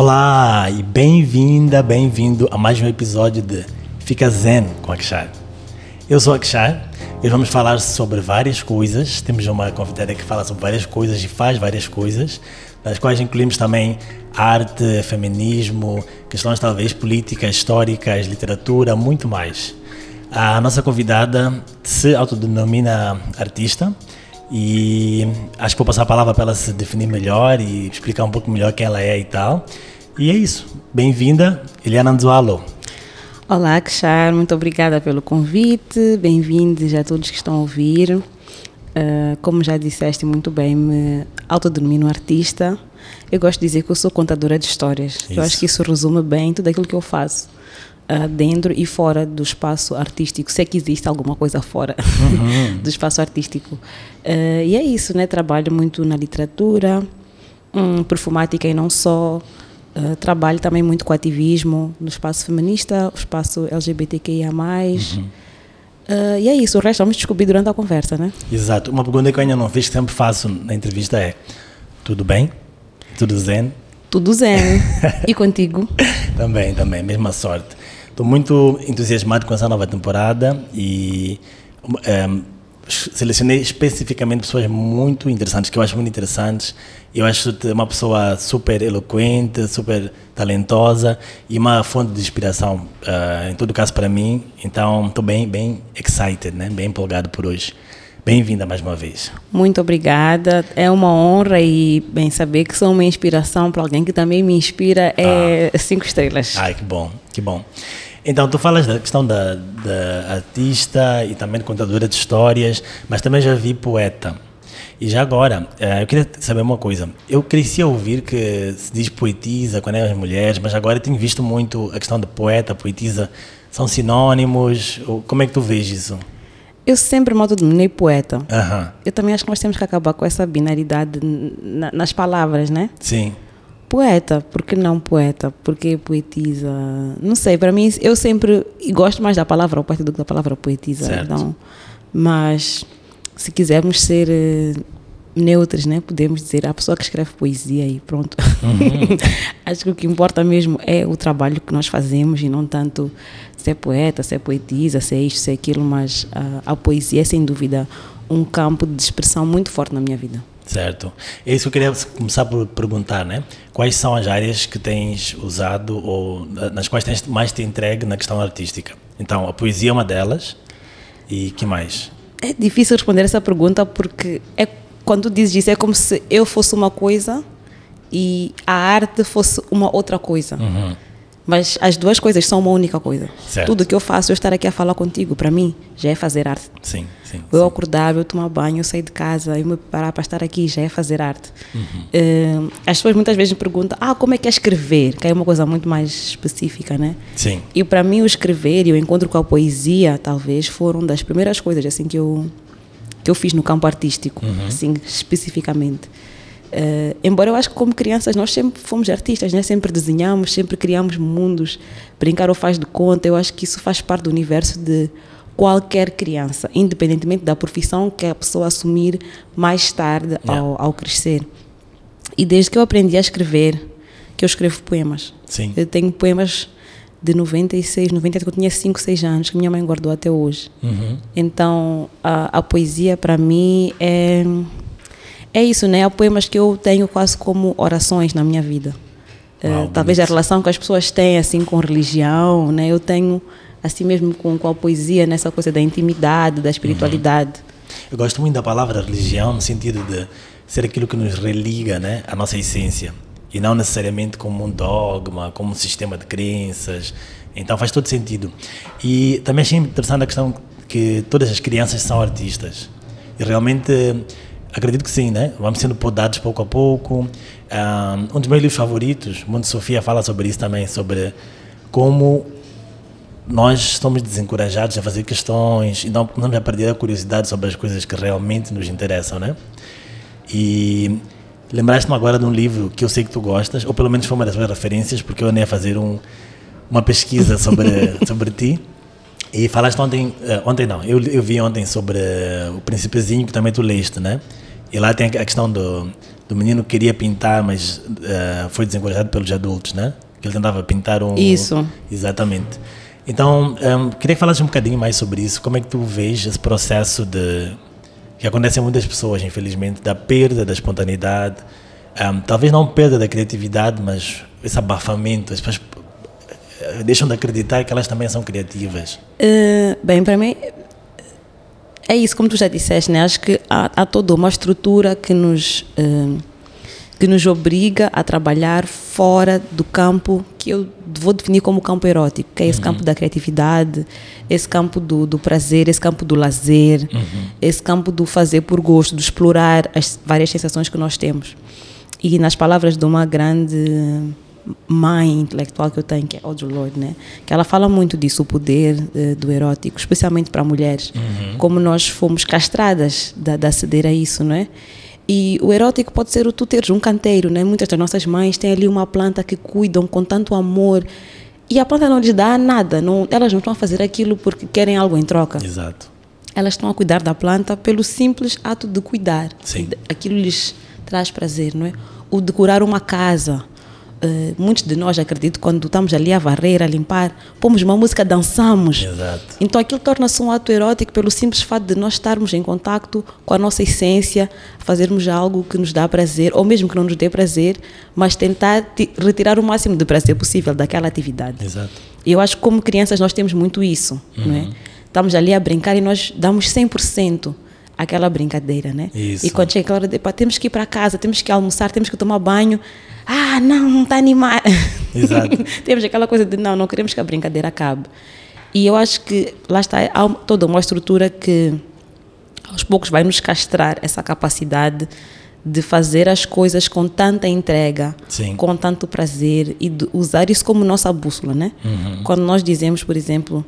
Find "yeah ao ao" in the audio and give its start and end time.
220.44-220.92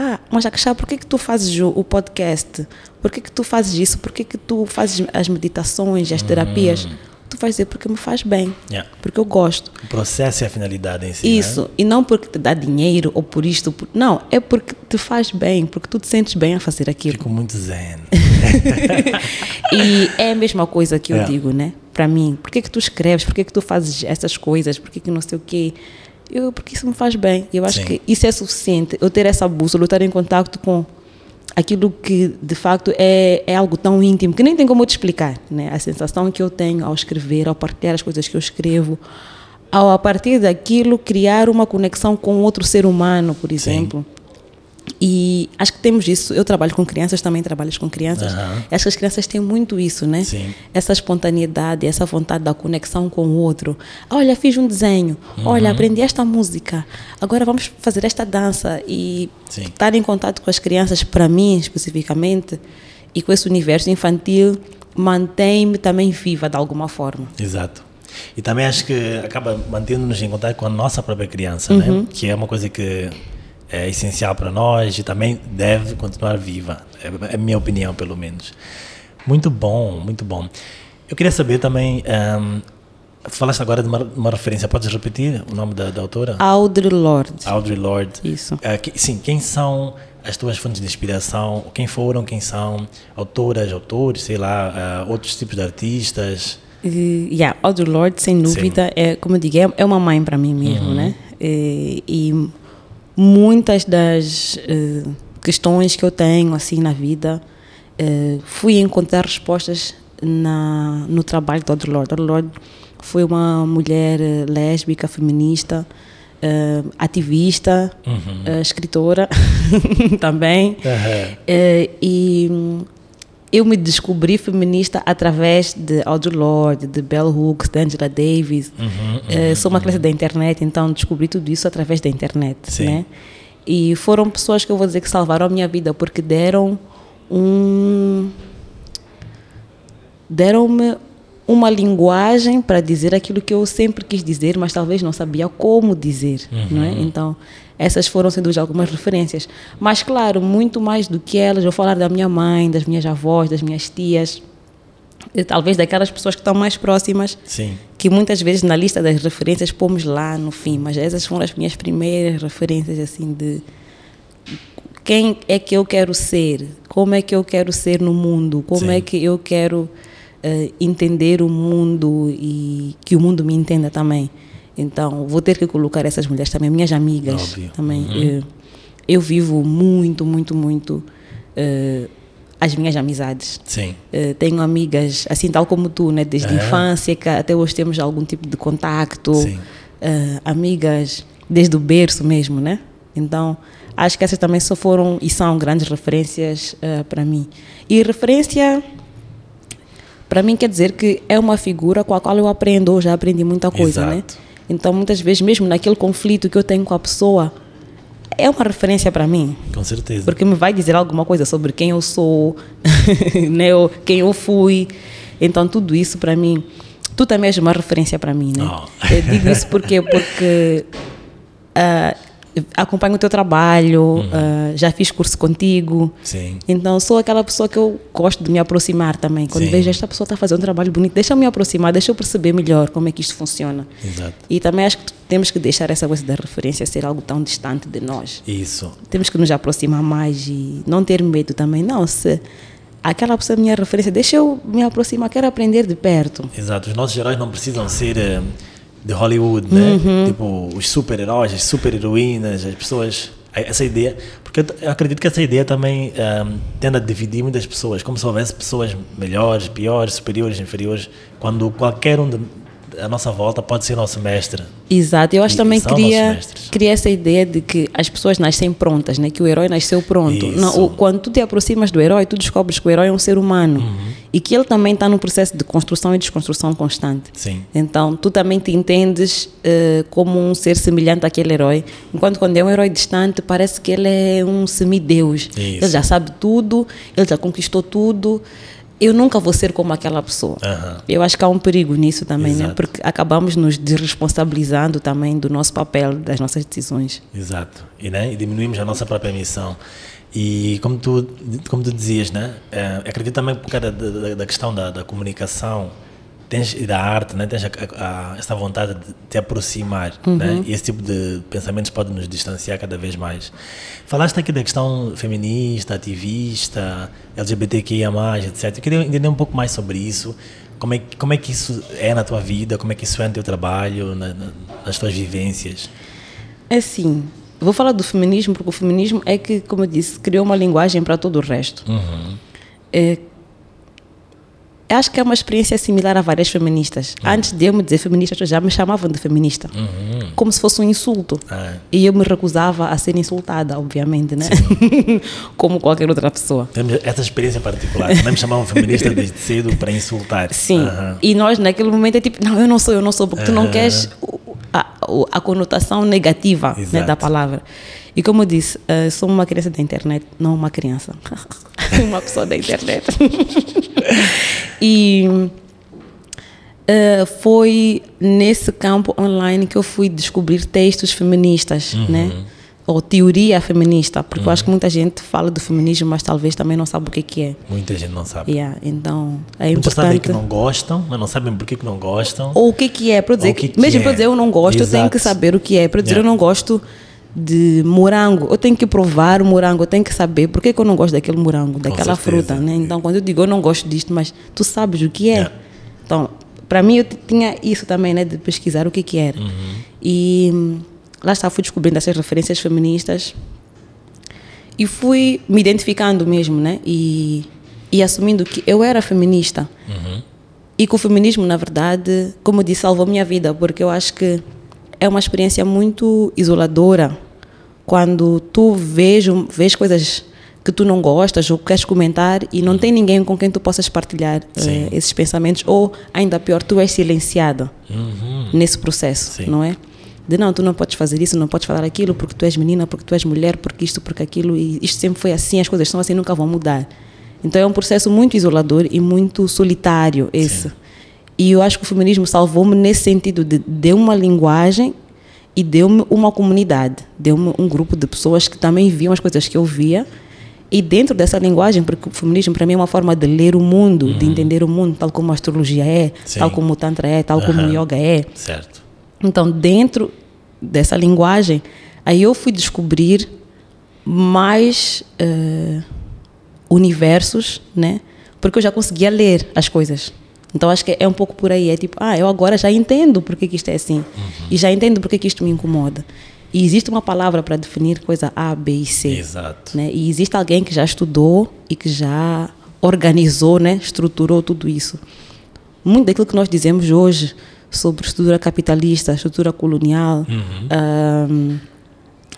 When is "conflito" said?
205.96-206.48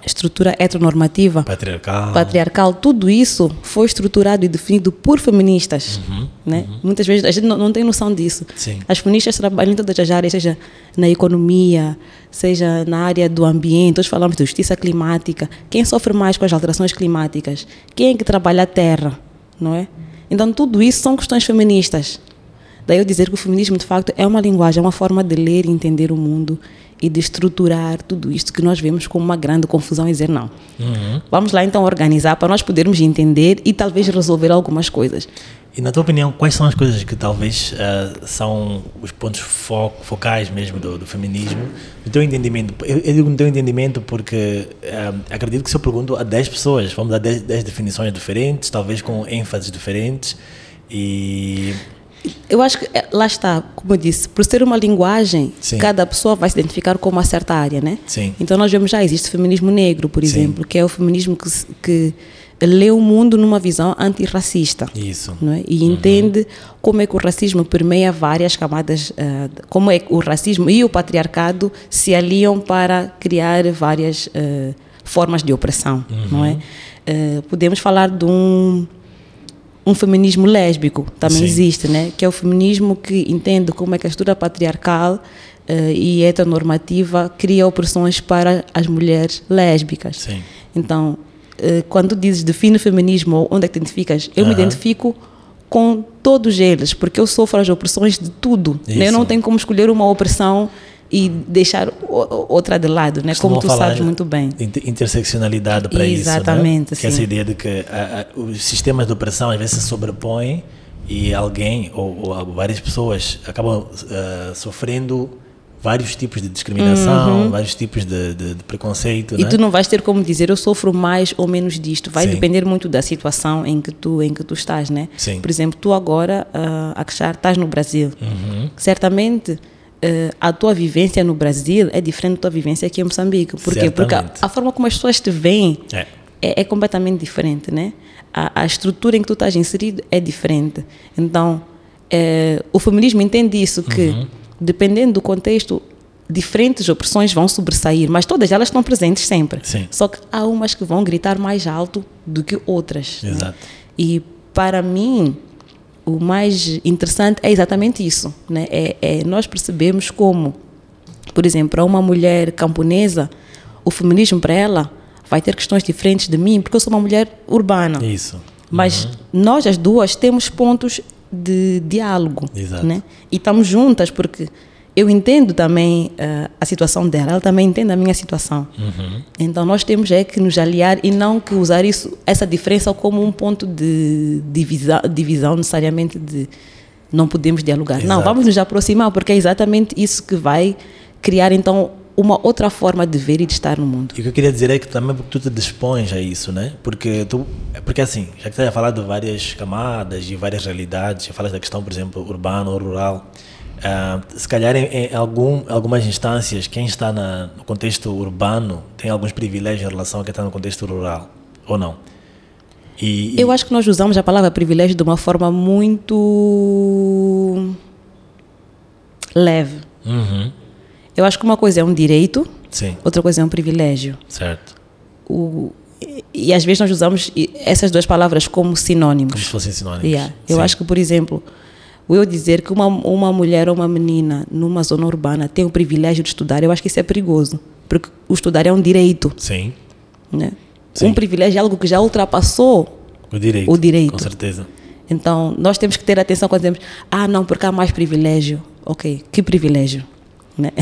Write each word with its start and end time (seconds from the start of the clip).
estrutura 0.05 0.55
heteronormativa, 0.59 1.43
Patriarcal. 1.43 2.13
patriarcal, 2.13 2.75
tudo 2.75 3.11
isso 3.11 3.51
foi 3.63 3.87
estruturado 3.87 4.45
e 4.45 4.49
definido 4.49 4.91
por 4.91 5.19
feministas. 5.19 6.01
Né? 6.45 6.67
Muitas 6.83 7.07
vezes 7.07 7.25
a 7.25 7.31
gente 7.31 7.45
não, 7.45 7.57
não 7.57 7.73
tem 7.73 7.85
noção 7.85 8.13
disso. 8.13 8.47
Sim. 8.57 8.81
As 8.89 8.99
feministas 8.99 9.37
trabalham 9.37 9.73
em 9.73 9.77
todas 9.77 9.99
as 9.99 10.11
áreas, 10.11 10.33
seja 10.33 10.57
na 10.97 11.09
economia, 11.09 11.97
seja 12.31 12.85
na 12.87 12.99
área 12.99 13.29
do 13.29 13.45
ambiente, 13.45 14.01
hoje 14.01 14.09
falamos 14.09 14.37
de 14.37 14.45
justiça 14.45 14.77
climática. 14.77 15.49
Quem 15.69 15.85
sofre 15.85 16.13
mais 16.13 16.37
com 16.37 16.45
as 16.45 16.53
alterações 16.53 16.93
climáticas? 16.93 17.67
Quem 17.95 18.15
é 18.15 18.17
que 18.17 18.25
trabalha 18.25 18.63
a 18.63 18.67
terra? 18.67 19.19
Não 19.61 19.75
é? 19.75 19.87
Então, 20.31 20.53
tudo 20.53 20.83
isso 20.83 21.01
são 21.01 21.17
questões 21.17 21.45
feministas. 21.45 22.21
Daí 22.87 22.99
eu 22.99 23.05
dizer 23.05 23.29
que 23.29 23.35
o 23.35 23.37
feminismo, 23.37 23.77
de 23.77 23.85
facto, 23.85 24.13
é 24.17 24.27
uma 24.27 24.41
linguagem, 24.41 24.79
é 24.79 24.83
uma 24.83 24.93
forma 24.93 25.23
de 25.23 25.37
ler 25.37 25.67
e 25.67 25.71
entender 25.71 26.11
o 26.11 26.17
mundo 26.17 26.59
e 27.03 27.09
de 27.09 27.21
estruturar 27.21 28.03
tudo 28.03 28.31
isto 28.31 28.53
que 28.53 28.63
nós 28.63 28.79
vemos 28.79 29.07
como 29.07 29.25
uma 29.25 29.37
grande 29.37 29.67
confusão 29.67 30.09
e 30.09 30.13
dizer 30.13 30.29
não. 30.29 30.51
Vamos 31.31 31.53
lá 31.53 31.65
então 31.65 31.83
organizar 31.83 32.37
para 32.37 32.49
nós 32.49 32.63
podermos 32.63 33.01
entender 33.01 33.61
e 33.65 33.73
talvez 33.73 34.09
resolver 34.09 34.51
algumas 34.51 34.89
coisas. 34.89 35.27
E 35.77 35.81
na 35.81 35.93
tua 35.93 36.03
opinião, 36.03 36.33
quais 36.33 36.55
são 36.55 36.67
as 36.67 36.75
coisas 36.75 37.05
que 37.05 37.15
talvez 37.15 37.73
ah, 37.79 38.27
são 38.27 38.83
os 39.01 39.13
pontos 39.13 39.41
fo 39.41 39.91
focais 40.03 40.51
mesmo 40.51 40.81
do, 40.81 40.99
do 40.99 41.07
feminismo? 41.07 41.63
No 42.05 42.11
teu 42.11 42.23
entendimento, 42.23 42.75
eu, 42.85 42.99
eu 42.99 43.15
digo 43.15 43.31
no 43.31 43.37
teu 43.37 43.47
entendimento 43.47 44.01
porque 44.01 44.69
ah, 44.85 45.15
acredito 45.31 45.63
que 45.63 45.71
se 45.71 45.77
eu 45.77 45.81
pergunto 45.81 46.17
a 46.17 46.25
10 46.25 46.49
pessoas, 46.49 46.93
vamos 46.93 47.13
dar 47.13 47.19
10, 47.19 47.43
10 47.43 47.65
definições 47.65 48.13
diferentes, 48.13 48.69
talvez 48.69 49.01
com 49.01 49.27
ênfases 49.27 49.71
diferentes 49.71 50.37
e... 50.91 51.73
Eu 52.49 52.61
acho 52.61 52.79
que 52.79 52.89
eh, 52.93 53.07
lá 53.13 53.27
está, 53.27 53.63
como 53.75 53.95
eu 53.95 53.97
disse, 53.97 54.29
por 54.29 54.45
ser 54.45 54.63
uma 54.63 54.77
linguagem, 54.77 55.53
Sim. 55.61 55.79
cada 55.79 56.05
pessoa 56.05 56.35
vai 56.37 56.51
se 56.51 56.59
identificar 56.59 56.99
com 56.99 57.09
uma 57.09 57.25
certa 57.25 57.55
área, 57.55 57.81
né? 57.81 57.99
Sim. 58.07 58.35
Então 58.39 58.59
nós 58.59 58.71
vemos 58.71 58.91
já 58.91 59.03
existe 59.03 59.31
feminismo 59.31 59.71
negro, 59.71 60.09
por 60.09 60.23
Sim. 60.25 60.29
exemplo, 60.29 60.67
que 60.67 60.77
é 60.79 60.85
o 60.85 60.89
feminismo 60.89 61.35
que, 61.37 61.49
que 61.83 62.15
lê 62.67 62.91
o 62.91 63.01
mundo 63.01 63.39
numa 63.39 63.59
visão 63.59 63.97
antirracista. 63.99 64.87
Isso. 64.95 65.35
não 65.41 65.53
é? 65.55 65.63
E 65.67 65.83
entende 65.83 66.47
como 66.83 67.01
é 67.01 67.07
que 67.07 67.17
o 67.17 67.19
racismo 67.19 67.65
permeia 67.65 68.13
várias 68.13 68.55
camadas, 68.55 69.13
de- 69.17 69.63
como 69.71 69.91
é 69.91 69.99
que 69.99 70.13
o 70.13 70.19
racismo 70.19 70.69
e 70.69 70.85
o 70.85 70.89
patriarcado 70.91 71.73
se 71.89 72.15
aliam 72.15 72.61
para 72.61 73.15
criar 73.19 73.65
várias 73.73 74.29
ah, 74.35 74.75
formas 75.05 75.43
de 75.43 75.53
opressão, 75.55 76.05
não 76.31 76.45
é? 76.45 76.59
Ah, 77.07 77.43
podemos 77.49 77.79
falar 77.79 78.11
de 78.11 78.27
um 78.27 78.87
um 79.87 79.95
feminismo 79.95 80.47
lésbico 80.47 81.07
também 81.19 81.39
Sim. 81.39 81.45
existe, 81.45 81.89
né? 81.89 82.13
Que 82.17 82.25
é 82.25 82.29
o 82.29 82.33
feminismo 82.33 82.95
que 82.97 83.25
entende 83.29 83.73
como 83.73 83.95
é 83.95 83.99
que 83.99 84.07
a 84.07 84.11
estrutura 84.11 84.37
patriarcal 84.37 85.23
eh, 85.67 85.93
e 85.95 86.23
heteronormativa 86.23 87.33
cria 87.39 87.67
opressões 87.67 88.21
para 88.21 88.65
as 88.75 88.87
mulheres 88.87 89.43
lésbicas. 89.49 90.17
Sim. 90.19 90.43
Então, 90.77 91.17
eh, 91.59 91.83
quando 91.89 92.15
dizes 92.15 92.43
define 92.43 92.77
o 92.77 92.81
feminismo 92.81 93.37
ou 93.37 93.49
onde 93.51 93.65
é 93.65 93.69
que 93.69 93.75
te 93.75 93.83
identificas, 93.83 94.31
eu 94.37 94.45
me 94.45 94.53
Aham. 94.53 94.61
identifico 94.61 95.17
com 95.69 96.05
todos 96.23 96.59
eles, 96.59 96.93
porque 96.93 97.21
eu 97.21 97.27
sofro 97.27 97.61
as 97.61 97.69
opressões 97.69 98.19
de 98.19 98.29
tudo. 98.31 98.79
né? 98.89 99.09
Eu 99.09 99.13
não 99.13 99.25
tenho 99.25 99.41
como 99.41 99.57
escolher 99.57 99.89
uma 99.89 100.09
opressão 100.09 100.69
e 101.13 101.29
deixar 101.29 101.93
outra 102.09 102.79
de 102.79 102.87
lado, 102.89 103.23
né? 103.25 103.35
Como 103.35 103.59
tu 103.59 103.67
sabes 103.69 104.01
muito 104.01 104.25
bem. 104.25 104.51
inter- 104.61 104.89
Interseccionalidade 104.89 105.89
para 105.89 106.05
isso. 106.07 106.23
Exatamente, 106.23 106.93
né? 106.93 106.97
Que 107.01 107.07
é 107.07 107.09
essa 107.09 107.17
sim. 107.19 107.23
ideia 107.25 107.45
de 107.45 107.55
que 107.55 107.85
ah, 107.91 108.27
ah, 108.35 108.39
os 108.41 108.63
sistemas 108.63 109.07
de 109.07 109.13
opressão 109.13 109.51
às 109.51 109.59
vezes 109.59 109.75
se 109.77 109.83
sobrepõem 109.89 110.63
e 111.09 111.35
alguém 111.35 111.91
ou, 111.95 112.29
ou 112.29 112.53
várias 112.55 112.79
pessoas 112.79 113.41
acabam 113.47 113.87
ah, 114.11 114.53
sofrendo 114.55 115.31
vários 115.83 116.15
tipos 116.15 116.43
de 116.43 116.49
discriminação, 116.51 117.51
vários 117.51 117.75
tipos 117.75 118.05
de, 118.05 118.35
de- 118.35 118.55
de 118.55 118.65
preconceito. 118.65 119.33
Uhum. 119.35 119.41
E 119.41 119.45
né? 119.45 119.49
tu 119.49 119.57
não 119.59 119.71
vais 119.71 119.87
ter 119.89 120.03
como 120.03 120.23
dizer 120.23 120.51
eu 120.51 120.57
sofro 120.57 120.93
mais 120.93 121.33
ou 121.39 121.49
menos 121.49 121.81
disto. 121.81 122.11
Vai 122.11 122.25
Sim. 122.27 122.35
depender 122.35 122.65
muito 122.67 122.89
da 122.89 123.01
situação 123.03 123.67
em 123.67 123.81
que 123.81 123.91
tu 123.91 124.23
em 124.23 124.33
que 124.35 124.45
tu 124.45 124.53
estás, 124.55 124.91
né? 124.91 125.09
Sim. 125.17 125.41
Por 125.41 125.51
exemplo, 125.51 125.79
tu 125.81 125.93
agora 125.95 126.47
uh, 126.55 126.93
Akshar, 127.01 127.35
estás 127.35 127.57
no 127.57 127.67
Brasil. 127.67 128.11
Uhum. 128.21 128.71
Certamente 128.77 129.59
uh, 130.05 130.35
a 130.41 130.53
tua 130.53 130.73
vivência 130.75 131.23
no 131.25 131.35
Brasil 131.35 131.89
é 131.93 132.01
diferente 132.01 132.35
da 132.37 132.41
tua 132.43 132.51
vivência 132.51 132.87
aqui 132.87 133.01
em 133.01 133.05
Moçambique. 133.05 133.57
Por 133.57 133.75
quê? 133.75 133.91
Porque 133.91 134.15
a, 134.15 134.31
a 134.43 134.49
forma 134.49 134.73
como 134.73 134.87
as 134.87 134.95
pessoas 134.95 135.21
te 135.21 135.31
veem 135.31 135.79
É. 135.93 136.07
é, 136.43 136.61
é 136.61 136.65
completamente 136.65 137.19
diferente, 137.21 137.73
né? 137.73 137.93
A, 138.33 138.63
a 138.63 138.67
estrutura 138.67 139.17
em 139.17 139.23
que 139.23 139.27
tu 139.27 139.33
estás 139.33 139.57
inserido 139.57 140.03
é 140.11 140.21
diferente. 140.21 140.85
Então, 141.19 141.63
eh, 142.11 142.63
o 142.73 142.79
feminismo 142.79 143.21
entende 143.21 143.61
isso, 143.61 143.83
que 143.83 144.09
Uhum. 144.11 144.27
dependendo 144.61 145.15
do 145.15 145.21
contexto, 145.21 145.83
diferentes 146.29 146.89
opressões 146.89 147.33
vão 147.33 147.49
sobressair, 147.49 148.09
mas 148.09 148.25
todas 148.25 148.53
elas 148.53 148.69
estão 148.69 148.83
presentes 148.85 149.27
sempre. 149.27 149.59
Sim. 149.65 149.89
Só 149.91 150.07
que 150.07 150.19
há 150.31 150.45
umas 150.47 150.75
que 150.75 150.85
vão 150.85 151.03
gritar 151.03 151.39
mais 151.41 151.67
alto 151.67 152.05
do 152.25 152.45
que 152.45 152.57
outras. 152.67 153.21
né? 153.23 153.31
Exato. 153.31 153.59
E 153.99 154.23
para 154.55 154.81
mim, 154.81 155.37
o 156.17 156.23
mais 156.23 156.81
interessante 156.85 157.39
é 157.43 157.51
exatamente 157.51 158.05
isso, 158.05 158.35
né? 158.49 158.67
É, 158.71 158.97
é 159.01 159.25
nós 159.25 159.47
percebemos 159.47 160.11
como, 160.11 160.55
por 161.35 161.47
exemplo, 161.47 161.71
para 161.71 161.85
uma 161.85 162.03
mulher 162.03 162.53
camponesa, 162.53 163.31
o 163.85 163.91
feminismo 163.91 164.41
para 164.41 164.55
ela 164.55 164.93
vai 165.29 165.41
ter 165.41 165.55
questões 165.55 165.83
diferentes 165.83 166.29
de 166.29 166.37
mim, 166.37 166.61
porque 166.61 166.77
eu 166.77 166.81
sou 166.81 166.93
uma 166.93 167.01
mulher 167.01 167.43
urbana. 167.47 168.05
Isso. 168.05 168.41
Mas 168.71 169.09
nós 169.33 169.67
as 169.67 169.77
duas 169.77 170.15
temos 170.17 170.49
pontos 170.49 171.01
de 171.33 171.81
diálogo, 171.81 172.47
Exato. 172.55 172.85
né? 172.85 173.03
E 173.31 173.37
estamos 173.37 173.67
juntas 173.67 174.11
porque 174.11 174.49
eu 174.97 175.09
entendo 175.09 175.55
também 175.55 176.11
eh, 176.19 176.51
a 176.61 176.67
situação 176.67 177.09
dela, 177.09 177.33
ela 177.33 177.41
também 177.41 177.67
entende 177.67 177.93
a 177.93 177.97
minha 177.97 178.13
situação. 178.13 178.67
Uhum. 178.77 179.23
Então 179.39 179.65
nós 179.65 179.85
temos 179.85 180.11
é 180.11 180.25
que 180.25 180.41
nos 180.41 180.59
aliar 180.59 180.99
e 181.03 181.11
não 181.11 181.39
que 181.39 181.55
usar 181.55 181.85
isso, 181.85 182.19
essa 182.27 182.47
diferença 182.47 182.93
como 182.93 183.25
um 183.25 183.31
ponto 183.31 183.67
de 183.67 184.43
divisão, 184.53 185.01
divisão 185.13 185.57
necessariamente 185.57 186.19
de 186.19 186.49
não 187.13 187.29
podemos 187.29 187.63
dialogar. 187.63 187.99
Não, 187.99 188.17
Exato. 188.17 188.25
vamos 188.25 188.47
nos 188.47 188.59
aproximar 188.59 189.11
porque 189.11 189.33
é 189.33 189.37
exatamente 189.37 189.95
isso 189.97 190.23
que 190.23 190.35
vai 190.35 190.77
criar 191.23 191.53
então 191.53 191.93
uma 192.17 192.39
outra 192.45 192.69
forma 192.69 193.07
de 193.07 193.17
ver 193.17 193.41
e 193.41 193.47
de 193.47 193.53
estar 193.53 193.79
no 193.79 193.87
mundo. 193.87 194.13
E 194.17 194.21
o 194.21 194.23
que 194.23 194.29
eu 194.29 194.33
queria 194.33 194.53
dizer 194.53 194.71
é 194.71 194.79
que 194.79 194.87
também 194.89 195.15
porque 195.17 195.31
tu 195.31 195.41
te 195.41 195.49
dispões 195.49 196.13
a 196.13 196.21
isso, 196.21 196.53
né? 196.53 196.73
Porque 196.83 197.25
tu, 197.25 197.47
porque 197.85 198.01
assim, 198.01 198.29
já 198.37 198.45
que 198.45 198.51
estás 198.51 198.69
a 198.69 198.73
falar 198.73 198.91
de 198.91 199.01
várias 199.01 199.55
camadas 199.55 200.29
e 200.31 200.37
várias 200.37 200.65
realidades, 200.65 201.27
falas 201.29 201.53
da 201.53 201.61
questão, 201.61 201.83
por 201.83 201.93
exemplo, 201.93 202.23
urbana 202.29 202.69
ou 202.69 202.79
rural, 202.79 203.31
ah, 203.83 204.21
se 204.37 204.47
calhar 204.49 204.75
em, 204.77 204.85
em 204.87 205.15
algum, 205.15 205.63
algumas 205.69 206.05
instâncias, 206.07 206.67
quem 206.67 206.85
está 206.87 207.13
na, 207.13 207.49
no 207.57 207.65
contexto 207.65 208.11
urbano 208.13 208.83
tem 208.97 209.11
alguns 209.11 209.33
privilégios 209.33 209.87
em 209.87 209.91
relação 209.91 210.21
a 210.21 210.25
quem 210.25 210.31
está 210.33 210.43
no 210.45 210.51
contexto 210.51 210.85
rural, 210.87 211.31
ou 211.67 211.79
não? 211.79 211.97
E, 213.01 213.37
e- 213.37 213.41
Eu 213.41 213.51
acho 213.51 213.65
que 213.67 213.73
nós 213.73 213.87
usamos 213.87 214.17
a 214.19 214.23
palavra 214.23 214.51
privilégio 214.51 214.95
de 214.95 215.03
uma 215.03 215.17
forma 215.17 215.51
muito 215.51 217.75
leve. 219.35 219.79
Uhum, 220.05 220.51
Eu 221.17 221.25
acho 221.25 221.39
que 221.39 221.45
uma 221.45 221.57
coisa 221.57 221.81
é 221.81 221.85
um 221.85 221.93
direito, 221.95 222.47
sim, 222.71 222.97
outra 223.05 223.23
coisa 223.23 223.43
é 223.43 223.45
um 223.45 223.49
privilégio. 223.49 224.17
certo. 224.29 224.75
O, 225.29 225.73
e, 226.03 226.25
e 226.35 226.53
às 226.55 226.65
vezes 226.65 226.81
nós 226.81 226.91
usamos 226.91 227.31
essas 227.65 227.91
duas 227.91 228.05
palavras 228.05 228.49
como 228.49 228.77
sinônimos. 228.77 229.33
Como 229.35 229.45
se 229.45 229.51
fossem 229.51 229.73
sinónimos. 229.73 230.05
Yeah. 230.05 230.35
Eu 230.49 230.57
Sim. 230.57 230.63
acho 230.63 230.77
que, 230.77 230.85
por 230.85 230.99
exemplo, 230.99 231.43
o 232.11 232.15
eu 232.17 232.27
dizer 232.27 232.61
que 232.61 232.73
uma, 232.73 232.89
uma 232.89 233.33
mulher 233.33 233.69
ou 233.69 233.75
uma 233.77 233.87
menina 233.87 234.45
numa 234.51 234.83
zona 234.83 235.07
urbana 235.07 235.49
tem 235.49 235.65
o 235.65 235.71
privilégio 235.71 236.25
de 236.25 236.31
estudar, 236.31 236.61
eu 236.61 236.73
acho 236.73 236.83
que 236.83 236.89
isso 236.89 236.99
é 236.99 237.05
perigoso. 237.05 237.61
Porque 237.89 238.09
o 238.29 238.35
estudar 238.35 238.67
é 238.67 238.73
um 238.73 238.81
direito. 238.81 239.33
Sim, 239.37 239.73
Né? 240.33 240.51
Sim. 240.93 241.07
Um 241.07 241.15
privilégio 241.15 241.59
é 241.59 241.61
algo 241.61 241.77
que 241.77 241.87
já 241.87 242.01
ultrapassou 242.01 242.99
o 243.33 243.39
direito. 243.39 243.71
O 243.71 243.79
direito. 243.79 244.11
Com 244.11 244.19
certeza. 244.19 244.67
Então, 245.09 245.55
nós 245.57 245.79
temos 245.79 245.97
que 245.97 246.03
ter 246.03 246.19
atenção 246.19 246.49
quando 246.49 246.63
dizemos, 246.63 246.81
ah, 247.09 247.29
não, 247.29 247.45
porque 247.45 247.65
há 247.65 247.71
mais 247.71 247.93
privilégio. 247.93 248.61
Ok, 248.85 249.23
que 249.31 249.41
privilégio? 249.41 250.03
Né? 250.59 250.73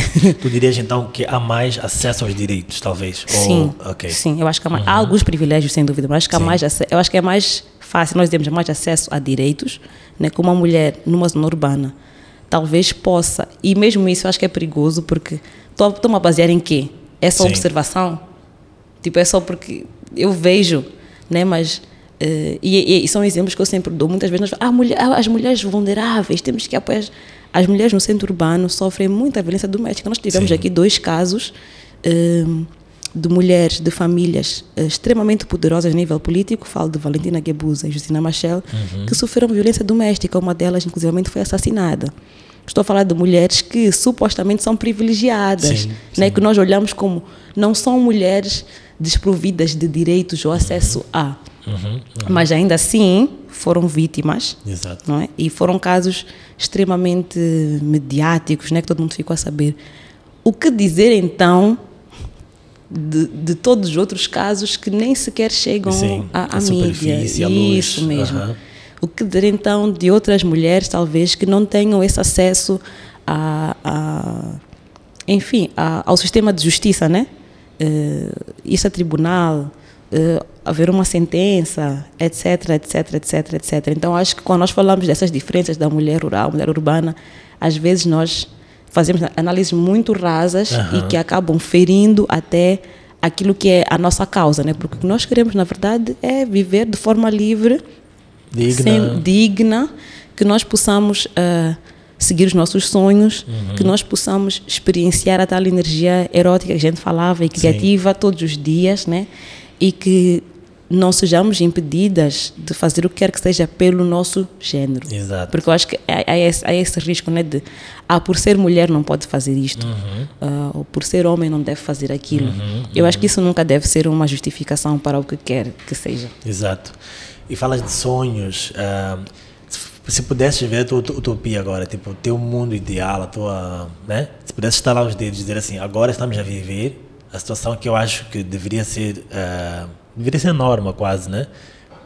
Tu 0.40 0.48
dirias 0.48 0.78
então 0.78 1.08
que 1.12 1.26
há 1.26 1.38
mais 1.38 1.78
acesso 1.78 2.24
aos 2.24 2.34
direitos, 2.34 2.80
talvez? 2.80 3.24
Sim, 3.26 3.74
Ou, 3.84 3.90
ok. 3.90 4.08
sim, 4.08 4.40
eu 4.40 4.48
acho 4.48 4.62
que 4.62 4.66
há, 4.66 4.70
mais, 4.70 4.88
há 4.88 4.92
alguns 4.92 5.22
privilégios, 5.22 5.72
sem 5.72 5.84
dúvida, 5.84 6.08
mas 6.08 6.18
acho 6.18 6.28
que 6.30 6.36
há 6.36 6.38
Sim. 6.38 6.44
mais, 6.46 6.62
eu 6.90 6.98
acho 6.98 7.10
que 7.10 7.18
é 7.18 7.20
mais 7.20 7.64
fácil, 7.78 8.16
nós 8.16 8.28
temos 8.28 8.48
mais 8.48 8.68
acesso 8.68 9.08
a 9.12 9.18
direitos, 9.18 9.80
né, 10.18 10.30
que 10.30 10.40
uma 10.40 10.54
mulher 10.54 11.00
numa 11.06 11.28
zona 11.28 11.46
urbana 11.46 11.94
talvez 12.50 12.92
possa, 12.92 13.46
e 13.62 13.74
mesmo 13.74 14.08
isso 14.08 14.26
eu 14.26 14.30
acho 14.30 14.38
que 14.38 14.44
é 14.44 14.48
perigoso, 14.48 15.02
porque 15.02 15.38
estou-me 15.70 16.16
a 16.16 16.18
basear 16.18 16.48
em 16.48 16.58
quê? 16.58 16.88
É 17.20 17.30
só 17.30 17.44
Sim. 17.44 17.50
observação? 17.50 18.18
Tipo, 19.02 19.18
é 19.18 19.24
só 19.24 19.40
porque 19.40 19.84
eu 20.16 20.32
vejo, 20.32 20.84
né, 21.28 21.44
mas 21.44 21.82
Uh, 22.20 22.58
e, 22.60 23.04
e, 23.04 23.06
são 23.06 23.24
exemplos 23.24 23.54
que 23.54 23.62
eu 23.62 23.66
sempre 23.66 23.94
dou. 23.94 24.08
Muitas 24.08 24.28
vezes 24.28 24.50
nós 24.50 24.58
ah, 24.60 24.72
mulher, 24.72 24.98
ah, 24.98 25.14
as 25.14 25.28
mulheres 25.28 25.62
vulneráveis, 25.62 26.40
temos 26.40 26.66
que 26.66 26.74
apoiar. 26.74 27.04
As 27.52 27.66
mulheres 27.66 27.92
no 27.92 28.00
centro 28.00 28.32
urbano 28.32 28.68
sofrem 28.68 29.06
muita 29.06 29.40
violência 29.40 29.68
doméstica. 29.68 30.08
Nós 30.08 30.18
tivemos 30.18 30.48
Sim. 30.48 30.54
aqui 30.54 30.68
dois 30.68 30.98
casos 30.98 31.54
uh, 32.04 32.66
de 33.14 33.28
mulheres, 33.28 33.80
de 33.80 33.90
famílias 33.90 34.64
uh, 34.76 34.82
extremamente 34.82 35.46
poderosas 35.46 35.92
a 35.92 35.96
nível 35.96 36.20
político. 36.20 36.66
Falo 36.66 36.88
de 36.88 36.98
Valentina 36.98 37.42
Gebuza 37.44 37.88
e 37.88 37.90
Justina 37.90 38.20
Machel, 38.20 38.62
uhum. 38.72 39.06
que 39.06 39.14
sofreram 39.14 39.48
violência 39.48 39.84
doméstica. 39.84 40.38
Uma 40.38 40.54
delas, 40.54 40.84
inclusive, 40.86 41.12
foi 41.24 41.42
assassinada. 41.42 42.12
Estou 42.66 42.82
a 42.82 42.84
falar 42.84 43.02
de 43.02 43.14
mulheres 43.14 43.62
que 43.62 43.90
supostamente 43.90 44.62
são 44.62 44.76
privilegiadas, 44.76 45.80
sim, 45.80 45.88
né? 46.18 46.26
Sim. 46.26 46.30
que 46.32 46.40
nós 46.40 46.58
olhamos 46.58 46.92
como 46.92 47.24
não 47.56 47.74
são 47.74 47.98
mulheres 47.98 48.64
desprovidas 49.00 49.74
de 49.74 49.88
direitos 49.88 50.44
ou 50.44 50.52
acesso 50.52 51.04
a. 51.10 51.36
Uhum, 51.66 51.94
uhum. 51.94 52.00
Mas 52.28 52.52
ainda 52.52 52.74
assim 52.74 53.30
foram 53.48 53.88
vítimas. 53.88 54.56
Exato. 54.66 55.04
Não 55.10 55.20
é? 55.20 55.28
E 55.36 55.48
foram 55.48 55.78
casos 55.78 56.26
extremamente 56.56 57.38
mediáticos, 57.82 58.70
né? 58.70 58.82
que 58.82 58.86
todo 58.86 59.00
mundo 59.00 59.14
ficou 59.14 59.34
a 59.34 59.36
saber. 59.36 59.74
O 60.44 60.52
que 60.52 60.70
dizer 60.70 61.12
então 61.12 61.78
de, 62.90 63.26
de 63.26 63.54
todos 63.54 63.90
os 63.90 63.96
outros 63.96 64.26
casos 64.26 64.76
que 64.76 64.90
nem 64.90 65.14
sequer 65.14 65.50
chegam 65.50 65.92
Sim, 65.92 66.28
à, 66.32 66.56
à 66.56 66.60
mídia? 66.60 67.22
Isso 67.22 68.04
mesmo. 68.04 68.38
Uhum. 68.38 68.54
O 69.00 69.06
que 69.06 69.22
dizer 69.22 69.44
então 69.44 69.92
de 69.92 70.10
outras 70.10 70.42
mulheres, 70.42 70.88
talvez, 70.88 71.34
que 71.34 71.46
não 71.46 71.64
tenham 71.64 72.02
esse 72.02 72.18
acesso 72.18 72.80
a, 73.26 73.76
a 73.84 74.54
enfim, 75.26 75.68
a, 75.76 76.02
ao 76.06 76.16
sistema 76.16 76.52
de 76.52 76.64
justiça, 76.64 77.08
né? 77.08 77.26
Uh, 77.80 78.54
isso 78.64 78.86
é 78.86 78.90
tribunal, 78.90 79.70
uh, 80.10 80.46
haver 80.64 80.90
uma 80.90 81.04
sentença, 81.04 82.04
etc, 82.18 82.70
etc, 82.70 83.14
etc, 83.14 83.52
etc. 83.52 83.88
Então, 83.88 84.16
acho 84.16 84.34
que 84.34 84.42
quando 84.42 84.60
nós 84.60 84.70
falamos 84.70 85.06
dessas 85.06 85.30
diferenças 85.30 85.76
da 85.76 85.88
mulher 85.88 86.22
rural, 86.22 86.50
mulher 86.50 86.68
urbana, 86.68 87.14
às 87.60 87.76
vezes 87.76 88.06
nós 88.06 88.48
fazemos 88.90 89.22
análises 89.36 89.72
muito 89.72 90.12
rasas 90.12 90.70
uhum. 90.72 90.98
e 90.98 91.02
que 91.08 91.16
acabam 91.16 91.58
ferindo 91.58 92.26
até 92.28 92.80
aquilo 93.20 93.54
que 93.54 93.68
é 93.68 93.84
a 93.88 93.98
nossa 93.98 94.24
causa, 94.24 94.62
né? 94.62 94.74
Porque 94.74 94.96
o 94.96 95.00
que 95.00 95.06
nós 95.06 95.24
queremos, 95.24 95.54
na 95.54 95.64
verdade, 95.64 96.16
é 96.22 96.44
viver 96.44 96.86
de 96.86 96.96
forma 96.96 97.28
livre, 97.28 97.80
digna, 98.52 98.82
sem, 98.82 99.20
digna 99.20 99.90
que 100.36 100.44
nós 100.44 100.62
possamos 100.62 101.26
uh, 101.26 101.76
seguir 102.16 102.46
os 102.46 102.54
nossos 102.54 102.88
sonhos, 102.88 103.44
uhum. 103.48 103.74
que 103.74 103.82
nós 103.82 104.02
possamos 104.02 104.62
experienciar 104.66 105.40
a 105.40 105.46
tal 105.46 105.62
energia 105.66 106.30
erótica 106.32 106.72
que 106.72 106.78
a 106.78 106.80
gente 106.80 107.00
falava 107.00 107.44
e 107.44 107.48
criativa 107.48 108.12
Sim. 108.12 108.20
todos 108.20 108.42
os 108.42 108.56
dias, 108.56 109.06
né? 109.06 109.26
E 109.80 109.90
que 109.90 110.42
não 110.90 111.12
sejamos 111.12 111.60
impedidas 111.60 112.52
de 112.56 112.72
fazer 112.72 113.04
o 113.04 113.10
que 113.10 113.16
quer 113.16 113.30
que 113.30 113.40
seja 113.40 113.68
pelo 113.68 114.04
nosso 114.04 114.48
género. 114.58 115.12
Exato. 115.12 115.50
Porque 115.50 115.68
eu 115.68 115.72
acho 115.72 115.86
que 115.86 115.96
há, 116.08 116.32
há, 116.32 116.38
esse, 116.38 116.66
há 116.66 116.72
esse, 116.72 116.98
risco 117.00 117.30
né, 117.30 117.42
de, 117.42 117.62
ah, 118.08 118.20
por 118.20 118.36
ser 118.36 118.56
mulher 118.56 118.88
não 118.88 119.02
pode 119.02 119.26
fazer 119.26 119.52
isto, 119.52 119.86
uhum. 119.86 120.22
uh, 120.40 120.78
ou 120.78 120.84
por 120.84 121.04
ser 121.04 121.26
homem 121.26 121.50
não 121.50 121.60
deve 121.60 121.80
fazer 121.80 122.10
aquilo. 122.10 122.48
Uhum, 122.48 122.84
eu 122.94 123.04
acho 123.04 123.18
que 123.18 123.26
isso 123.26 123.40
nunca 123.40 123.64
deve 123.64 123.86
ser 123.86 124.08
uma 124.08 124.26
justificação 124.26 124.98
para 124.98 125.18
o 125.18 125.24
que 125.24 125.36
quer 125.36 125.72
que 125.86 125.94
seja. 125.94 126.28
Exato. 126.44 126.92
E 127.50 127.56
falas 127.56 127.82
de 127.82 127.90
sonhos. 127.90 128.70
Uh, 128.70 129.24
se 130.08 130.22
pudesse 130.22 130.66
ver 130.66 130.78
a 130.78 130.84
tua 130.86 130.98
utopia 131.00 131.60
agora, 131.60 131.84
tipo, 131.84 132.10
o 132.10 132.14
teu 132.14 132.38
mundo 132.38 132.74
ideal, 132.74 133.22
a 133.22 133.26
tua, 133.26 133.90
né? 134.06 134.28
Se 134.42 134.54
pudesse 134.54 134.78
estalar 134.78 135.06
os 135.06 135.14
dedos 135.14 135.38
e 135.38 135.42
dizer 135.42 135.58
assim, 135.58 135.78
agora 135.78 136.10
estamos 136.10 136.38
a 136.38 136.42
viver 136.42 137.04
a 137.32 137.38
situação 137.38 137.76
que 137.76 137.88
eu 137.88 137.94
acho 137.94 138.24
que 138.26 138.42
deveria 138.42 138.84
ser, 138.84 139.18
uh, 139.18 139.88
deveria 140.18 140.40
ser 140.40 140.52
norma 140.52 140.92
quase, 140.92 141.30
né? 141.30 141.46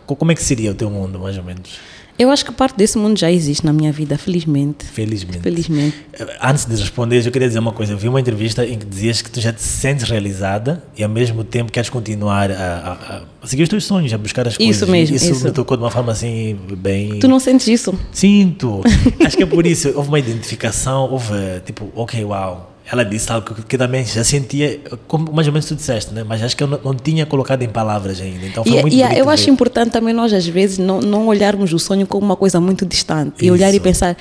Como 0.06 0.30
é 0.30 0.34
que 0.34 0.42
seria 0.42 0.70
o 0.70 0.74
teu 0.74 0.90
mundo, 0.90 1.18
mais 1.18 1.38
ou 1.38 1.44
menos? 1.44 1.78
Eu 2.18 2.30
acho 2.30 2.44
que 2.44 2.52
parte 2.52 2.76
desse 2.76 2.98
mundo 2.98 3.18
já 3.18 3.30
existe 3.32 3.64
na 3.64 3.72
minha 3.72 3.90
vida, 3.90 4.18
felizmente. 4.18 4.84
Felizmente. 4.84 5.40
Felizmente. 5.40 5.96
Eh, 6.12 6.38
antes 6.42 6.66
de 6.66 6.76
responder, 6.76 7.26
eu 7.26 7.32
queria 7.32 7.48
dizer 7.48 7.58
uma 7.58 7.72
coisa. 7.72 7.94
Eu 7.94 7.98
vi 7.98 8.06
uma 8.06 8.20
entrevista 8.20 8.66
em 8.66 8.78
que 8.78 8.84
dizias 8.84 9.22
que 9.22 9.30
tu 9.30 9.40
já 9.40 9.52
te 9.52 9.62
sentes 9.62 10.08
realizada 10.08 10.84
e 10.96 11.02
ao 11.02 11.08
mesmo 11.08 11.42
tempo 11.42 11.72
queres 11.72 11.88
continuar 11.88 12.50
a, 12.50 12.54
a, 12.54 13.22
a 13.42 13.46
seguir 13.46 13.62
os 13.62 13.68
teus 13.68 13.84
sonhos, 13.84 14.12
a 14.12 14.18
buscar 14.18 14.46
as 14.46 14.56
coisas. 14.56 14.76
Isso 14.76 14.86
mesmo. 14.90 15.16
Isso, 15.16 15.32
isso 15.32 15.44
me 15.44 15.52
tocou 15.52 15.76
de 15.76 15.82
uma 15.82 15.90
forma 15.90 16.12
assim, 16.12 16.56
bem. 16.76 17.18
Tu 17.18 17.26
não 17.26 17.40
sentes 17.40 17.66
isso? 17.66 17.98
Sinto. 18.12 18.82
acho 19.24 19.36
que 19.36 19.42
é 19.42 19.46
por 19.46 19.66
isso. 19.66 19.88
Houve 19.94 20.08
uma 20.08 20.18
identificação, 20.18 21.10
houve 21.10 21.32
tipo, 21.64 21.90
ok, 21.96 22.22
uau 22.24 22.71
ela 22.90 23.04
disse 23.04 23.30
algo 23.30 23.54
que, 23.54 23.62
que, 23.62 23.78
também 23.78 24.04
já 24.04 24.24
sentia, 24.24 24.80
como 25.06 25.32
mais 25.32 25.46
ou 25.46 25.52
menos 25.52 25.66
tu 25.66 25.74
disseste, 25.74 26.12
né? 26.12 26.24
mas 26.24 26.42
acho 26.42 26.56
que 26.56 26.62
eu 26.62 26.66
não, 26.66 26.80
não 26.84 26.94
tinha 26.94 27.24
colocado 27.24 27.62
em 27.62 27.68
palavras 27.68 28.20
ainda. 28.20 28.44
Então 28.44 28.64
foi 28.64 28.78
e, 28.78 28.82
muito 28.82 28.96
e 28.96 29.02
eu 29.18 29.28
acho 29.30 29.48
importante 29.50 29.92
também 29.92 30.12
nós, 30.12 30.32
às 30.32 30.46
vezes, 30.46 30.78
não, 30.78 31.00
não 31.00 31.28
olharmos 31.28 31.72
o 31.72 31.78
sonho 31.78 32.06
como 32.06 32.24
uma 32.24 32.36
coisa 32.36 32.60
muito 32.60 32.84
distante 32.84 33.36
Isso. 33.36 33.44
e 33.44 33.50
olhar 33.50 33.72
e 33.72 33.80
pensar. 33.80 34.16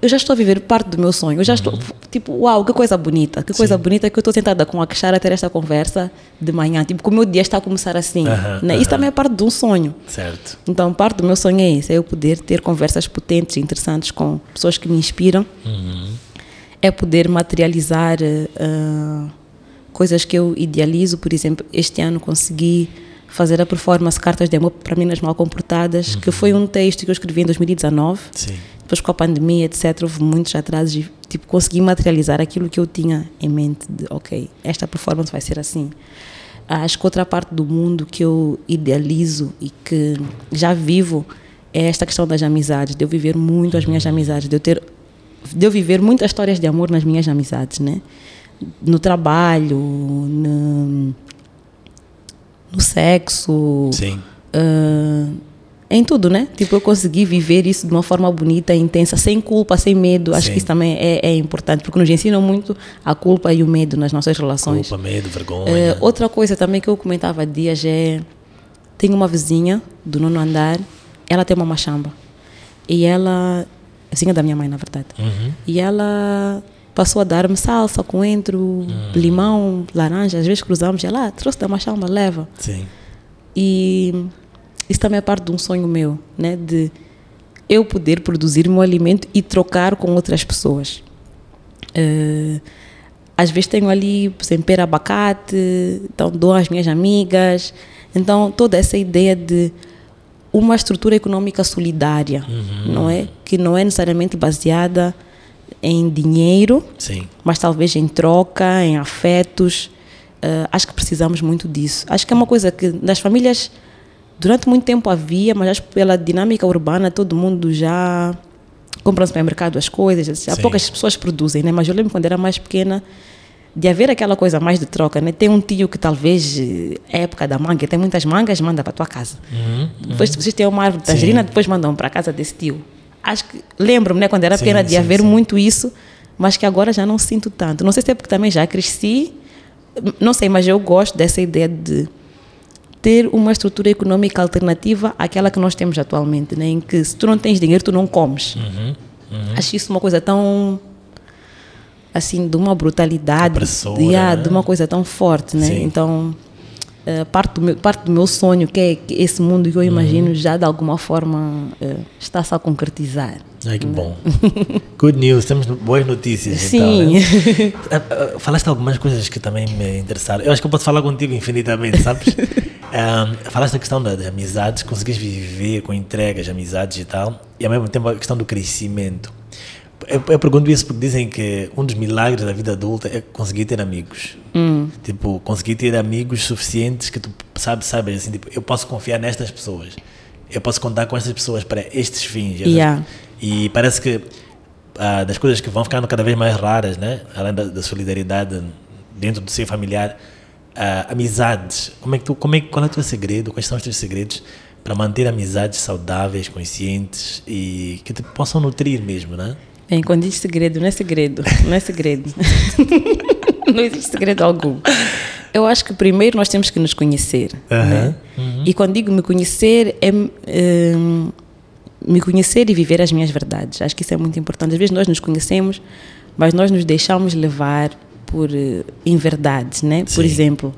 Eu 0.00 0.10
já 0.10 0.18
estou 0.18 0.34
a 0.34 0.36
viver 0.36 0.60
parte 0.60 0.90
do 0.90 0.98
meu 0.98 1.10
sonho. 1.10 1.40
Eu 1.40 1.44
já 1.44 1.54
estou, 1.54 1.72
uhum. 1.72 1.80
tipo, 2.10 2.32
uau, 2.32 2.64
que 2.64 2.72
coisa 2.72 2.98
bonita. 2.98 3.42
Que 3.42 3.54
coisa 3.54 3.76
Sim. 3.76 3.82
bonita 3.82 4.10
que 4.10 4.18
eu 4.18 4.20
estou 4.20 4.32
sentada 4.32 4.64
com 4.66 4.80
a 4.80 4.86
Kishara 4.86 5.16
a 5.16 5.20
ter 5.20 5.32
esta 5.32 5.48
conversa 5.48 6.10
de 6.38 6.52
manhã. 6.52 6.84
Tipo, 6.84 7.02
que 7.02 7.08
o 7.08 7.12
meu 7.12 7.24
dia 7.24 7.40
está 7.40 7.56
a 7.56 7.60
começar 7.62 7.96
assim. 7.96 8.24
né? 8.62 8.76
Isso 8.76 8.90
também 8.90 9.08
é 9.08 9.10
parte 9.10 9.34
de 9.34 9.42
um 9.42 9.50
sonho. 9.50 9.94
Certo. 10.06 10.58
Então, 10.68 10.92
parte 10.92 11.16
do 11.16 11.24
meu 11.24 11.34
sonho 11.34 11.60
é 11.60 11.70
isso. 11.70 11.90
É 11.90 11.94
eu 11.94 12.04
poder 12.04 12.38
ter 12.38 12.60
conversas 12.60 13.08
potentes, 13.08 13.56
interessantes 13.56 14.10
com 14.10 14.38
pessoas 14.52 14.76
que 14.76 14.86
me 14.86 14.98
inspiram. 14.98 15.46
Uhum 15.64 16.25
é 16.82 16.90
poder 16.90 17.28
materializar 17.28 18.18
uh, 18.20 19.30
coisas 19.92 20.24
que 20.24 20.36
eu 20.36 20.54
idealizo. 20.56 21.18
Por 21.18 21.32
exemplo, 21.32 21.64
este 21.72 22.00
ano 22.00 22.20
consegui 22.20 22.88
fazer 23.28 23.60
a 23.60 23.66
performance 23.66 24.18
Cartas 24.18 24.48
de 24.48 24.56
Amor 24.56 24.70
para 24.70 24.94
Meninas 24.94 25.20
Mal 25.20 25.34
Comportadas, 25.34 26.14
uhum. 26.14 26.20
que 26.20 26.30
foi 26.30 26.52
um 26.52 26.66
texto 26.66 27.04
que 27.04 27.10
eu 27.10 27.12
escrevi 27.12 27.42
em 27.42 27.46
2019. 27.46 28.20
Sim. 28.32 28.54
Depois 28.82 29.00
com 29.00 29.10
a 29.10 29.14
pandemia, 29.14 29.64
etc., 29.64 30.02
houve 30.02 30.22
muitos 30.22 30.54
atrasos 30.54 30.94
e 30.94 31.10
tipo, 31.28 31.46
consegui 31.46 31.80
materializar 31.80 32.40
aquilo 32.40 32.68
que 32.68 32.78
eu 32.78 32.86
tinha 32.86 33.28
em 33.40 33.48
mente 33.48 33.86
de, 33.90 34.06
ok, 34.10 34.48
esta 34.62 34.86
performance 34.86 35.30
vai 35.30 35.40
ser 35.40 35.58
assim. 35.58 35.90
Acho 36.68 36.98
que 36.98 37.06
outra 37.06 37.24
parte 37.24 37.54
do 37.54 37.64
mundo 37.64 38.06
que 38.06 38.24
eu 38.24 38.58
idealizo 38.68 39.52
e 39.60 39.70
que 39.84 40.16
já 40.52 40.72
vivo 40.72 41.26
é 41.72 41.86
esta 41.86 42.06
questão 42.06 42.26
das 42.26 42.42
amizades, 42.42 42.94
de 42.94 43.04
eu 43.04 43.08
viver 43.08 43.36
muito 43.36 43.76
as 43.76 43.84
minhas 43.84 44.06
amizades, 44.06 44.48
de 44.48 44.56
eu 44.56 44.60
ter 44.60 44.82
de 45.54 45.66
eu 45.66 45.70
viver 45.70 46.00
muitas 46.00 46.30
histórias 46.30 46.58
de 46.58 46.66
amor 46.66 46.90
nas 46.90 47.04
minhas 47.04 47.28
amizades, 47.28 47.78
né? 47.78 48.00
No 48.80 48.98
trabalho, 48.98 49.78
no, 49.78 51.14
no 52.72 52.80
sexo. 52.80 53.90
Sim. 53.92 54.20
Uh, 54.54 55.34
em 55.88 56.02
tudo, 56.02 56.28
né? 56.28 56.48
Tipo, 56.56 56.76
eu 56.76 56.80
consegui 56.80 57.24
viver 57.24 57.66
isso 57.66 57.86
de 57.86 57.92
uma 57.92 58.02
forma 58.02 58.30
bonita, 58.32 58.74
intensa, 58.74 59.16
sem 59.16 59.40
culpa, 59.40 59.76
sem 59.76 59.94
medo. 59.94 60.34
Acho 60.34 60.46
Sim. 60.46 60.52
que 60.52 60.58
isso 60.58 60.66
também 60.66 60.96
é, 60.98 61.20
é, 61.22 61.36
importante, 61.36 61.84
porque 61.84 61.98
nos 61.98 62.10
ensinam 62.10 62.42
muito 62.42 62.76
a 63.04 63.14
culpa 63.14 63.52
e 63.52 63.62
o 63.62 63.66
medo 63.66 63.96
nas 63.96 64.12
nossas 64.12 64.36
relações. 64.36 64.88
Culpa, 64.88 65.02
medo, 65.02 65.28
vergonha. 65.28 65.94
Uh, 65.94 65.96
outra 66.00 66.28
coisa 66.28 66.56
também 66.56 66.80
que 66.80 66.88
eu 66.88 66.96
comentava 66.96 67.42
há 67.42 67.44
dias 67.44 67.84
é... 67.84 68.20
Tenho 68.98 69.14
uma 69.14 69.28
vizinha 69.28 69.82
do 70.04 70.18
nono 70.18 70.40
andar, 70.40 70.80
ela 71.28 71.44
tem 71.44 71.54
uma 71.54 71.66
machamba. 71.66 72.10
E 72.88 73.04
ela 73.04 73.66
vizinha 74.16 74.32
da 74.32 74.42
minha 74.42 74.56
mãe, 74.56 74.66
na 74.66 74.78
verdade. 74.78 75.08
Uhum. 75.18 75.52
E 75.66 75.78
ela 75.78 76.62
passou 76.94 77.20
a 77.20 77.24
dar-me 77.24 77.56
salsa, 77.56 78.02
coentro, 78.02 78.58
uhum. 78.58 79.12
limão, 79.14 79.86
laranja. 79.94 80.38
Às 80.38 80.46
vezes 80.46 80.62
cruzamos 80.62 81.02
e 81.04 81.06
ela 81.06 81.26
ah, 81.26 81.30
trouxe 81.30 81.58
da 81.58 81.68
machamba, 81.68 82.08
leva. 82.08 82.48
Sim. 82.58 82.86
E 83.54 84.26
isso 84.88 84.98
também 84.98 85.18
é 85.18 85.20
parte 85.20 85.44
de 85.44 85.52
um 85.52 85.58
sonho 85.58 85.86
meu, 85.86 86.18
né? 86.38 86.56
De 86.56 86.90
eu 87.68 87.84
poder 87.84 88.20
produzir 88.20 88.68
meu 88.68 88.80
alimento 88.80 89.28
e 89.34 89.42
trocar 89.42 89.96
com 89.96 90.12
outras 90.14 90.42
pessoas. 90.42 91.02
Uh, 91.90 92.60
às 93.36 93.50
vezes 93.50 93.66
tenho 93.66 93.88
ali, 93.90 94.30
por 94.30 94.44
exemplo, 94.44 94.64
pera 94.64 94.84
abacate, 94.84 95.56
então 96.04 96.30
dou 96.30 96.54
às 96.54 96.70
minhas 96.70 96.88
amigas. 96.88 97.74
Então, 98.14 98.50
toda 98.50 98.78
essa 98.78 98.96
ideia 98.96 99.36
de 99.36 99.70
uma 100.58 100.74
estrutura 100.74 101.16
econômica 101.16 101.62
solidária, 101.62 102.44
uhum. 102.48 102.92
não 102.92 103.10
é? 103.10 103.28
Que 103.44 103.58
não 103.58 103.76
é 103.76 103.84
necessariamente 103.84 104.36
baseada 104.36 105.14
em 105.82 106.08
dinheiro, 106.08 106.82
Sim. 106.98 107.28
mas 107.44 107.58
talvez 107.58 107.94
em 107.94 108.08
troca, 108.08 108.82
em 108.82 108.96
afetos. 108.96 109.90
Uh, 110.36 110.68
acho 110.72 110.86
que 110.86 110.94
precisamos 110.94 111.40
muito 111.40 111.68
disso. 111.68 112.06
Acho 112.08 112.26
que 112.26 112.32
é 112.32 112.36
uma 112.36 112.46
coisa 112.46 112.70
que 112.70 112.88
nas 113.02 113.18
famílias 113.18 113.70
durante 114.38 114.68
muito 114.68 114.84
tempo 114.84 115.10
havia, 115.10 115.54
mas 115.54 115.68
acho 115.68 115.82
que 115.82 115.94
pela 115.94 116.16
dinâmica 116.16 116.66
urbana 116.66 117.10
todo 117.10 117.34
mundo 117.34 117.72
já 117.72 118.36
compra 119.02 119.22
no 119.22 119.26
supermercado 119.26 119.78
as 119.78 119.88
coisas. 119.88 120.48
Há 120.48 120.56
poucas 120.56 120.88
pessoas 120.88 121.16
produzem, 121.16 121.62
né? 121.62 121.72
Mas 121.72 121.88
eu 121.88 121.94
lembro 121.94 122.10
quando 122.10 122.24
era 122.24 122.36
mais 122.36 122.58
pequena 122.58 123.02
de 123.76 123.88
haver 123.88 124.10
aquela 124.10 124.34
coisa 124.34 124.58
mais 124.58 124.80
de 124.80 124.86
troca, 124.86 125.20
né? 125.20 125.32
Tem 125.32 125.50
um 125.50 125.60
tio 125.60 125.86
que 125.86 125.98
talvez, 125.98 126.58
é 127.12 127.20
época 127.22 127.46
da 127.46 127.58
manga, 127.58 127.86
tem 127.86 127.98
muitas 127.98 128.24
mangas, 128.24 128.58
manda 128.58 128.82
para 128.82 128.90
tua 128.90 129.06
casa. 129.06 129.36
Uhum, 129.52 129.88
depois 130.08 130.30
uhum. 130.30 130.40
vocês 130.40 130.54
têm 130.54 130.66
uma 130.66 130.82
árvore 130.82 131.02
de 131.02 131.12
tangerina, 131.12 131.42
sim. 131.42 131.46
depois 131.48 131.66
mandam 131.66 131.94
para 131.94 132.08
casa 132.08 132.32
desse 132.32 132.54
tio. 132.54 132.82
Acho 133.22 133.44
que, 133.44 133.62
lembro-me, 133.78 134.20
né, 134.20 134.28
quando 134.28 134.44
era 134.44 134.56
pequena, 134.56 134.82
de 134.82 134.90
sim, 134.90 134.96
haver 134.96 135.20
sim. 135.20 135.26
muito 135.26 135.58
isso, 135.58 135.92
mas 136.38 136.56
que 136.56 136.64
agora 136.64 136.90
já 136.90 137.04
não 137.04 137.18
sinto 137.18 137.50
tanto. 137.50 137.84
Não 137.84 137.92
sei 137.92 138.02
se 138.02 138.10
é 138.10 138.14
porque 138.14 138.30
também 138.30 138.50
já 138.50 138.66
cresci, 138.66 139.34
não 140.18 140.32
sei, 140.32 140.48
mas 140.48 140.66
eu 140.66 140.78
gosto 140.78 141.18
dessa 141.18 141.42
ideia 141.42 141.68
de 141.68 142.08
ter 143.02 143.28
uma 143.30 143.52
estrutura 143.52 143.90
econômica 143.90 144.40
alternativa 144.40 145.14
àquela 145.18 145.50
que 145.50 145.58
nós 145.58 145.74
temos 145.74 145.98
atualmente, 145.98 146.56
né? 146.56 146.66
em 146.66 146.80
que 146.80 147.04
se 147.04 147.14
tu 147.14 147.26
não 147.26 147.36
tens 147.36 147.60
dinheiro, 147.60 147.84
tu 147.84 147.92
não 147.92 148.06
comes. 148.06 148.56
Uhum. 148.56 148.94
Acho 149.54 149.76
isso 149.76 149.92
uma 149.92 150.00
coisa 150.00 150.18
tão 150.18 150.80
assim 152.16 152.48
de 152.48 152.56
uma 152.56 152.74
brutalidade 152.74 153.54
Opressora, 153.54 154.02
de, 154.02 154.14
ah, 154.16 154.34
né? 154.36 154.42
de 154.42 154.48
uma 154.48 154.62
coisa 154.62 154.86
tão 154.86 155.04
forte 155.04 155.56
né 155.56 155.66
Sim. 155.66 155.82
então 155.84 156.34
eh, 157.06 157.24
parte 157.24 157.54
do 157.54 157.60
meu 157.60 157.76
parte 157.76 158.04
do 158.04 158.12
meu 158.12 158.26
sonho 158.26 158.66
que 158.66 158.80
é 158.80 158.94
que 158.96 159.14
esse 159.14 159.40
mundo 159.42 159.66
Uhum. 159.66 159.72
que 159.72 159.78
eu 159.78 159.82
imagino 159.82 160.34
já 160.34 160.56
de 160.56 160.64
alguma 160.64 160.98
forma 160.98 161.68
eh, 161.80 161.96
está-se 162.18 162.54
a 162.54 162.58
concretizar 162.58 163.38
Ai, 163.68 163.80
que 163.80 163.86
bom. 163.86 164.14
Good 164.96 165.18
news, 165.18 165.44
temos 165.44 165.66
boas 165.66 166.06
notícias. 166.06 166.60
Sim. 166.60 167.16
Então, 167.16 167.58
né? 167.66 167.72
Ah, 167.90 168.34
Falaste 168.38 168.68
algumas 168.68 168.96
coisas 168.96 169.28
que 169.28 169.40
também 169.40 169.66
me 169.66 169.98
interessaram. 169.98 170.44
Eu 170.44 170.52
acho 170.52 170.62
que 170.62 170.66
eu 170.66 170.70
posso 170.70 170.84
falar 170.84 171.02
contigo 171.02 171.34
infinitamente, 171.34 172.00
sabes? 172.00 172.36
Ah, 172.92 173.32
falaste 173.50 173.72
da 173.72 173.78
questão 173.80 174.00
da- 174.00 174.14
das 174.14 174.26
amizades, 174.26 174.84
conseguiste 174.84 175.20
viver 175.20 175.80
com 175.80 175.92
entregas, 175.92 176.48
amizades 176.48 176.98
e 176.98 177.04
tal, 177.04 177.40
e 177.58 177.64
ao 177.64 177.72
mesmo 177.72 177.88
tempo 177.88 178.08
a 178.08 178.14
questão 178.14 178.36
do 178.36 178.44
crescimento. 178.44 179.32
Eu, 180.06 180.22
eu 180.28 180.38
pergunto 180.38 180.70
isso 180.70 180.86
porque 180.86 181.00
dizem 181.00 181.28
que 181.28 181.70
um 181.76 181.84
dos 181.84 181.94
milagres 181.94 182.44
da 182.44 182.52
vida 182.52 182.72
adulta 182.72 183.08
é 183.08 183.20
conseguir 183.20 183.64
ter 183.64 183.80
amigos. 183.80 184.36
Tipo, 185.02 185.40
conseguir 185.40 185.74
ter 185.74 185.96
amigos 185.96 186.44
suficientes 186.44 187.08
que 187.08 187.18
tu 187.18 187.30
sabes, 187.54 187.86
sabes 187.86 188.22
assim, 188.22 188.32
tipo, 188.32 188.48
eu 188.52 188.60
posso 188.60 188.86
confiar 188.86 189.18
nestas 189.18 189.50
pessoas. 189.50 189.96
Eu 190.50 190.60
posso 190.60 190.80
contar 190.80 191.06
com 191.06 191.16
estas 191.16 191.32
pessoas 191.32 191.64
para 191.64 191.84
estes 191.92 192.24
fins. 192.24 192.60
Yeah. 192.60 193.04
E 193.40 193.68
parece 193.70 194.00
que 194.00 194.20
ah, 194.98 195.24
das 195.24 195.38
coisas 195.38 195.60
que 195.60 195.68
vão 195.70 195.84
ficando 195.84 196.06
cada 196.06 196.22
vez 196.22 196.36
mais 196.36 196.54
raras, 196.56 196.96
né? 196.96 197.22
Além 197.34 197.54
da, 197.54 197.64
da 197.64 197.82
solidariedade 197.82 198.62
dentro 199.16 199.40
do 199.40 199.50
seio 199.50 199.66
familiar, 199.66 200.16
ah, 200.74 201.06
amizades. 201.10 201.92
Como 202.00 202.14
é 202.14 202.18
que 202.18 202.24
tu, 202.24 202.34
como 202.34 202.54
é, 202.54 202.60
qual 202.60 202.84
é 202.84 202.86
o 202.86 202.90
teu 202.90 203.02
segredo? 203.02 203.52
Quais 203.52 203.66
são 203.66 203.76
os 203.76 203.82
teus 203.82 203.96
segredos 203.96 204.42
para 204.84 204.94
manter 204.94 205.26
amizades 205.26 205.80
saudáveis, 205.80 206.48
conscientes 206.48 207.42
e 207.46 208.00
que 208.04 208.12
te 208.12 208.22
possam 208.22 208.60
nutrir 208.60 209.02
mesmo, 209.02 209.36
né? 209.36 209.56
Bem, 209.88 210.02
quando 210.02 210.22
diz 210.22 210.34
segredo, 210.34 210.80
não 210.80 210.86
é 210.86 210.90
segredo, 210.90 211.42
não 211.64 211.74
é 211.74 211.80
segredo. 211.80 212.34
não 213.72 213.84
existe 213.84 214.10
segredo 214.10 214.42
algum. 214.42 214.78
Eu 215.54 215.64
acho 215.64 215.84
que 215.84 215.94
primeiro 215.94 216.36
nós 216.36 216.48
temos 216.48 216.70
que 216.70 216.78
nos 216.78 216.92
conhecer. 216.92 217.50
né? 217.70 218.14
E 218.64 218.74
quando 218.74 218.92
digo 218.92 219.12
me 219.12 219.22
conhecer, 219.22 219.96
é 220.00 220.12
hum, 220.12 221.30
me 222.06 222.20
conhecer 222.20 222.68
e 222.68 222.74
viver 222.74 223.00
as 223.00 223.10
minhas 223.10 223.30
verdades. 223.30 223.80
Acho 223.80 223.94
que 223.96 224.02
isso 224.02 224.12
é 224.12 224.16
muito 224.16 224.38
importante. 224.38 224.72
Às 224.72 224.78
vezes 224.78 224.90
nós 224.90 225.08
nos 225.08 225.20
conhecemos, 225.20 225.80
mas 226.36 226.52
nós 226.52 226.70
nos 226.70 226.84
deixamos 226.84 227.34
levar 227.34 227.90
por 228.26 228.50
eh, 228.52 228.84
inverdades, 229.04 229.82
né? 229.82 230.04
Por 230.04 230.10
Sim. 230.10 230.24
exemplo, 230.24 230.74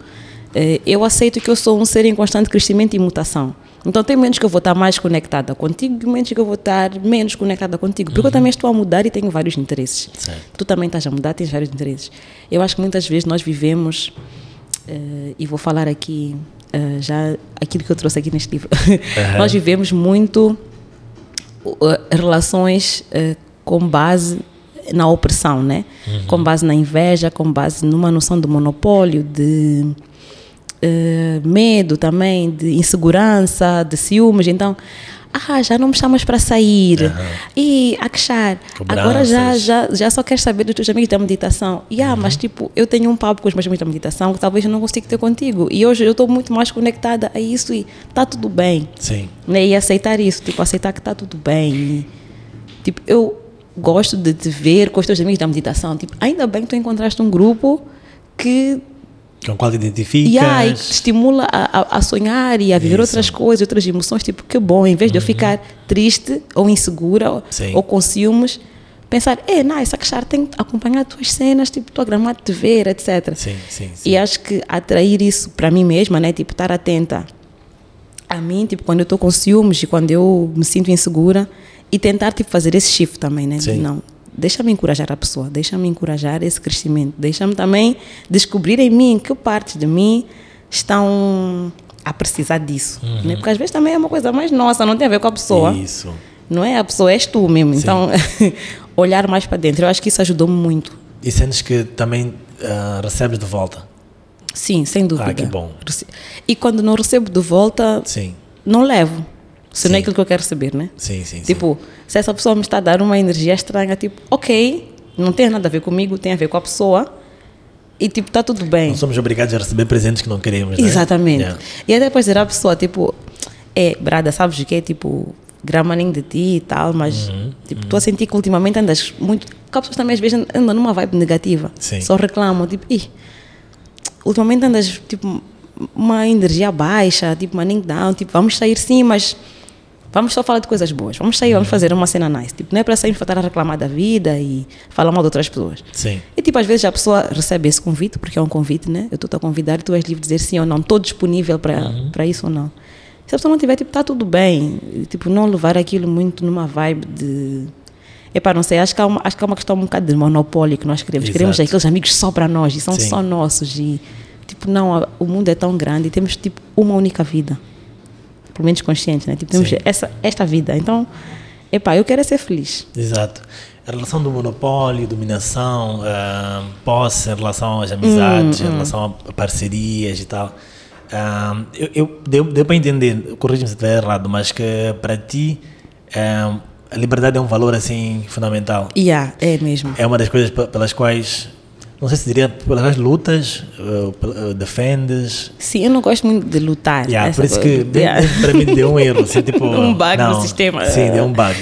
eh, 0.55 0.81
eu 0.87 1.03
aceito 1.03 1.41
que 1.41 1.51
eu 1.51 1.57
sou 1.57 1.81
um 1.81 1.85
ser 1.85 2.05
em 2.05 2.15
constante 2.15 2.49
crescimento 2.49 2.95
e 2.95 2.99
mutação. 2.99 3.55
Então 3.87 4.03
tem 4.03 4.17
momentos 4.17 4.39
que 4.39 4.45
eu 4.45 4.49
vou 4.49 4.59
estar 4.59 4.75
mais 4.75 4.99
conectada 4.99 5.55
contigo 5.55 5.99
e 6.03 6.07
momentos 6.07 6.33
que 6.33 6.41
eu 6.41 6.45
vou 6.45 6.55
estar 6.55 6.99
menos 7.01 7.35
conectada 7.35 7.79
contigo. 7.79 8.13
Porque 8.13 8.27
eu 8.27 8.31
também 8.31 8.51
estou 8.51 8.69
a 8.69 8.73
mudar 8.73 9.07
e 9.07 9.11
tenho 9.11 9.31
vários 9.31 9.57
interesses. 9.57 10.11
Certo. 10.13 10.41
Tu 10.57 10.65
também 10.65 10.87
estás 10.87 11.07
a 11.07 11.11
mudar, 11.11 11.35
tens 11.35 11.51
vários 11.51 11.71
interesses. 11.71 12.11
Eu 12.51 12.61
acho 12.61 12.75
que 12.75 12.81
muitas 12.81 13.09
vezes 13.09 13.25
nós 13.25 13.41
vivemos, 13.41 14.13
eh, 14.87 15.35
e 15.39 15.47
vou 15.47 15.59
falar 15.59 15.87
aqui 15.87 16.37
eh, 16.73 16.99
já 17.01 17.37
aquilo 17.61 17.85
que 17.85 17.91
eu 17.91 17.97
trouxe 17.97 18.19
aqui 18.19 18.31
neste 18.31 18.51
livro, 18.51 18.69
nós 19.39 19.53
vivemos 19.53 19.91
muito 19.91 20.57
uh, 21.65 21.77
relações 22.11 23.05
uh, 23.13 23.37
com 23.65 23.79
base 23.79 24.41
na 24.93 25.07
opressão, 25.07 25.63
né? 25.63 25.85
Com 26.27 26.43
base 26.43 26.65
na 26.65 26.73
inveja, 26.73 27.31
com 27.31 27.53
base 27.53 27.85
numa 27.85 28.11
noção 28.11 28.41
de 28.41 28.49
monopólio, 28.49 29.23
de 29.23 29.95
uh, 30.83 31.49
medo 31.49 31.97
também, 31.97 32.51
de 32.51 32.75
insegurança, 32.75 33.85
de 33.89 33.97
ciúmes. 33.97 34.47
Então, 34.47 34.77
ah, 35.33 35.63
já 35.63 35.79
não 35.79 35.89
me 35.89 35.97
chamas 35.97 36.25
para 36.25 36.39
sair. 36.39 37.13
E 37.57 37.97
Akshar, 38.01 38.59
agora 38.89 39.25
já, 39.25 39.57
já, 39.57 39.89
já 39.93 40.11
só 40.11 40.23
queres 40.23 40.43
saber 40.43 40.65
dos 40.65 40.75
teus 40.75 40.89
amigos 40.89 41.09
da 41.09 41.19
meditação. 41.19 41.83
E 41.91 42.01
ah, 42.01 42.17
mas 42.17 42.37
tipo, 42.37 42.71
eu 42.75 42.87
tenho 42.87 43.11
um 43.11 43.17
papo 43.17 43.43
com 43.43 43.49
os 43.49 43.55
meus 43.55 43.67
amigos 43.67 43.81
da 43.81 43.87
meditação 43.87 44.33
que 44.33 44.41
talvez 44.41 44.65
eu 44.65 44.71
não 44.71 44.81
consiga 44.81 45.07
ter 45.07 45.19
contigo. 45.19 45.69
E 45.71 45.85
hoje 45.85 46.05
eu 46.05 46.13
estou 46.13 46.27
muito 46.27 46.53
mais 46.53 46.71
conectada 46.71 47.31
a 47.35 47.41
isso 47.41 47.75
e 47.75 47.87
está 48.09 48.25
tudo 48.25 48.49
bem 48.49 48.89
Sim. 48.99 49.29
né? 49.47 49.67
E 49.67 49.77
aceitar 49.77 50.19
isso, 50.19 50.43
tipo, 50.43 50.61
aceitar 50.63 50.93
que 50.93 51.01
está 51.01 51.15
tudo 51.15 51.37
bem. 51.37 51.75
E, 51.75 52.07
tipo, 52.83 53.03
eu 53.07 53.39
gosto 53.77 54.17
de 54.17 54.33
te 54.33 54.49
ver 54.49 54.91
com 54.91 54.99
os 54.99 55.07
teus 55.07 55.21
amigos 55.21 55.39
da 55.39 55.47
meditação. 55.47 55.97
Tipo, 55.97 56.15
ainda 56.21 56.47
bem 56.47 56.63
que 56.63 56.69
tu 56.69 56.77
encontraste 56.77 57.21
um 57.23 57.31
grupo 57.31 57.83
que, 58.37 58.81
Com 59.47 59.57
qual 59.57 59.71
te 59.71 59.77
identificas. 59.77 60.33
yeah, 60.33 60.67
e 60.67 60.73
que 60.75 60.79
te 60.81 60.91
estimula 60.93 61.47
a, 61.51 61.97
a, 61.97 62.03
sonhar 62.03 62.61
e 62.61 62.73
a 62.73 62.79
viver 62.79 62.95
Isso. 63.01 63.03
outras 63.13 63.31
coisas, 63.31 63.61
outras 63.63 63.87
emoções. 63.87 64.23
Tipo, 64.23 64.43
que 64.45 64.59
bom, 64.59 64.87
em 64.87 64.97
vez 64.97 65.11
de 65.13 65.19
eu 65.19 65.23
ficar 65.23 65.61
triste 65.87 66.43
ou 66.55 66.69
insegura 66.69 67.31
ou- 67.31 67.43
Sim. 67.51 67.73
ou 67.75 67.83
com 67.83 68.01
ciúmes, 68.01 68.61
pensar, 69.09 69.39
é, 69.47 69.63
não, 69.63 69.79
essa 69.79 69.97
cachar 69.97 70.25
tem 70.25 70.45
que 70.47 70.61
acompanhar 70.61 71.01
as 71.03 71.07
tuas 71.15 71.33
cenas, 71.33 71.71
tipo, 71.71 71.89
estou 71.91 72.03
a 72.03 72.05
gramar 72.05 72.37
de 72.45 72.53
ver, 72.53 72.87
etc. 72.89 73.35
Sim, 73.37 73.57
sim, 73.71 73.91
sim. 73.95 74.11
E 74.11 74.17
acho 74.17 74.41
que 74.41 74.61
atrair 74.69 75.23
isso 75.23 75.51
para 75.51 75.71
mim 75.71 75.85
mesma, 75.85 76.19
né? 76.21 76.33
Tipo, 76.33 76.53
estar 76.53 76.71
atenta 76.73 77.25
a 78.29 78.41
mim, 78.41 78.67
tipo, 78.67 78.83
quando 78.85 78.99
eu 79.01 79.05
estou 79.05 79.17
com 79.17 79.31
ciúmes 79.31 79.83
e 79.83 79.87
quando 79.87 80.11
eu 80.11 80.53
me 80.55 80.65
sinto 80.65 80.91
insegura 80.91 81.49
e 81.91 81.99
tentar, 81.99 82.33
tipo, 82.33 82.51
fazer 82.51 82.75
esse 82.75 82.91
shift 82.91 83.19
também, 83.19 83.47
né? 83.47 83.59
Sim. 83.61 83.79
Não, 83.79 84.03
deixa-me 84.39 84.71
encorajar 84.73 85.11
a 85.11 85.17
pessoa, 85.17 85.51
deixa-me 85.51 85.89
encorajar 85.89 86.43
esse 86.43 86.61
crescimento, 86.61 87.15
deixa-me 87.19 87.55
também 87.55 87.97
descobrir 88.31 88.79
em 88.79 88.89
mim 88.89 89.21
que 89.23 89.35
partes 89.35 89.77
de 89.77 89.87
mim 89.87 90.25
estão 90.71 91.73
a 92.05 92.13
precisar 92.13 92.59
disso, 92.59 93.01
né? 93.25 93.35
Porque 93.35 93.51
às 93.51 93.59
vezes 93.59 93.73
também 93.73 93.95
é 93.95 93.99
uma 93.99 94.09
coisa 94.09 94.33
mais 94.33 94.51
nossa, 94.51 94.87
não 94.87 94.97
tem 94.97 95.07
a 95.07 95.11
ver 95.11 95.19
com 95.19 95.27
a 95.27 95.33
pessoa. 95.33 95.73
Isso. 95.73 96.15
Não 96.49 96.65
é 96.65 96.79
a 96.79 96.85
pessoa, 96.85 97.13
és 97.13 97.27
tu 97.27 97.47
mesmo. 97.49 97.75
Então, 97.75 98.09
olhar 98.97 99.29
mais 99.29 99.45
para 99.45 99.59
dentro, 99.59 99.85
eu 99.85 99.89
acho 99.89 100.01
que 100.01 100.09
isso 100.09 100.23
ajudou-me 100.23 100.55
muito. 100.55 100.97
E 101.23 101.31
sentes 101.31 101.61
que 101.61 101.85
também 101.85 102.33
ah, 102.63 103.01
recebes 103.03 103.39
de 103.39 103.45
volta. 103.45 103.87
Sim, 104.55 104.85
sem 104.85 105.07
dúvida. 105.07 105.31
Ah, 105.31 105.35
que 105.35 105.45
bom. 105.45 105.73
E 106.47 106.57
quando 106.57 106.83
não 106.83 106.95
recebo 106.95 107.31
de 107.31 107.41
volta, 107.41 108.03
Sim, 108.05 108.35
não 108.65 108.83
levo. 108.83 109.25
Se 109.79 109.87
não 109.87 109.93
Sim. 109.93 109.97
é 109.97 109.99
aquilo 110.01 110.15
que 110.15 110.21
eu 110.21 110.27
quero 110.27 110.43
receber, 110.43 110.75
né? 110.75 110.91
sim, 110.97 111.25
sim. 111.25 111.39
sim. 111.39 111.43
Tipo, 111.43 111.79
se 112.09 112.19
essa 112.19 112.35
pessoa 112.35 112.53
me 112.57 112.63
está 112.63 112.79
a 112.79 112.81
dar 112.81 113.01
uma 113.01 113.17
energia 113.17 113.55
estranha, 113.55 113.95
tipo, 113.95 114.21
ok, 114.29 114.93
não 115.17 115.33
tem 115.33 115.49
nada 115.49 115.69
a 115.69 115.71
ver 115.71 115.81
comigo, 115.81 116.19
tem 116.19 116.33
a 116.33 116.37
ver 116.37 116.49
com 116.49 116.57
a 116.57 116.61
pessoa. 116.61 117.15
E 118.01 118.09
tipo, 118.09 118.27
está 118.29 118.43
tudo 118.43 118.65
bem. 118.65 118.89
Não 118.91 118.97
somos 118.97 119.17
obrigados 119.17 119.55
a 119.55 119.59
receber 119.59 119.85
presentes 119.85 120.21
que 120.21 120.29
não 120.29 120.41
queremos, 120.41 120.77
né? 120.77 120.85
Exatamente. 120.85 121.43
Yeah. 121.43 121.61
E 121.87 121.95
até 121.95 122.07
depois 122.07 122.25
dizer 122.25 122.39
à 122.39 122.45
pessoa, 122.45 122.75
tipo, 122.75 123.15
é, 123.75 123.97
brada, 124.01 124.33
sabes 124.33 124.59
o 124.59 124.65
que 124.65 124.75
é? 124.75 124.81
Tipo, 124.81 125.33
gramanem 125.63 126.11
de 126.11 126.23
ti 126.23 126.57
e 126.57 126.61
tal, 126.61 126.93
mas 126.93 127.29
Uhum, 127.29 127.53
tipo, 127.69 127.83
estou 127.83 127.99
a 127.99 128.01
sentir 128.01 128.27
que 128.27 128.35
ultimamente 128.35 128.81
andas 128.81 129.15
muito. 129.21 129.47
Porque 129.47 129.79
as 129.79 129.83
pessoas 129.83 129.97
também 129.97 130.15
às 130.15 130.21
vezes 130.21 130.45
andam 130.53 130.75
numa 130.75 130.93
vibe 130.93 131.17
negativa. 131.17 131.71
Sim. 131.79 132.01
Só 132.01 132.17
reclamam, 132.17 132.67
tipo, 132.67 132.85
ih, 132.91 133.09
ultimamente 134.25 134.65
andas, 134.65 135.01
tipo, 135.07 135.41
uma 135.95 136.27
energia 136.27 136.73
baixa, 136.73 137.37
tipo, 137.37 137.55
uma 137.57 137.65
nem 137.65 137.81
down, 137.81 138.15
tipo, 138.15 138.33
vamos 138.33 138.57
sair 138.57 138.77
sim, 138.77 139.05
mas 139.05 139.37
vamos 140.13 140.33
só 140.33 140.43
falar 140.43 140.59
de 140.61 140.69
coisas 140.69 140.91
boas. 140.93 141.17
Vamos 141.19 141.37
sair, 141.39 141.51
Uhum. 141.51 141.57
vamos 141.59 141.69
fazer 141.69 141.93
uma 141.93 142.07
cena 142.07 142.29
nice. 142.29 142.55
Tipo, 142.55 142.75
não 142.75 142.81
é 142.81 142.85
para 142.85 142.97
sair 142.97 143.13
para 143.15 143.25
estar 143.25 143.39
a 143.39 143.41
reclamar 143.41 143.77
da 143.79 143.87
vida 143.89 144.39
e 144.39 144.67
falar 144.91 145.11
mal 145.13 145.23
de 145.23 145.27
outras 145.27 145.49
pessoas. 145.49 145.83
Sim. 145.93 146.21
E 146.37 146.43
tipo, 146.43 146.59
às 146.59 146.67
vezes 146.67 146.85
a 146.85 146.93
pessoa 146.93 147.29
recebe 147.33 147.69
esse 147.69 147.81
convite, 147.81 148.19
porque 148.19 148.39
é 148.39 148.43
um 148.43 148.49
convite, 148.49 148.91
né? 148.91 149.09
Eu 149.11 149.17
estou 149.17 149.29
a 149.37 149.41
convidar 149.41 149.79
e 149.81 149.83
tu 149.83 149.95
és 149.95 150.05
livre 150.05 150.21
de 150.21 150.29
dizer 150.29 150.39
sim 150.39 150.59
ou 150.59 150.67
não, 150.67 150.77
estou 150.79 150.99
disponível 150.99 151.59
para 151.59 151.91
para 152.13 152.27
isso 152.27 152.47
ou 152.47 152.53
não. 152.53 152.71
Se 153.27 153.35
a 153.35 153.39
pessoa 153.39 153.51
não 153.53 153.59
tiver, 153.59 153.77
tipo, 153.77 153.91
está 153.91 154.03
tudo 154.03 154.25
bem. 154.25 154.81
E, 154.93 155.05
Tipo, 155.07 155.29
não 155.29 155.45
levar 155.47 155.77
aquilo 155.77 156.09
muito 156.09 156.45
numa 156.45 156.67
vibe 156.67 157.07
de. 157.07 157.67
Epá, 158.35 158.55
não 158.55 158.63
sei, 158.63 158.79
acho 158.79 158.95
que, 158.95 159.01
há 159.01 159.07
uma, 159.07 159.21
acho 159.25 159.37
que 159.37 159.45
há 159.45 159.47
uma 159.47 159.55
questão 159.57 159.77
um 159.77 159.81
bocado 159.81 160.07
de 160.07 160.15
monopólio 160.15 160.79
que 160.79 160.87
nós 160.87 161.03
queremos. 161.03 161.25
Exato. 161.29 161.33
Queremos 161.39 161.61
aqueles 161.61 161.85
amigos 161.87 162.15
só 162.15 162.31
para 162.31 162.47
nós 162.49 162.75
e 162.75 162.81
são 162.81 162.95
Sim. 162.95 163.09
só 163.09 163.23
nossos. 163.23 163.79
E, 163.79 164.01
tipo, 164.47 164.71
não, 164.71 165.07
o 165.19 165.25
mundo 165.27 165.49
é 165.51 165.55
tão 165.55 165.77
grande 165.77 166.09
e 166.09 166.11
temos, 166.11 166.37
tipo, 166.37 166.61
uma 166.77 166.95
única 166.95 167.23
vida. 167.25 167.59
Pelo 168.59 168.67
menos 168.67 168.83
consciente, 168.83 169.27
né? 169.31 169.37
Tipo, 169.37 169.53
temos 169.53 169.69
Sim. 169.69 169.77
essa, 169.85 170.11
esta 170.23 170.45
vida. 170.45 170.77
Então, 170.77 171.07
epá, 171.71 171.97
eu 171.97 172.05
quero 172.05 172.21
é 172.21 172.25
ser 172.25 172.39
feliz. 172.39 172.87
Exato. 172.97 173.41
A 173.87 173.93
relação 173.93 174.21
do 174.21 174.31
monopólio, 174.31 175.07
dominação, 175.07 176.01
ah, 176.05 176.65
posse 176.85 177.31
em 177.31 177.35
relação 177.37 177.81
às 177.81 177.93
amizades, 177.93 178.61
Hum, 178.61 178.67
em 178.67 178.71
relação 178.73 179.17
a 179.29 179.33
parcerias 179.33 180.19
e 180.21 180.25
tal. 180.25 180.55
Ah, 181.13 181.63
eu, 181.75 181.89
eu 181.95 182.21
deu, 182.29 182.45
deu 182.45 182.65
para 182.65 182.75
entender, 182.77 183.37
corrija-me 183.39 183.69
se 183.69 183.75
estiver 183.75 184.03
errado, 184.03 184.29
mas 184.29 184.51
que 184.53 184.63
para 185.01 185.17
ti 185.17 185.59
ah, 186.15 186.59
a 186.91 186.97
liberdade 186.97 187.39
é 187.39 187.41
um 187.41 187.47
valor 187.47 187.75
assim 187.75 188.25
fundamental. 188.29 188.89
E 188.97 189.13
há, 189.13 189.33
é 189.41 189.57
mesmo. 189.59 189.95
É 189.97 190.05
uma 190.07 190.19
das 190.19 190.29
coisas 190.29 190.51
pe- 190.51 190.67
pelas 190.67 190.93
quais, 190.93 191.49
não 192.01 192.09
sei 192.09 192.17
se 192.17 192.27
diria, 192.27 192.49
pelas 192.49 192.97
lutas, 192.97 193.65
ah, 193.81 194.55
defendes. 194.55 195.51
Sim, 195.59 195.85
eu 195.85 195.91
não 195.91 196.01
gosto 196.01 196.27
muito 196.27 196.47
de 196.47 196.61
lutar. 196.61 197.09
Yeah, 197.09 197.35
por 197.35 197.45
isso 197.45 197.61
coisa. 197.61 197.85
que 197.85 197.99
Yeah. 197.99 198.27
para 198.41 198.55
mim 198.55 198.65
deu 198.67 198.93
um 198.93 199.01
erro. 199.01 199.23
Assim, 199.23 199.43
tipo, 199.43 199.65
Um 199.65 199.95
bug 199.95 200.17
no 200.17 200.31
não, 200.31 200.41
sistema. 200.41 200.87
Sim, 200.87 201.11
deu 201.11 201.25
um 201.25 201.33
bug. 201.33 201.57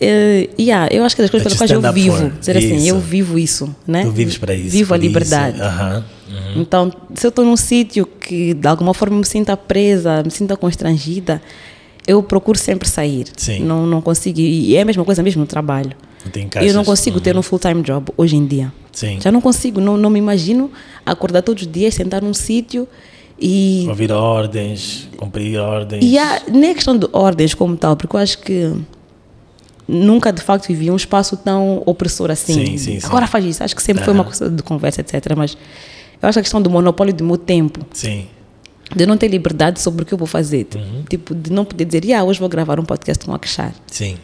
Uh, 0.00 0.48
yeah, 0.60 0.88
eu 0.92 1.02
acho 1.04 1.16
que 1.16 1.22
das 1.22 1.30
coisas 1.30 1.44
pelas 1.52 1.58
quais 1.58 1.70
eu 1.70 1.92
vivo, 1.92 2.16
for. 2.16 2.30
dizer 2.38 2.56
assim, 2.56 2.86
eu 2.86 3.00
vivo 3.00 3.38
isso, 3.38 3.74
né? 3.86 4.04
Tu 4.04 4.10
vives 4.12 4.38
para 4.38 4.54
isso. 4.54 4.70
Vivo 4.70 4.94
a 4.94 4.96
liberdade. 4.96 5.58
Uh. 5.58 5.96
Uhum. 6.28 6.62
Então, 6.62 6.92
se 7.14 7.26
eu 7.26 7.30
estou 7.30 7.44
num 7.44 7.56
sítio 7.56 8.06
que 8.06 8.52
de 8.54 8.68
alguma 8.68 8.92
forma 8.92 9.16
me 9.16 9.24
sinta 9.24 9.56
presa, 9.56 10.22
me 10.22 10.30
sinta 10.30 10.56
constrangida, 10.56 11.40
eu 12.06 12.22
procuro 12.22 12.58
sempre 12.58 12.86
sair. 12.86 13.26
Sim. 13.36 13.60
Não, 13.60 13.86
não 13.86 14.00
consigo. 14.00 14.38
E 14.38 14.76
é 14.76 14.82
a 14.82 14.84
mesma 14.84 15.04
coisa 15.04 15.22
mesmo 15.22 15.40
no 15.40 15.46
trabalho. 15.46 15.92
Não 16.24 16.62
eu 16.62 16.74
não 16.74 16.84
consigo 16.84 17.16
uhum. 17.16 17.22
ter 17.22 17.36
um 17.36 17.42
full-time 17.42 17.82
job 17.82 18.12
hoje 18.16 18.36
em 18.36 18.46
dia. 18.46 18.72
Sim. 18.92 19.20
Já 19.20 19.30
não 19.30 19.40
consigo, 19.40 19.80
não, 19.80 19.96
não 19.96 20.10
me 20.10 20.18
imagino 20.18 20.70
acordar 21.06 21.42
todos 21.42 21.62
os 21.62 21.70
dias, 21.70 21.94
sentar 21.94 22.22
num 22.22 22.34
sítio 22.34 22.88
e. 23.40 23.86
Ouvir 23.88 24.10
ordens, 24.10 25.08
cumprir 25.16 25.58
ordens. 25.58 26.04
E 26.04 26.18
há, 26.18 26.42
nem 26.48 26.70
é 26.70 26.74
questão 26.74 26.96
de 26.96 27.08
ordens 27.12 27.54
como 27.54 27.76
tal, 27.76 27.96
porque 27.96 28.16
eu 28.16 28.20
acho 28.20 28.38
que 28.38 28.72
nunca 29.86 30.32
de 30.32 30.42
facto 30.42 30.66
vivi 30.66 30.90
um 30.90 30.96
espaço 30.96 31.36
tão 31.36 31.82
opressor 31.86 32.30
assim. 32.30 32.54
Sim, 32.54 32.78
sim, 32.78 33.00
sim. 33.00 33.06
Agora 33.06 33.26
faz 33.26 33.44
isso. 33.44 33.64
Acho 33.64 33.74
que 33.74 33.82
sempre 33.82 34.00
uhum. 34.00 34.04
foi 34.04 34.14
uma 34.14 34.24
coisa 34.24 34.50
de 34.50 34.62
conversa, 34.62 35.00
etc. 35.00 35.34
Mas 35.36 35.56
eu 36.20 36.28
acho 36.28 36.38
a 36.38 36.42
questão 36.42 36.60
do 36.60 36.68
monopólio 36.68 37.14
do 37.14 37.24
meu 37.24 37.38
tempo. 37.38 37.86
Sim. 37.92 38.26
De 38.94 39.06
não 39.06 39.16
ter 39.16 39.28
liberdade 39.28 39.80
sobre 39.80 40.02
o 40.02 40.06
que 40.06 40.12
eu 40.12 40.18
vou 40.18 40.26
fazer. 40.26 40.66
Uhum. 40.74 41.04
Tipo, 41.08 41.34
de 41.34 41.52
não 41.52 41.64
poder 41.64 41.84
dizer, 41.84 42.12
ah, 42.12 42.24
hoje 42.24 42.40
vou 42.40 42.48
gravar 42.48 42.80
um 42.80 42.84
podcast 42.84 43.24
com 43.24 43.32
o 43.32 43.34
Akshar. 43.34 43.74
Sim. 43.86 44.16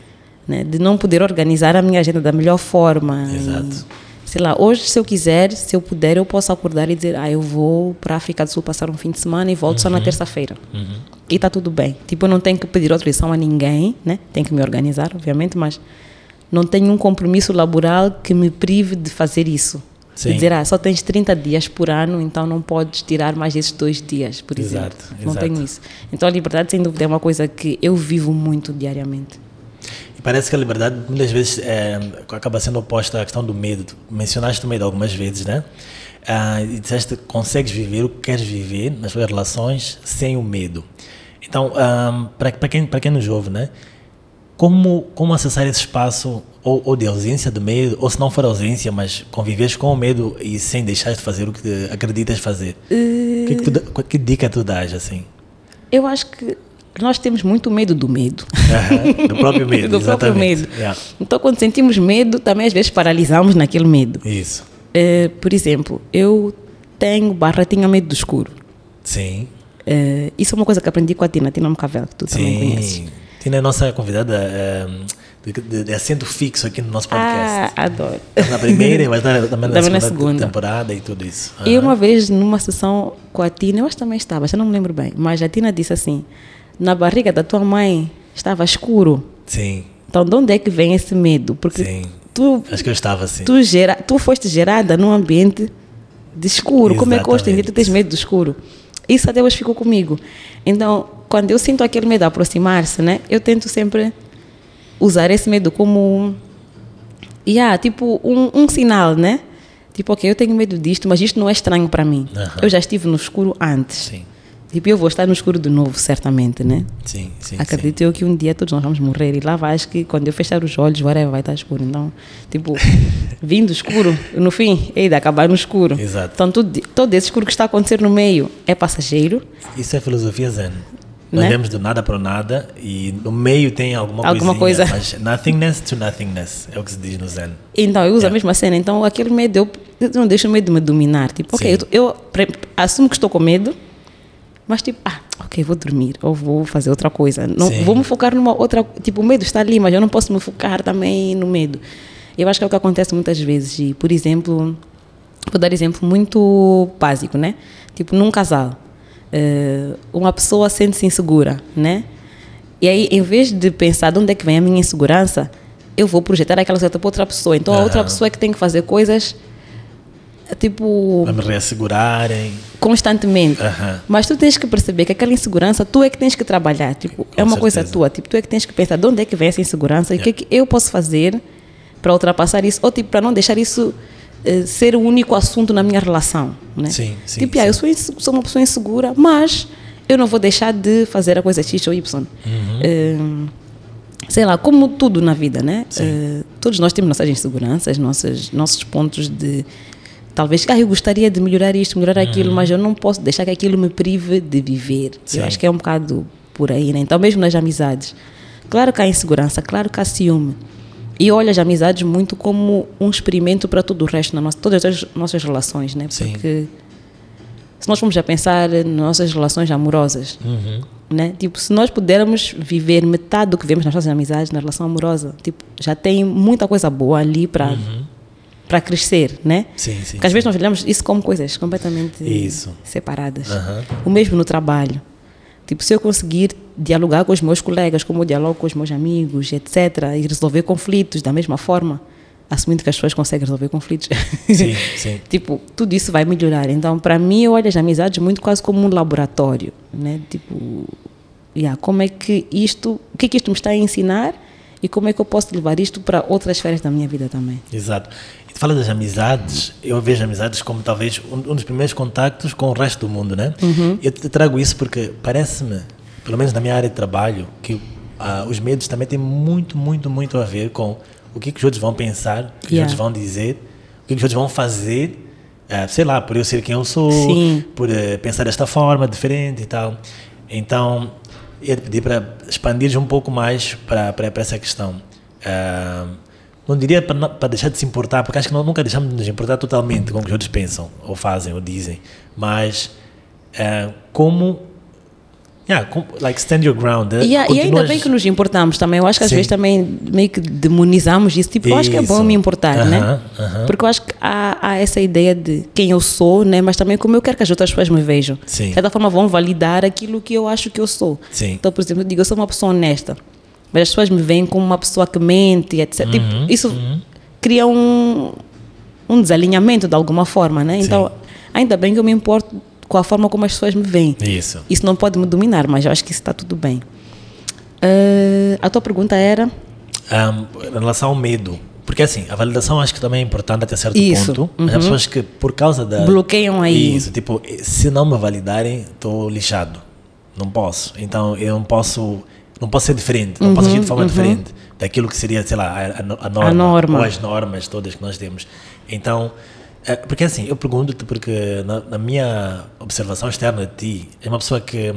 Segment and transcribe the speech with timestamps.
[0.47, 0.65] Né?
[0.65, 3.29] De não poder organizar a minha agenda da melhor forma.
[3.35, 3.87] Exato.
[4.25, 7.17] E, sei lá, hoje, se eu quiser, se eu puder, eu posso acordar e dizer,
[7.17, 9.79] ah, eu vou para a África do Sul passar um fim de semana e volto
[9.79, 9.83] uhum.
[9.83, 10.57] só na terça-feira.
[10.73, 10.97] Uhum.
[11.29, 11.97] E está tudo bem.
[12.07, 14.19] Tipo, eu não tenho que pedir autorização a ninguém, né?
[14.33, 15.81] Tenho que me organizar, obviamente, mas
[16.53, 19.83] não tenho um compromisso laboral que me prive de fazer isso.
[20.15, 20.29] Sim.
[20.29, 23.73] De dizer, ah, só tens 30 dias por ano, então não podes tirar mais desses
[23.73, 25.25] dois dias, por exato, exemplo.
[25.25, 25.47] Não exato.
[25.47, 25.81] tenho isso.
[26.13, 29.41] Então a liberdade, sem dúvida, é uma coisa que eu vivo muito diariamente.
[30.25, 33.85] Parece que a liberdade, muitas vezes, é, acaba sendo oposta à questão do medo.
[33.85, 35.63] Tu mencionaste o medo algumas vezes, né?
[36.27, 40.43] Ah, e disseste que consegues viver o que queres viver nas tuas relações sem o
[40.43, 40.83] medo.
[41.47, 43.69] Então, ah, para quem, quem nos ouve, né?
[44.57, 48.45] como, como acessar esse espaço ou, ou, de ausência do medo, ou se não for
[48.45, 52.77] ausência, mas conviveres com o medo e sem deixar de fazer o que acreditas fazer?
[52.91, 53.47] Uh...
[53.47, 55.25] Que, que, tu, que, dica tu dás, assim?
[55.91, 56.57] Eu acho que
[57.01, 58.47] nós temos muito medo do medo.
[58.55, 60.69] Uhum, do próprio medo, Do próprio medo.
[60.77, 60.99] Yeah.
[61.21, 64.21] Então, quando sentimos medo, também às vezes paralisamos naquele medo.
[64.27, 64.65] Isso.
[64.95, 66.55] Uh, por exemplo, eu
[66.99, 68.53] tenho barra, tinha medo do escuro.
[69.03, 69.49] Sim.
[69.87, 72.39] Uh, isso é uma coisa que aprendi com a Tina, Tina Mcavel, que tu Sim.
[72.39, 73.03] também conheces.
[73.41, 75.05] Tina é nossa convidada um,
[75.85, 77.75] de, assento fixo aqui no nosso podcast.
[77.77, 78.21] Ah, adoro.
[78.51, 80.47] Na primeira e vai estar também na, Também na segunda, segunda.
[80.47, 81.53] temporada e tudo isso.
[81.67, 81.85] E Aham.
[81.85, 84.73] uma vez, numa sessão com a Tina, eu acho que também estava, já não me
[84.73, 86.25] lembro bem, mas a Tina disse assim:
[86.79, 89.25] na barriga da tua mãe estava escuro.
[89.47, 91.55] Sim, Então, de onde é que vem esse medo?
[91.55, 92.03] Porque sim.
[92.33, 93.45] tu, Acho que eu estava assim.
[93.45, 95.71] tu, gera, tu foste gerada num ambiente
[96.35, 96.95] de escuro.
[96.97, 98.57] Como é que hoje em dia tu tens medo do escuro?
[99.09, 100.19] Isso até hoje ficou comigo.
[100.65, 104.13] Então, quando eu sinto aquele medo aproximar-se, né, eu tento sempre
[104.99, 106.35] usar esse medo como
[107.47, 109.41] yeah, tipo um, um sinal, né?
[109.93, 112.27] Tipo, ok, eu tenho medo disto, mas isto não é estranho para mim.
[112.61, 113.97] Eu já estive no escuro antes.
[113.97, 114.25] Sim,
[114.75, 116.85] Tipo, eu vou estar no escuro de novo, certamente, né?
[117.05, 117.55] sim, sim.
[117.61, 120.27] Acredito eu que um dia todos nós vamos morrer e lá vai, acho que quando
[120.27, 121.85] eu fechar os olhos, whatever, vai estar escuro.
[121.85, 122.13] Então,
[122.51, 122.75] tipo,
[123.41, 125.99] vindo escuro, no fim, é de acabar no escuro.
[125.99, 126.33] Exato.
[126.35, 129.43] Então, tudo, todo esse escuro que está a acontecer no meio é passageiro.
[129.75, 129.81] sim.
[129.81, 130.71] Isso é filosofia zen.
[131.31, 131.51] Nós Né?
[131.51, 135.17] vemos do nada para o nada e no meio tem alguma, Alguma coisinha, coisa.
[135.19, 137.51] Mas nothingness to nothingness é o que se diz no zen.
[137.77, 138.29] Então, eu uso Yeah.
[138.29, 138.75] a mesma cena.
[138.77, 139.69] Então, aquele medo, eu,
[140.01, 141.31] eu não deixo o medo me dominar.
[141.33, 141.87] Tipo, ok, Sim.
[141.93, 143.75] eu, eu assumo que estou com medo,
[144.67, 147.47] mas tipo, ah, ok, vou dormir ou vou fazer outra coisa.
[147.47, 147.85] Não, Sim.
[147.85, 148.85] vou me focar numa outra.
[149.03, 151.79] Tipo, o medo está ali, mas eu não posso me focar também no medo.
[152.37, 153.79] Eu acho que é o que acontece muitas vezes.
[153.79, 154.77] E, por exemplo,
[155.53, 157.55] vou dar exemplo muito básico, né?
[157.95, 158.77] Tipo, num casal,
[159.33, 162.05] eh, uma pessoa sente-se insegura, né?
[162.81, 165.51] E aí, em vez de pensar de onde é que vem a minha insegurança,
[165.97, 167.57] eu vou projetar aquela certa para outra pessoa.
[167.57, 169.37] Então, a outra pessoa é que tem que fazer coisas,
[170.55, 172.53] tipo, Para me reassegurarem.
[172.81, 173.61] constantemente.
[174.09, 176.95] Mas tu tens que perceber que aquela insegurança, tu é que tens que trabalhar.
[176.95, 177.93] Tipo, é uma coisa certeza.
[177.93, 178.11] tua.
[178.11, 180.19] Tipo, tu é que tens que pensar de onde é que vem essa insegurança e
[180.19, 181.41] o que é que eu posso fazer
[182.03, 183.95] para ultrapassar isso, ou tipo, para não deixar isso
[184.45, 186.55] eh, ser o único assunto na minha relação.
[186.77, 186.91] Né?
[186.91, 189.67] Sim, sim, Tipo, ah, eu sou, sou uma pessoa insegura, mas
[190.07, 192.21] eu não vou deixar de fazer a coisa X ou Y.
[192.21, 192.81] Uhum.
[192.83, 193.17] Eh,
[194.29, 195.87] sei lá, como tudo na vida, né?
[195.99, 199.65] Eh, todos nós temos nossas inseguranças, nossas, nossos pontos de.
[200.35, 203.51] Talvez, ah, eu gostaria de melhorar isto, melhorar aquilo, mas eu não posso deixar que
[203.53, 205.13] aquilo me prive de viver.
[205.15, 205.21] Uhum.
[205.25, 205.39] Sim.
[205.39, 206.99] Eu acho que é um bocado por aí, né?
[206.99, 208.15] Então, mesmo nas amizades,
[208.69, 210.57] claro que há insegurança, claro que há ciúme.
[211.21, 214.59] E eu olho as amizades muito como um experimento para todo o resto, na nossa,
[214.59, 216.07] todas as nossas relações, né?
[216.11, 216.33] Sim.
[216.33, 216.65] Porque
[217.79, 220.81] se nós formos a pensar nas nossas relações amorosas, Uhum.
[221.11, 221.33] né?
[221.39, 225.35] Tipo, se nós pudermos viver metade do que vemos nas nossas amizades, na relação amorosa,
[225.45, 227.77] tipo, já tem muita coisa boa ali para
[228.69, 229.67] para crescer, né?
[229.77, 230.13] Sim, sim.
[230.13, 230.35] Porque às sim.
[230.35, 232.75] vezes nós olhamos isso como coisas completamente Isso.
[232.83, 233.51] separadas.
[233.51, 233.85] Aham.
[234.05, 235.01] O mesmo no trabalho.
[235.67, 238.91] Tipo, se eu conseguir dialogar com os meus colegas, como eu dialogo com os meus
[238.91, 242.01] amigos, etc., e resolver conflitos da mesma forma,
[242.51, 244.09] assumindo que as pessoas conseguem resolver conflitos.
[244.47, 245.21] Sim, sim.
[245.29, 246.69] tipo, tudo isso vai melhorar.
[246.69, 250.21] Então, para mim, eu olho as amizades muito quase como um laboratório, né?
[250.29, 250.85] Tipo,
[251.57, 254.35] yeah, como é que isto, o que é que isto me está a ensinar
[254.83, 257.61] e como é que eu posso levar isto para outras esferas da minha vida também.
[257.73, 258.11] Exato.
[258.55, 262.73] Fala das amizades, eu vejo amizades como talvez um, um dos primeiros contactos com o
[262.73, 263.53] resto do mundo, né?
[263.61, 263.99] Uhum.
[264.01, 265.81] Eu trago isso porque parece-me,
[266.25, 267.81] pelo menos na minha área de trabalho, que
[268.19, 270.97] ah, os medos também têm muito, muito, muito a ver com
[271.35, 272.87] o que, que os outros vão pensar, o que Yeah.
[272.87, 273.55] os outros vão dizer,
[274.05, 275.19] o que, que os outros vão fazer,
[275.69, 277.65] ah, sei lá, por eu ser quem eu sou, Sim.
[277.75, 279.97] por eh, pensar desta forma, diferente e tal.
[280.49, 281.11] Então,
[281.61, 285.03] eu te pedi para expandir um pouco mais para essa questão.
[285.45, 286.07] Ah,
[286.67, 289.11] não diria para, não- para deixar de se importar, porque acho que nós nunca deixamos
[289.11, 292.01] de nos importar totalmente com o que os outros pensam, ou fazem, ou dizem,
[292.37, 292.91] mas
[293.59, 294.61] ah, como,
[295.69, 295.89] yeah,
[296.21, 297.13] like, stand your ground.
[297.13, 298.99] eh, E, a- e ainda bem que nos importamos também.
[298.99, 299.37] Eu acho que às Sim.
[299.37, 301.49] vezes também meio que demonizamos isso.
[301.51, 302.25] Tipo, eu acho que é bom Isso.
[302.25, 302.99] me importar, né?
[302.99, 303.67] Aham, aham.
[303.67, 306.61] Porque eu acho que há, há essa ideia de quem eu sou, né?
[306.61, 308.39] Mas também como eu quero que as outras pessoas me vejam.
[308.47, 308.69] Sim.
[308.69, 311.19] De certa forma vão validar aquilo que eu acho que eu sou.
[311.31, 311.53] Sim.
[311.53, 313.17] Então, por exemplo, eu digo, eu sou uma pessoa honesta.
[313.75, 316.07] Mas as pessoas me veem como uma pessoa que mente, etc.
[316.07, 316.75] Uhum, Tipo, isso
[317.41, 318.33] cria um,
[319.09, 320.79] um desalinhamento de alguma forma, né?
[320.79, 321.11] Então,
[321.53, 322.55] ainda bem que eu me importo
[322.89, 324.17] com a forma como as pessoas me veem.
[324.23, 324.61] Isso.
[324.71, 326.81] Isso não pode me dominar, mas eu acho que isso está tudo bem.
[327.83, 329.51] Eh, a tua pergunta era?
[330.13, 333.75] Um, em relação ao medo, porque assim, a validação acho que também é importante até
[333.75, 336.05] certo Isso, ponto, mas há pessoas que por causa da...
[336.05, 336.95] Bloqueiam aí.
[336.97, 339.81] Isso, tipo, se não me validarem, estou lixado.
[340.37, 340.95] Não posso.
[340.99, 342.23] Então, eu não posso...
[342.65, 345.69] Não posso ser diferente, não posso agir de forma diferente daquilo que seria, sei lá,
[345.69, 346.99] a, a no- a norma, norma.
[346.99, 348.47] ou as normas todas que nós temos.
[348.89, 349.33] Então,
[349.87, 354.39] eh, porque assim, eu pergunto-te porque na, na minha observação externa de ti, é uma
[354.39, 354.95] pessoa que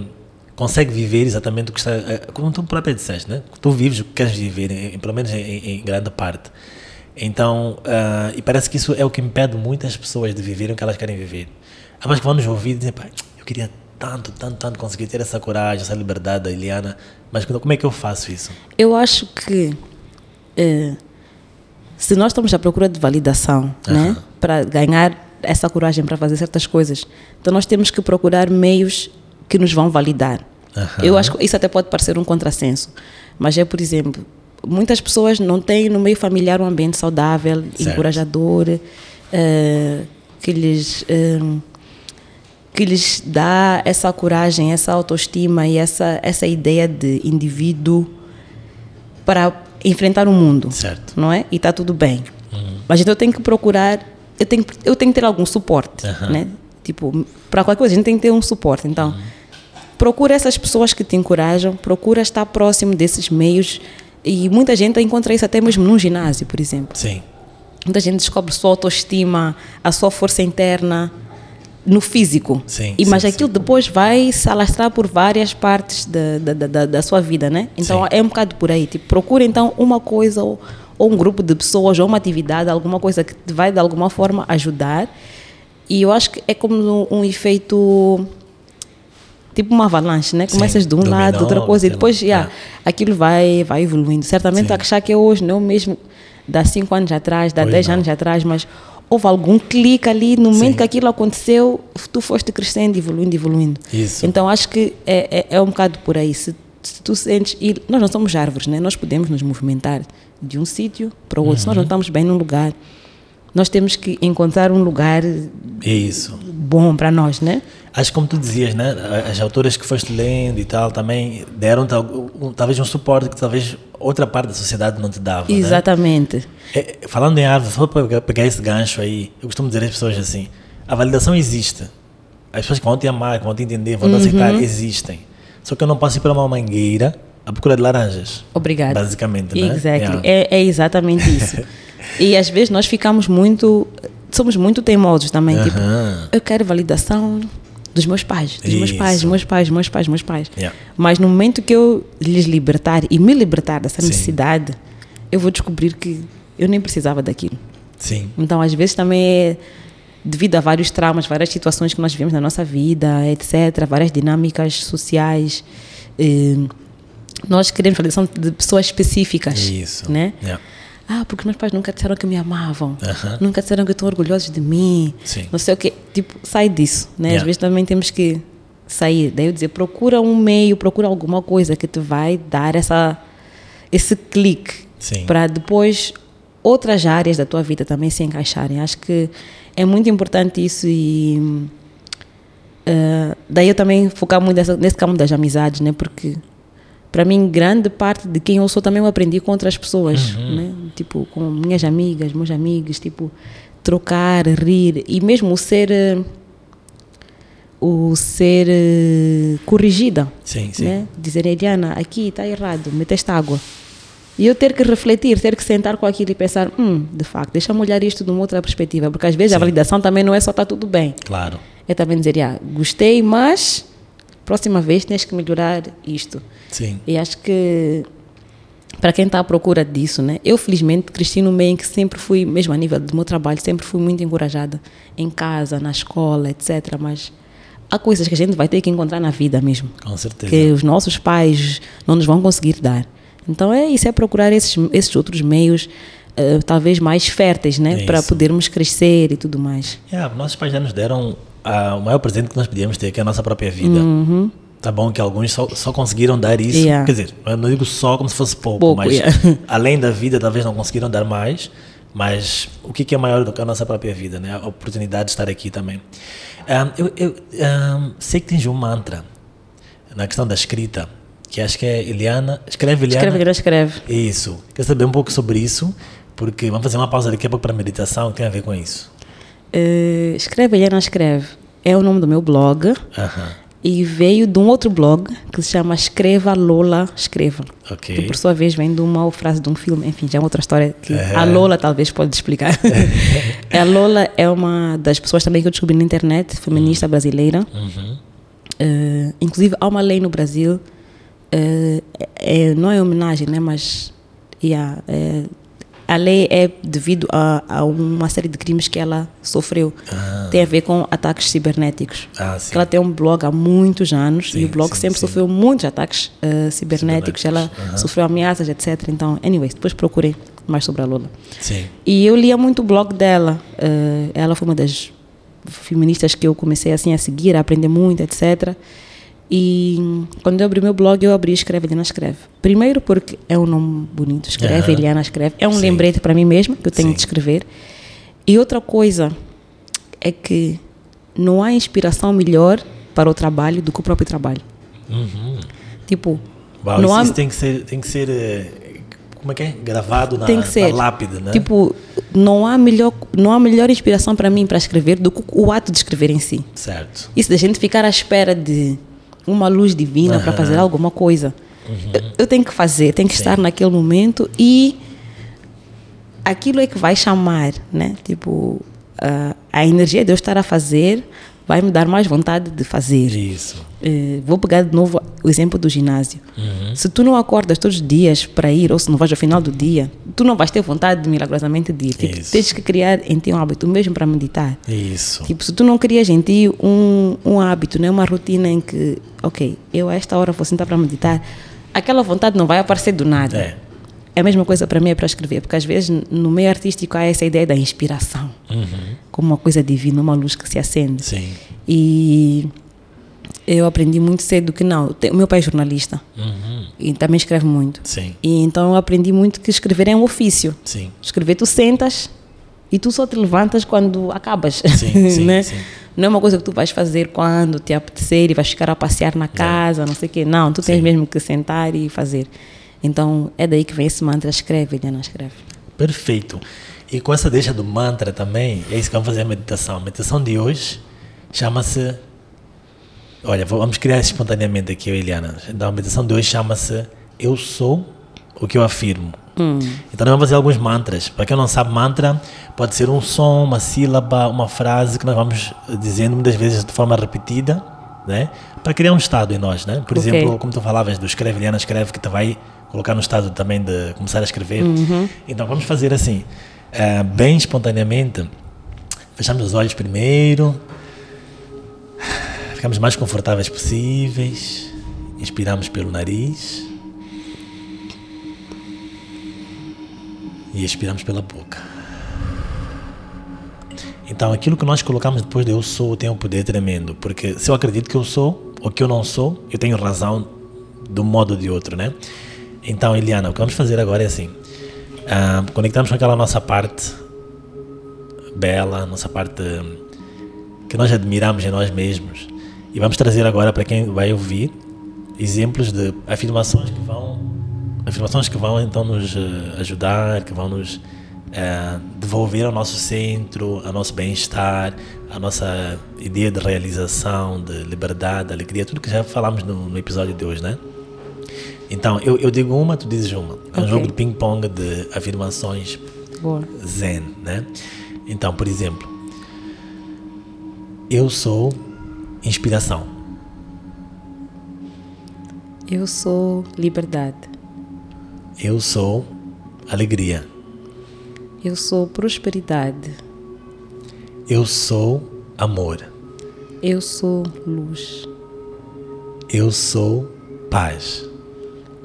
[0.56, 3.44] consegue viver exatamente o que está, eh, como tu própria disseste, né?
[3.62, 6.50] Tu vives o que queres viver, em- pelo menos em, em- grande parte.
[7.16, 10.76] Então, ah, e parece que isso é o que impede muitas pessoas de viver o
[10.76, 11.48] que elas querem viver.
[12.00, 13.10] Há pessoas que vão nos ouvir e dizem, pai,
[13.40, 16.98] eu queria tanto, tanto, tanto conseguir ter essa coragem, essa liberdade da Eliana,
[17.32, 18.52] mas como é que eu faço isso?
[18.78, 19.76] Eu acho que
[20.56, 20.96] eh,
[21.98, 26.68] se nós estamos à procura de validação, né, para ganhar essa coragem para fazer certas
[26.68, 27.06] coisas,
[27.42, 29.10] então nós temos que procurar meios
[29.50, 30.46] que nos vão validar.
[30.76, 31.04] Aham.
[31.04, 32.94] Eu acho que isso até pode parecer um contrassenso,
[33.40, 34.26] mas é, por exemplo,
[34.66, 37.90] muitas pessoas não têm no meio familiar um ambiente saudável, Certo.
[37.90, 38.80] encorajador,
[39.34, 40.02] eh,
[40.42, 41.40] que lhes eh,
[42.78, 48.08] que lhes dá essa coragem, essa autoestima e essa essa ideia de indivíduo
[49.26, 49.52] para
[49.84, 51.14] enfrentar o mundo, Certo.
[51.20, 51.44] não é?
[51.52, 52.24] E está tudo bem.
[52.88, 54.00] Mas então eu tenho que procurar,
[54.40, 56.30] eu tenho, eu tenho que ter algum suporte, Aham.
[56.30, 56.48] né?
[56.84, 58.88] Tipo, para qualquer coisa a gente tem que ter um suporte.
[58.88, 59.14] Então,
[59.98, 63.82] procura essas pessoas que te encorajam, procura estar próximo desses meios
[64.24, 66.96] e muita gente encontra isso até mesmo num ginásio, por exemplo.
[66.96, 67.24] Sim.
[67.86, 71.12] Muita gente descobre sua autoestima, a sua força interna
[71.88, 72.62] no físico.
[72.68, 76.86] Sim, e, mas sim, aquilo depois vai se alastrar por várias partes da, da, da-
[76.86, 77.70] da, sua vida, né?
[77.78, 78.08] Então Sim.
[78.12, 78.86] é um bocado por aí.
[78.86, 80.60] Tipo, procura então uma coisa ou,
[80.98, 84.10] ou um grupo de pessoas ou uma atividade, alguma coisa que te vai de alguma
[84.10, 85.08] forma ajudar.
[85.90, 88.28] E eu acho que é como um, um efeito
[89.56, 90.46] tipo uma avalanche, né?
[90.46, 92.50] Sim, Começas de um lado, outra coisa, e depois yeah,
[92.86, 92.90] É.
[92.90, 94.26] aquilo vai, vai evoluindo.
[94.26, 94.74] Certamente Sim.
[94.74, 95.98] achar que é hoje, não é o mesmo
[96.48, 97.94] de há 5 anos atrás, de há Pois 10 não.
[97.96, 98.68] anos atrás, mas
[99.10, 100.78] houve algum clique ali no momento Sim.
[100.78, 101.80] que aquilo aconteceu,
[102.12, 103.80] tu foste crescendo, evoluindo, evoluindo.
[103.94, 104.26] Isso.
[104.26, 106.34] Então acho que é, é, é um bocado por aí.
[106.34, 107.56] Se, se tu sentes.
[107.62, 108.80] E nós não somos árvores, né?
[108.80, 110.02] nós podemos nos movimentar
[110.42, 111.62] de um sítio para o outro.
[111.62, 111.86] Se nós não Uhum.
[111.86, 112.74] estamos bem num lugar,
[113.56, 115.24] nós temos que encontrar um lugar
[115.84, 116.38] Isso.
[116.54, 117.62] bom para nós, né?
[117.98, 118.96] Acho que como tu dizias, né?
[119.28, 123.76] As autoras que foste lendo e tal também deram tal- talvez um suporte que talvez
[124.00, 125.52] outra parte da sociedade não te dava.
[125.52, 125.58] né?
[125.58, 126.48] Exatamente.
[126.76, 130.16] É, falando em árvore, só para pegar- esse gancho aí, eu costumo dizer às pessoas
[130.16, 130.48] assim:
[130.88, 131.86] a validação existe.
[132.54, 135.22] As pessoas que vão te amar, que vão te entender, vão te aceitar, existem.
[135.64, 138.46] Só que eu não posso ir para uma mangueira à procura de laranjas.
[138.54, 138.94] Obrigada.
[138.94, 139.68] Basicamente, né?
[139.76, 140.18] Exactly.
[140.18, 140.22] Yeah.
[140.24, 141.58] É, é exatamente isso.
[142.22, 143.88] e às vezes nós ficamos muito.
[144.30, 145.62] Somos muito teimosos também.
[145.64, 146.30] Tipo, Aham.
[146.32, 147.42] eu quero validação
[147.98, 149.28] dos meus pais, dos meus pais, dos Isso.
[149.28, 150.52] meus pais, dos meus pais, dos meus pais.
[150.58, 150.78] Yeah.
[150.96, 154.08] Mas no momento que eu lhes libertar e me libertar dessa Sim.
[154.08, 154.74] necessidade,
[155.32, 156.22] eu vou descobrir que
[156.58, 157.58] eu nem precisava daquilo.
[157.98, 158.30] Sim.
[158.38, 159.58] Então, às vezes também é
[160.24, 164.84] devido a vários traumas, várias situações que nós vivemos na nossa vida, etc., várias dinâmicas
[164.84, 165.64] sociais.
[166.20, 166.56] eh,
[167.48, 169.60] nós queremos validação de pessoas específicas.
[169.60, 170.12] Isso.
[170.12, 170.34] Né?
[170.42, 170.62] Yeah.
[171.10, 172.98] Ah, porque meus pais nunca disseram que me amavam,
[173.40, 175.48] nunca disseram que estão orgulhosos de mim, Sim.
[175.52, 175.94] não sei o quê.
[176.14, 177.30] Tipo, sai disso, né?
[177.30, 177.46] Às Yeah.
[177.46, 178.42] vezes também temos que
[178.86, 179.32] sair.
[179.32, 183.18] Daí eu dizer, procura um meio, procura alguma coisa que te vai dar essa,
[183.92, 184.86] esse clique
[185.26, 186.14] para depois
[186.62, 188.82] outras áreas da tua vida também se encaixarem.
[188.82, 189.30] Acho que
[189.78, 191.68] é muito importante isso e
[192.86, 195.92] eh, daí eu também focar muito nessa, nesse campo das amizades, né?
[195.94, 196.36] Porque
[197.18, 200.72] para mim, grande parte de quem eu sou também eu aprendi com outras pessoas, né?
[200.96, 203.32] Tipo, com minhas amigas, meus amigos, tipo,
[203.84, 205.90] trocar, rir e mesmo ser
[207.82, 210.86] o ser eh, corrigida, Sim, sim.
[210.86, 211.08] né?
[211.18, 213.60] Dizer, Eliana, aqui está errado, meteste água.
[214.38, 217.52] E eu ter que refletir, ter que sentar com aquilo e pensar, hum, de facto,
[217.52, 220.40] deixa-me olhar isto de uma outra perspectiva, porque às vezes a validação também não é
[220.40, 221.16] só está tudo bem.
[221.26, 221.60] Claro.
[221.88, 223.97] É também dizer, ah, gostei, mas
[224.48, 226.42] próxima vez tens que melhorar isto.
[226.72, 227.02] Sim.
[227.06, 228.06] E acho que
[229.02, 230.40] para quem está à procura disso, né?
[230.44, 233.60] Eu felizmente cresci num meio em que sempre fui, mesmo a nível do meu trabalho,
[233.62, 234.82] sempre fui muito encorajada
[235.18, 236.96] em casa, na escola, etc.
[236.98, 237.32] Mas
[237.92, 240.50] há coisas que a gente vai ter que encontrar na vida mesmo, Com certeza.
[240.50, 243.06] que os nossos pais não nos vão conseguir dar.
[243.48, 245.90] Então é isso, é procurar esses, esses outros meios,
[246.38, 248.04] eh, talvez mais férteis, né?
[248.04, 250.00] É Para podermos crescer e tudo mais.
[250.12, 251.36] Yeah, nossos pais já nos deram
[251.96, 254.00] o maior presente que nós podíamos ter, que é a nossa própria vida.
[254.82, 256.80] Tá bom que alguns só, só conseguiram dar isso.
[256.80, 256.86] Uhum.
[256.86, 257.06] Yeah.
[257.06, 259.36] Quer dizer, eu não digo só como se fosse pouco, Pouco, mas yeah.
[259.68, 261.72] além da vida, talvez não conseguiram dar mais.
[262.14, 264.54] Mas o que que é maior do que a nossa própria vida, né?
[264.54, 266.02] A oportunidade de estar aqui também.
[266.68, 269.24] Ah, eu eu ah, sei que tens um mantra
[270.16, 271.08] na questão da escrita,
[271.50, 272.62] que acho que é Eliana.
[272.68, 273.28] Escreve Eliana.
[273.28, 274.28] Escreve, escreve, escreve.
[274.28, 274.64] Isso.
[274.74, 275.94] Quero saber um pouco sobre isso,
[276.36, 278.74] porque vamos fazer uma pausa daqui a pouco para meditação que tem a ver com
[278.74, 279.12] isso.
[279.80, 281.46] Eh, escreve, Helena Escreve.
[281.86, 282.94] É o nome do meu blog.
[283.18, 283.50] Aham.
[283.84, 287.64] E veio de um outro blog que se chama Escreva Lola Escreva.
[287.90, 288.16] Ok.
[288.16, 290.60] Que por sua vez vem de uma frase de um filme, enfim, já é outra
[290.60, 291.36] história que É.
[291.36, 292.74] a Lola talvez pode explicar.
[293.72, 297.60] a Lola é uma das pessoas também que eu descobri na internet, feminista brasileira.
[297.74, 298.18] Uhum.
[298.80, 300.80] Eh, inclusive há uma lei no Brasil,
[301.52, 302.02] eh,
[302.36, 304.12] é- não é homenagem, né, mas
[304.62, 305.44] yeah, é,
[306.08, 309.94] a lei é devido a, a uma série de crimes que ela sofreu.
[310.52, 312.30] Tem a ver com ataques cibernéticos.
[312.40, 315.28] Ah, ela tem um blog há muitos anos Sim, e o blog sim, sempre sim.
[315.28, 317.44] sofreu muitos ataques eh, cibernéticos.
[317.44, 317.98] Ela Cibernéticos, aham.
[317.98, 319.10] sofreu ameaças, etc.
[319.10, 320.36] Então, anyways, depois procurei
[320.66, 321.30] mais sobre a.
[321.60, 321.86] Sim.
[322.06, 323.60] E eu lia muito o blog dela.
[323.78, 325.12] eh, ela foi uma das
[325.66, 328.74] feministas que eu comecei assim a seguir, a aprender muito, etc.
[329.50, 329.98] E
[330.44, 332.38] quando eu abri meu blog, eu abri Escreve Eliana Escreve.
[332.62, 334.92] Primeiro porque é um nome bonito, Escreve Aham.
[334.92, 335.56] Eliana Escreve.
[335.58, 335.82] É um Sim.
[335.82, 337.14] lembrete para mim mesma que eu tenho Sim.
[337.14, 337.64] de escrever.
[338.46, 339.32] E outra coisa
[340.20, 340.80] é que
[341.38, 342.82] não há inspiração melhor
[343.16, 344.62] para o trabalho do que o próprio trabalho.
[345.10, 345.60] Uhum.
[346.06, 346.40] Tipo,
[346.86, 348.72] Uau, não isso, há, isso tem que ser, tem que ser eh,
[349.36, 349.76] como é que é?
[349.84, 351.52] Gravado na, tem que ser na lápide, né?
[351.52, 351.96] Tipo,
[352.34, 355.92] não há melhor, não há melhor inspiração para mim para escrever do que o ato
[355.92, 356.64] de escrever em si.
[356.76, 357.32] Certo.
[357.36, 358.98] Isso da gente ficar à espera de
[359.48, 361.54] uma luz divina para fazer alguma coisa.
[362.14, 365.00] Eu, eu tenho que fazer, tenho que estar naquele momento e
[366.44, 368.16] aquilo é que vai chamar, né?
[368.24, 368.82] Tipo,
[369.18, 371.24] a, a energia de eu estar a fazer
[371.68, 373.28] vai me dar mais vontade de fazer.
[373.28, 373.86] Isso.
[374.02, 376.40] Eh, vou pegar de novo o exemplo do ginásio.
[376.96, 379.60] Se tu não acordas todos os dias para ir, ou se não vais ao final
[379.60, 382.14] do dia, tu não vais ter vontade de milagrosamente de ir.
[382.14, 384.78] Tipo, tens que criar em ti um hábito, mesmo para meditar.
[384.88, 385.44] Isso.
[385.44, 389.18] Tipo, se tu não crias em ti um, um hábito, né, uma rotina em que,
[389.44, 391.42] ok, eu a esta hora vou sentar para meditar,
[391.94, 393.58] aquela vontade não vai aparecer do nada.
[393.58, 393.87] É.
[394.38, 397.18] É a mesma coisa para mim é para escrever, porque às vezes no meio artístico
[397.18, 398.52] há essa ideia da inspiração,
[399.32, 401.26] como uma coisa divina, uma luz que se acende.
[401.26, 401.50] Sim.
[401.88, 402.68] E
[403.66, 405.16] eu aprendi muito cedo que não.
[405.32, 406.86] O meu pai é jornalista Uhum.
[407.00, 408.00] e também escreve muito.
[408.04, 408.36] Sim.
[408.44, 410.76] E então eu aprendi muito que escrever é um ofício.
[410.86, 411.12] Sim.
[411.20, 412.30] Escrever, tu sentas
[412.92, 414.84] e tu só te levantas quando acabas.
[414.98, 415.64] Sim, sim, né?
[415.64, 415.76] sim.
[416.16, 418.96] Não é uma coisa que tu vais fazer quando te apetecer e vais ficar a
[418.96, 420.46] passear na casa, não sei o quê.
[420.46, 422.46] Não, tu tens mesmo que sentar e fazer.
[423.04, 425.54] Então é daí que vem esse mantra: escreve, Eliana, escreve.
[425.98, 426.60] Perfeito.
[427.12, 429.96] E com essa deixa do mantra também, é isso que vamos fazer a meditação.
[429.98, 431.00] A meditação de hoje
[431.54, 432.16] chama-se.
[433.44, 435.56] Olha, vamos criar espontaneamente aqui, Eliana.
[435.70, 437.06] Então, a meditação de hoje chama-se
[437.40, 438.06] Eu sou
[438.60, 439.32] o que eu afirmo.
[439.56, 441.30] Então, nós vamos fazer alguns mantras.
[441.30, 442.40] Para quem não sabe, mantra
[442.76, 446.92] pode ser um som, uma sílaba, uma frase que nós vamos dizendo muitas vezes de
[446.92, 447.82] forma repetida,
[448.28, 448.50] né?
[448.84, 450.04] Para criar um estado em nós, né?
[450.08, 450.22] Por Ok.
[450.22, 452.58] exemplo, como tu falavas do escreve, Eliana escreve, que te vai
[452.90, 454.84] colocar no estado também de começar a escrever.
[455.48, 456.44] Então vamos fazer assim,
[456.92, 458.50] eh, bem espontaneamente.
[459.36, 460.80] Fechamos os olhos primeiro,
[462.74, 464.92] ficamos mais confortáveis possíveis,
[465.40, 466.88] inspiramos pelo nariz
[470.74, 471.78] e expiramos pela boca.
[474.30, 477.72] Então, aquilo que nós colocamos depois de eu sou tem um poder tremendo, porque se
[477.72, 480.48] eu acredito que eu sou ou que eu não sou, eu tenho razão
[481.10, 482.14] de um modo ou de outro, né?
[482.88, 484.50] Então, Eliana, o que vamos fazer agora é assim:
[485.28, 487.14] ah, conectamos com aquela nossa parte
[488.56, 489.98] bela, nossa parte hum,
[490.90, 492.48] que nós admiramos em nós mesmos,
[492.94, 494.72] e vamos trazer agora para quem vai ouvir
[495.38, 497.38] exemplos de afirmações que vão
[498.06, 499.40] afirmações que vão então nos uh,
[499.80, 504.96] ajudar, que vão nos uh, devolver ao nosso centro, ao nosso bem-estar,
[505.30, 510.34] a nossa ideia de realização, de liberdade, alegria, tudo que já falamos no, no episódio
[510.34, 510.78] de hoje, né?
[511.90, 513.54] Então, eu, eu digo uma, tu dizes uma.
[513.54, 513.88] É um okay.
[513.88, 515.98] jogo de ping-pong de afirmações
[516.42, 516.62] Boa.
[516.86, 517.66] zen, né?
[518.28, 519.08] Então, por exemplo,
[521.10, 521.72] eu sou
[522.44, 523.08] inspiração.
[525.90, 527.38] Eu sou liberdade.
[528.62, 529.26] Eu sou
[529.90, 530.46] alegria.
[531.64, 533.16] Eu sou prosperidade.
[534.50, 535.24] Eu sou
[535.58, 536.06] amor.
[536.82, 538.28] Eu sou luz.
[539.50, 540.30] Eu sou
[540.70, 541.26] paz.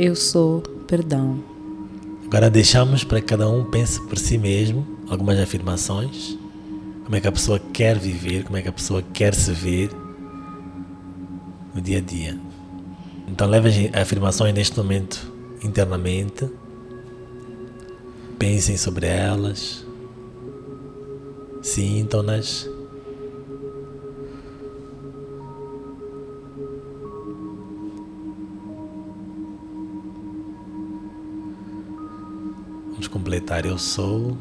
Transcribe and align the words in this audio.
Eu 0.05 0.17
sou 0.17 0.63
perdão. 0.89 1.39
Agora 2.27 2.51
deixamos 2.51 3.05
para 3.05 3.21
que 3.21 3.29
cada 3.29 3.49
um 3.49 3.63
pense 3.63 4.01
por 4.09 4.19
si 4.19 4.37
mesmo 4.37 4.85
algumas 5.09 5.39
afirmações. 5.39 6.37
Como 7.05 7.15
é 7.15 7.21
que 7.21 7.29
a 7.29 7.31
pessoa 7.31 7.61
quer 7.73 8.01
viver, 8.01 8.43
como 8.43 8.57
é 8.57 8.63
que 8.63 8.69
a 8.69 8.73
pessoa 8.73 9.01
quer 9.01 9.33
se 9.33 9.53
ver 9.53 9.91
no 11.73 11.81
dia 11.81 11.99
a 11.99 12.01
dia. 12.01 12.37
Então 13.29 13.47
leve 13.47 13.93
as 13.95 14.03
afirmações 14.03 14.53
neste 14.53 14.77
momento 14.77 15.33
internamente. 15.63 16.51
Pensem 18.41 18.77
sobre 18.77 19.07
elas. 19.07 19.87
Sintam-nas. 21.63 22.69
Completar 33.33 33.64
eu 33.64 33.78
sou. 33.78 34.37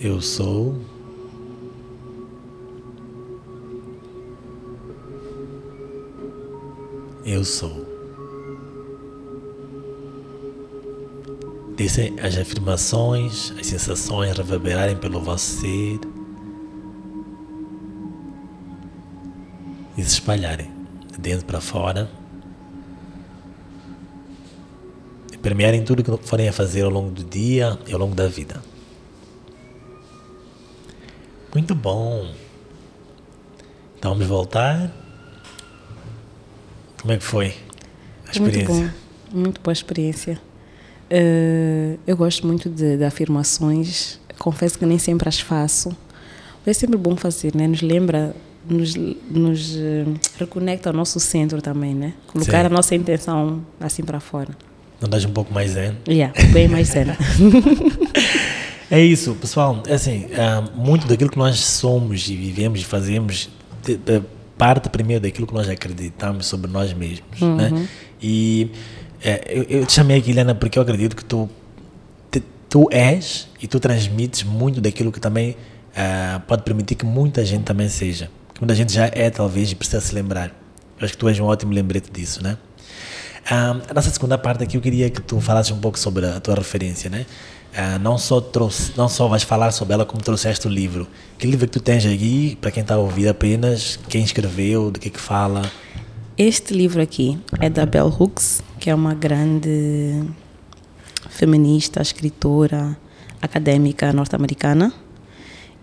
Eu 0.00 0.22
sou. 0.22 0.74
Eu 7.26 7.44
sou. 7.44 7.84
Deixem 11.76 12.18
as 12.20 12.38
afirmações, 12.38 13.52
as 13.58 13.66
sensações 13.66 14.36
reverberarem 14.36 14.96
pelo 14.96 15.20
vosso 15.20 15.60
ser 15.60 16.00
e 19.96 20.02
se 20.02 20.14
espalharem 20.14 20.73
dentro 21.18 21.46
para 21.46 21.60
fora 21.60 22.10
e 25.32 25.36
permearem 25.38 25.84
tudo 25.84 26.00
o 26.00 26.18
que 26.18 26.28
forem 26.28 26.48
a 26.48 26.52
fazer 26.52 26.82
ao 26.82 26.90
longo 26.90 27.10
do 27.10 27.24
dia 27.24 27.78
e 27.86 27.92
ao 27.92 27.98
longo 27.98 28.14
da 28.14 28.28
vida. 28.28 28.62
Muito 31.54 31.74
bom. 31.74 32.32
Então 33.96 34.12
vamos 34.12 34.26
voltar. 34.26 34.90
Como 37.00 37.12
é 37.12 37.16
que 37.16 37.24
foi 37.24 37.54
a 38.26 38.32
experiência? 38.32 38.74
Muito 38.74 38.92
bom, 39.32 39.38
muito 39.38 39.60
boa 39.60 39.72
experiência. 39.72 40.40
Uh, 41.04 41.98
eu 42.06 42.16
gosto 42.16 42.46
muito 42.46 42.68
de, 42.68 42.96
de, 42.96 43.04
afirmações. 43.04 44.18
Confesso 44.38 44.78
que 44.78 44.84
nem 44.84 44.98
sempre 44.98 45.28
as 45.28 45.38
faço. 45.38 45.90
Mas 46.66 46.76
é 46.76 46.80
sempre 46.80 46.96
bom 46.96 47.14
fazer, 47.14 47.54
né? 47.54 47.68
Nos 47.68 47.82
lembra, 47.82 48.34
nos, 48.68 48.94
nos 48.94 49.76
uh, 49.76 50.14
reconecta 50.38 50.90
ao 50.90 50.94
nosso 50.94 51.20
centro 51.20 51.60
também, 51.60 51.94
né? 51.94 52.14
Colocar 52.26 52.60
Sim. 52.60 52.66
a 52.66 52.68
nossa 52.68 52.94
intenção 52.94 53.64
assim 53.80 54.02
para 54.02 54.20
fora. 54.20 54.56
Não 55.00 55.08
dás 55.08 55.24
um 55.24 55.30
pouco 55.30 55.52
mais 55.52 55.72
zen? 55.72 55.96
Yeah, 56.08 56.32
bem 56.52 56.68
mais 56.68 56.88
zen. 56.88 57.06
é 58.90 59.00
isso, 59.00 59.34
pessoal. 59.34 59.82
É 59.86 59.94
assim, 59.94 60.26
uh, 60.26 60.78
muito 60.78 61.06
daquilo 61.06 61.30
que 61.30 61.38
nós 61.38 61.58
somos 61.60 62.28
e 62.28 62.36
vivemos 62.36 62.80
e 62.80 62.84
fazemos 62.84 63.50
parte 64.56 64.88
primeiro 64.88 65.22
daquilo 65.22 65.46
que 65.46 65.54
nós 65.54 65.68
acreditamos 65.68 66.46
sobre 66.46 66.70
nós 66.70 66.92
mesmos, 66.92 67.40
uhum. 67.40 67.56
né? 67.56 67.88
E 68.22 68.70
é, 69.22 69.42
eu, 69.48 69.62
eu, 69.64 69.86
te 69.86 69.92
chamei 69.92 70.18
aqui, 70.18 70.30
Helena, 70.30 70.54
porque 70.54 70.78
eu 70.78 70.82
acredito 70.82 71.16
que 71.16 71.24
tu, 71.24 71.48
tu 72.68 72.88
és 72.90 73.48
e 73.60 73.66
tu 73.66 73.78
transmites 73.78 74.42
muito 74.42 74.80
daquilo 74.80 75.12
que 75.12 75.20
também 75.20 75.50
uh, 75.50 76.40
pode 76.46 76.62
permitir 76.62 76.94
que 76.94 77.04
muita 77.04 77.44
gente 77.44 77.64
também 77.64 77.88
seja. 77.88 78.30
Muita 78.60 78.74
gente 78.74 78.92
já 78.92 79.06
é, 79.06 79.30
talvez, 79.30 79.72
e 79.72 79.74
precisa 79.74 80.00
se 80.00 80.14
lembrar. 80.14 80.48
Eu 80.98 81.04
acho 81.04 81.12
que 81.12 81.18
tu 81.18 81.28
és 81.28 81.38
um 81.40 81.44
ótimo 81.44 81.72
lembrete 81.72 82.10
disso, 82.10 82.42
né? 82.42 82.56
Uh, 83.46 83.82
a 83.90 83.94
nossa 83.94 84.10
segunda 84.10 84.38
parte 84.38 84.62
aqui, 84.64 84.76
eu 84.76 84.80
queria 84.80 85.10
que 85.10 85.20
tu 85.20 85.40
falasses 85.40 85.72
um 85.72 85.78
pouco 85.78 85.98
sobre 85.98 86.24
a 86.26 86.40
tua 86.40 86.54
referência, 86.54 87.10
né? 87.10 87.26
Não 88.00 88.16
só 88.16 88.40
trouxe, 88.40 88.92
não 88.96 89.08
só 89.08 89.26
vais 89.26 89.42
falar 89.42 89.72
sobre 89.72 89.94
ela, 89.94 90.06
como 90.06 90.22
trouxeste 90.22 90.68
o 90.68 90.70
livro. 90.70 91.08
Que 91.36 91.44
livro 91.44 91.66
que 91.66 91.72
tu 91.72 91.80
tens 91.80 92.06
aí, 92.06 92.54
para 92.60 92.70
quem 92.70 92.82
está 92.82 92.94
a 92.94 92.98
ouvir 92.98 93.26
apenas, 93.26 93.98
quem 94.08 94.22
escreveu, 94.22 94.92
do 94.92 95.00
que 95.00 95.10
que 95.10 95.18
fala? 95.18 95.68
Este 96.38 96.72
livro 96.72 97.02
aqui 97.02 97.36
é 97.60 97.68
da 97.68 97.84
Bell 97.84 98.06
Hooks, 98.06 98.62
que 98.78 98.88
é 98.88 98.94
uma 98.94 99.12
grande 99.12 100.22
feminista, 101.28 102.00
escritora, 102.00 102.96
acadêmica 103.42 104.12
norte-americana. 104.12 104.92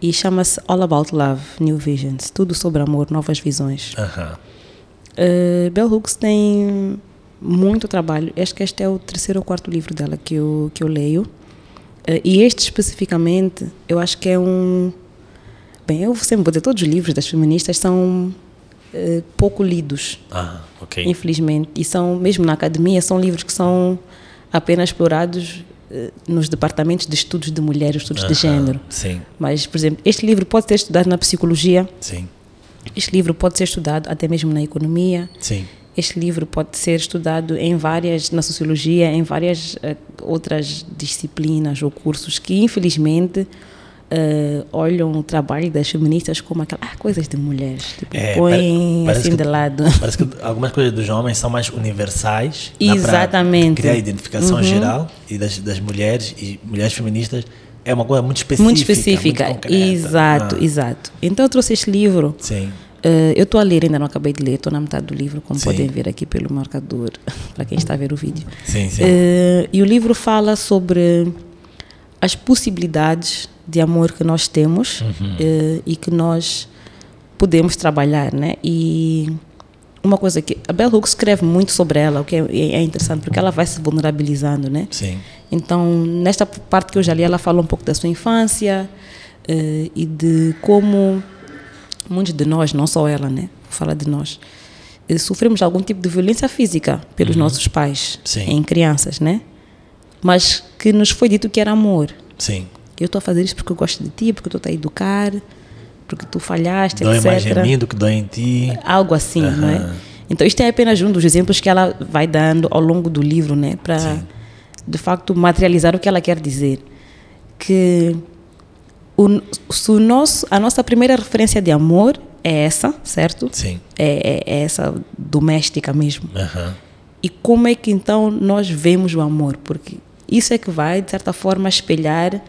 E 0.01 0.11
chama-se 0.11 0.59
All 0.67 0.81
About 0.81 1.13
Love, 1.15 1.41
New 1.59 1.77
Visions. 1.77 2.31
Tudo 2.31 2.55
sobre 2.55 2.81
amor, 2.81 3.11
novas 3.11 3.39
visões. 3.39 3.93
Uh 3.93 4.01
-huh. 4.01 4.33
uh, 4.33 5.71
Bell 5.71 5.93
Hooks 5.93 6.15
tem 6.15 6.99
muito 7.39 7.87
trabalho. 7.87 8.33
Acho 8.35 8.55
que 8.55 8.63
este 8.63 8.81
é 8.81 8.89
o 8.89 8.97
terceiro 8.97 9.39
ou 9.39 9.45
quarto 9.45 9.69
livro 9.69 9.93
dela 9.93 10.17
que 10.17 10.33
eu, 10.33 10.71
que 10.73 10.83
eu 10.83 10.87
leio. 10.87 11.21
Uh, 11.21 12.19
e 12.23 12.41
este 12.41 12.59
especificamente, 12.63 13.67
eu 13.87 13.99
acho 13.99 14.17
que 14.17 14.27
é 14.27 14.39
um. 14.39 14.91
Bem, 15.85 16.01
eu 16.01 16.15
sempre 16.15 16.43
vou 16.45 16.51
dizer, 16.51 16.61
todos 16.61 16.81
os 16.81 16.87
livros 16.87 17.13
das 17.13 17.27
feministas 17.27 17.77
são 17.77 18.33
uh, 18.93 19.23
pouco 19.37 19.61
lidos. 19.63 20.19
Ah, 20.31 20.61
ok. 20.81 21.03
Infelizmente. 21.05 21.69
E 21.75 21.83
são, 21.83 22.15
mesmo 22.15 22.43
na 22.43 22.53
academia, 22.53 23.01
são 23.03 23.19
livros 23.19 23.43
que 23.43 23.53
são 23.53 23.99
apenas 24.51 24.89
explorados 24.89 25.63
nos 26.27 26.49
departamentos 26.49 27.07
de 27.07 27.15
estudos 27.15 27.51
de 27.51 27.61
mulheres, 27.61 28.01
estudos 28.01 28.27
de 28.27 28.35
género. 28.35 28.79
Sim. 28.89 29.21
Mas, 29.39 29.65
por 29.65 29.77
exemplo, 29.77 30.01
este 30.05 30.25
livro 30.25 30.45
pode 30.45 30.67
ser 30.67 30.75
estudado 30.75 31.07
na 31.07 31.17
psicologia. 31.17 31.87
Sim. 31.99 32.27
Este 32.95 33.11
livro 33.11 33.33
pode 33.33 33.57
ser 33.57 33.65
estudado 33.65 34.09
até 34.09 34.27
mesmo 34.27 34.51
na 34.53 34.61
economia. 34.61 35.29
Sim. 35.39 35.65
Este 35.95 36.19
livro 36.19 36.45
pode 36.45 36.77
ser 36.77 36.95
estudado 36.95 37.57
em 37.57 37.75
várias, 37.75 38.31
na 38.31 38.41
sociologia, 38.41 39.11
em 39.11 39.23
várias 39.23 39.75
uh, 39.75 39.97
outras 40.21 40.85
disciplinas 40.97 41.81
ou 41.83 41.91
cursos 41.91 42.39
que, 42.39 42.59
infelizmente, 42.63 43.45
uh, 44.11 44.65
olham 44.71 45.11
o 45.11 45.23
trabalho 45.23 45.71
das 45.71 45.89
feministas 45.89 46.41
como 46.41 46.63
aquela, 46.63 46.81
ah, 46.83 46.95
coisas 46.97 47.27
de 47.27 47.37
mulheres. 47.37 47.95
Tipo, 47.97 48.17
é, 48.17 48.35
põem 48.35 49.07
assim 49.09 49.31
que, 49.31 49.37
de 49.37 49.43
lado. 49.43 49.83
Parece 49.99 50.17
que 50.17 50.27
algumas 50.41 50.71
coisas 50.71 50.91
dos 50.91 51.07
homens 51.09 51.37
são 51.37 51.49
mais 51.49 51.69
universais. 51.69 52.73
Exatamente. 52.79 53.81
Criar 53.81 53.93
a 53.93 53.97
identificação 53.97 54.57
uhum. 54.57 54.63
geral 54.63 55.07
e 55.29 55.37
das, 55.37 55.57
das 55.59 55.79
mulheres 55.79 56.35
e 56.37 56.59
mulheres 56.63 56.93
feministas 56.93 57.45
é 57.83 57.93
uma 57.93 58.05
coisa 58.05 58.21
muito 58.21 58.37
específica. 58.37 58.63
Muito 58.63 58.77
específica, 58.77 59.49
muito 59.49 59.67
exato, 59.73 60.55
ah. 60.59 60.63
exato. 60.63 61.11
Então 61.21 61.45
eu 61.45 61.49
trouxe 61.49 61.73
este 61.73 61.89
livro. 61.89 62.35
Sim 62.39 62.71
Uh, 63.03 63.33
eu 63.35 63.43
estou 63.43 63.59
a 63.59 63.63
ler, 63.63 63.83
ainda 63.83 63.97
não 63.97 64.05
acabei 64.05 64.31
de 64.31 64.43
ler, 64.43 64.55
estou 64.55 64.71
na 64.71 64.79
metade 64.79 65.07
do 65.07 65.15
livro, 65.15 65.41
como 65.41 65.59
sim. 65.59 65.65
podem 65.65 65.87
ver 65.87 66.07
aqui 66.07 66.23
pelo 66.23 66.53
marcador, 66.53 67.09
para 67.55 67.65
quem 67.65 67.75
está 67.75 67.95
a 67.95 67.97
ver 67.97 68.13
o 68.13 68.15
vídeo. 68.15 68.45
Sim, 68.63 68.89
sim. 68.89 69.03
Uh, 69.03 69.67
e 69.73 69.81
o 69.81 69.85
livro 69.85 70.13
fala 70.13 70.55
sobre 70.55 71.27
as 72.21 72.35
possibilidades 72.35 73.49
de 73.67 73.81
amor 73.81 74.11
que 74.11 74.23
nós 74.23 74.47
temos 74.47 75.01
uhum. 75.01 75.07
uh, 75.09 75.83
e 75.85 75.95
que 75.95 76.11
nós 76.11 76.67
podemos 77.37 77.75
trabalhar, 77.75 78.33
né? 78.33 78.55
E 78.63 79.31
uma 80.03 80.17
coisa 80.17 80.41
que 80.41 80.57
a 80.67 80.73
Bell 80.73 80.89
Hooks 80.89 81.11
escreve 81.11 81.43
muito 81.43 81.71
sobre 81.71 81.99
ela, 81.99 82.21
o 82.21 82.25
que 82.25 82.35
é, 82.35 82.39
é, 82.39 82.81
interessante, 82.81 83.23
porque 83.23 83.39
ela 83.39 83.51
vai 83.51 83.65
se 83.65 83.81
vulnerabilizando, 83.81 84.69
né? 84.69 84.87
Sim. 84.91 85.17
Então, 85.51 86.05
nesta 86.05 86.45
parte 86.45 86.91
que 86.91 86.97
eu 86.97 87.03
já 87.03 87.13
li, 87.13 87.23
ela 87.23 87.37
fala 87.37 87.61
um 87.61 87.65
pouco 87.65 87.83
da 87.83 87.93
sua 87.93 88.09
infância 88.09 88.89
e 89.95 90.05
de 90.05 90.55
como 90.61 91.21
muitos 92.09 92.33
de 92.33 92.45
nós, 92.45 92.73
não 92.73 92.87
só 92.87 93.07
ela, 93.07 93.29
né? 93.29 93.49
Fala 93.69 93.95
de 93.95 94.07
nós. 94.07 94.39
Eh, 95.07 95.17
sofremos 95.17 95.61
algum 95.61 95.81
tipo 95.81 96.01
de 96.01 96.09
violência 96.09 96.47
física 96.47 97.01
pelos 97.15 97.35
uhum. 97.35 97.43
nossos 97.43 97.67
pais 97.67 98.19
Sim. 98.23 98.49
em 98.49 98.63
crianças, 98.63 99.19
né? 99.19 99.41
Mas 100.21 100.63
que 100.77 100.93
nos 100.93 101.09
foi 101.09 101.27
dito 101.29 101.49
que 101.49 101.59
era 101.59 101.71
amor. 101.71 102.09
Sim. 102.37 102.67
eu 102.99 103.05
estou 103.05 103.17
a 103.19 103.21
fazer 103.21 103.43
isso 103.43 103.55
porque 103.55 103.71
eu 103.71 103.75
gosto 103.75 104.03
de 104.03 104.09
ti, 104.09 104.31
porque 104.33 104.47
eu 104.55 104.57
estou 104.57 104.69
a 104.69 104.73
educar, 104.73 105.31
porque 106.07 106.25
tu 106.25 106.39
falhaste, 106.39 107.03
Dói 107.03 107.15
etc. 107.17 107.25
mais 107.25 107.45
em 107.45 107.61
mim 107.63 107.77
do 107.77 107.87
que 107.87 107.95
dói 107.95 108.13
em 108.13 108.23
ti. 108.23 108.71
Algo 108.83 109.13
assim, 109.15 109.41
não 109.41 109.69
é? 109.69 109.89
Então, 110.29 110.45
isto 110.47 110.61
é 110.61 110.67
apenas 110.69 111.01
um 111.01 111.11
dos 111.11 111.25
exemplos 111.25 111.59
que 111.59 111.67
ela 111.69 111.95
vai 111.99 112.25
dando 112.27 112.67
ao 112.71 112.79
longo 112.79 113.09
do 113.09 113.21
livro, 113.21 113.55
né? 113.55 113.77
Para, 113.83 114.23
de 114.87 114.97
facto, 114.97 115.35
materializar 115.35 115.95
o 115.95 115.99
que 115.99 116.07
ela 116.07 116.21
quer 116.21 116.39
dizer. 116.39 116.79
Que 117.59 118.15
o, 119.17 119.25
o 119.27 119.99
nosso, 119.99 120.47
a 120.49 120.59
nossa 120.59 120.83
primeira 120.83 121.15
referência 121.15 121.61
de 121.61 121.71
amor 121.71 122.19
é 122.43 122.63
essa, 122.63 122.93
certo? 123.03 123.49
Sim. 123.51 123.79
É, 123.97 124.43
é- 124.47 124.53
é 124.59 124.61
essa 124.63 124.93
doméstica 125.17 125.91
mesmo. 125.93 126.29
Aham. 126.35 126.73
E 127.21 127.29
como 127.29 127.67
é 127.67 127.75
que 127.75 127.91
então 127.91 128.31
nós 128.31 128.67
vemos 128.69 129.13
o 129.13 129.21
amor? 129.21 129.57
Porque 129.63 129.97
isso 130.31 130.53
é 130.53 130.57
que 130.57 130.71
vai, 130.71 131.01
de 131.01 131.11
certa 131.11 131.33
forma, 131.33 131.67
espelhar 131.67 132.41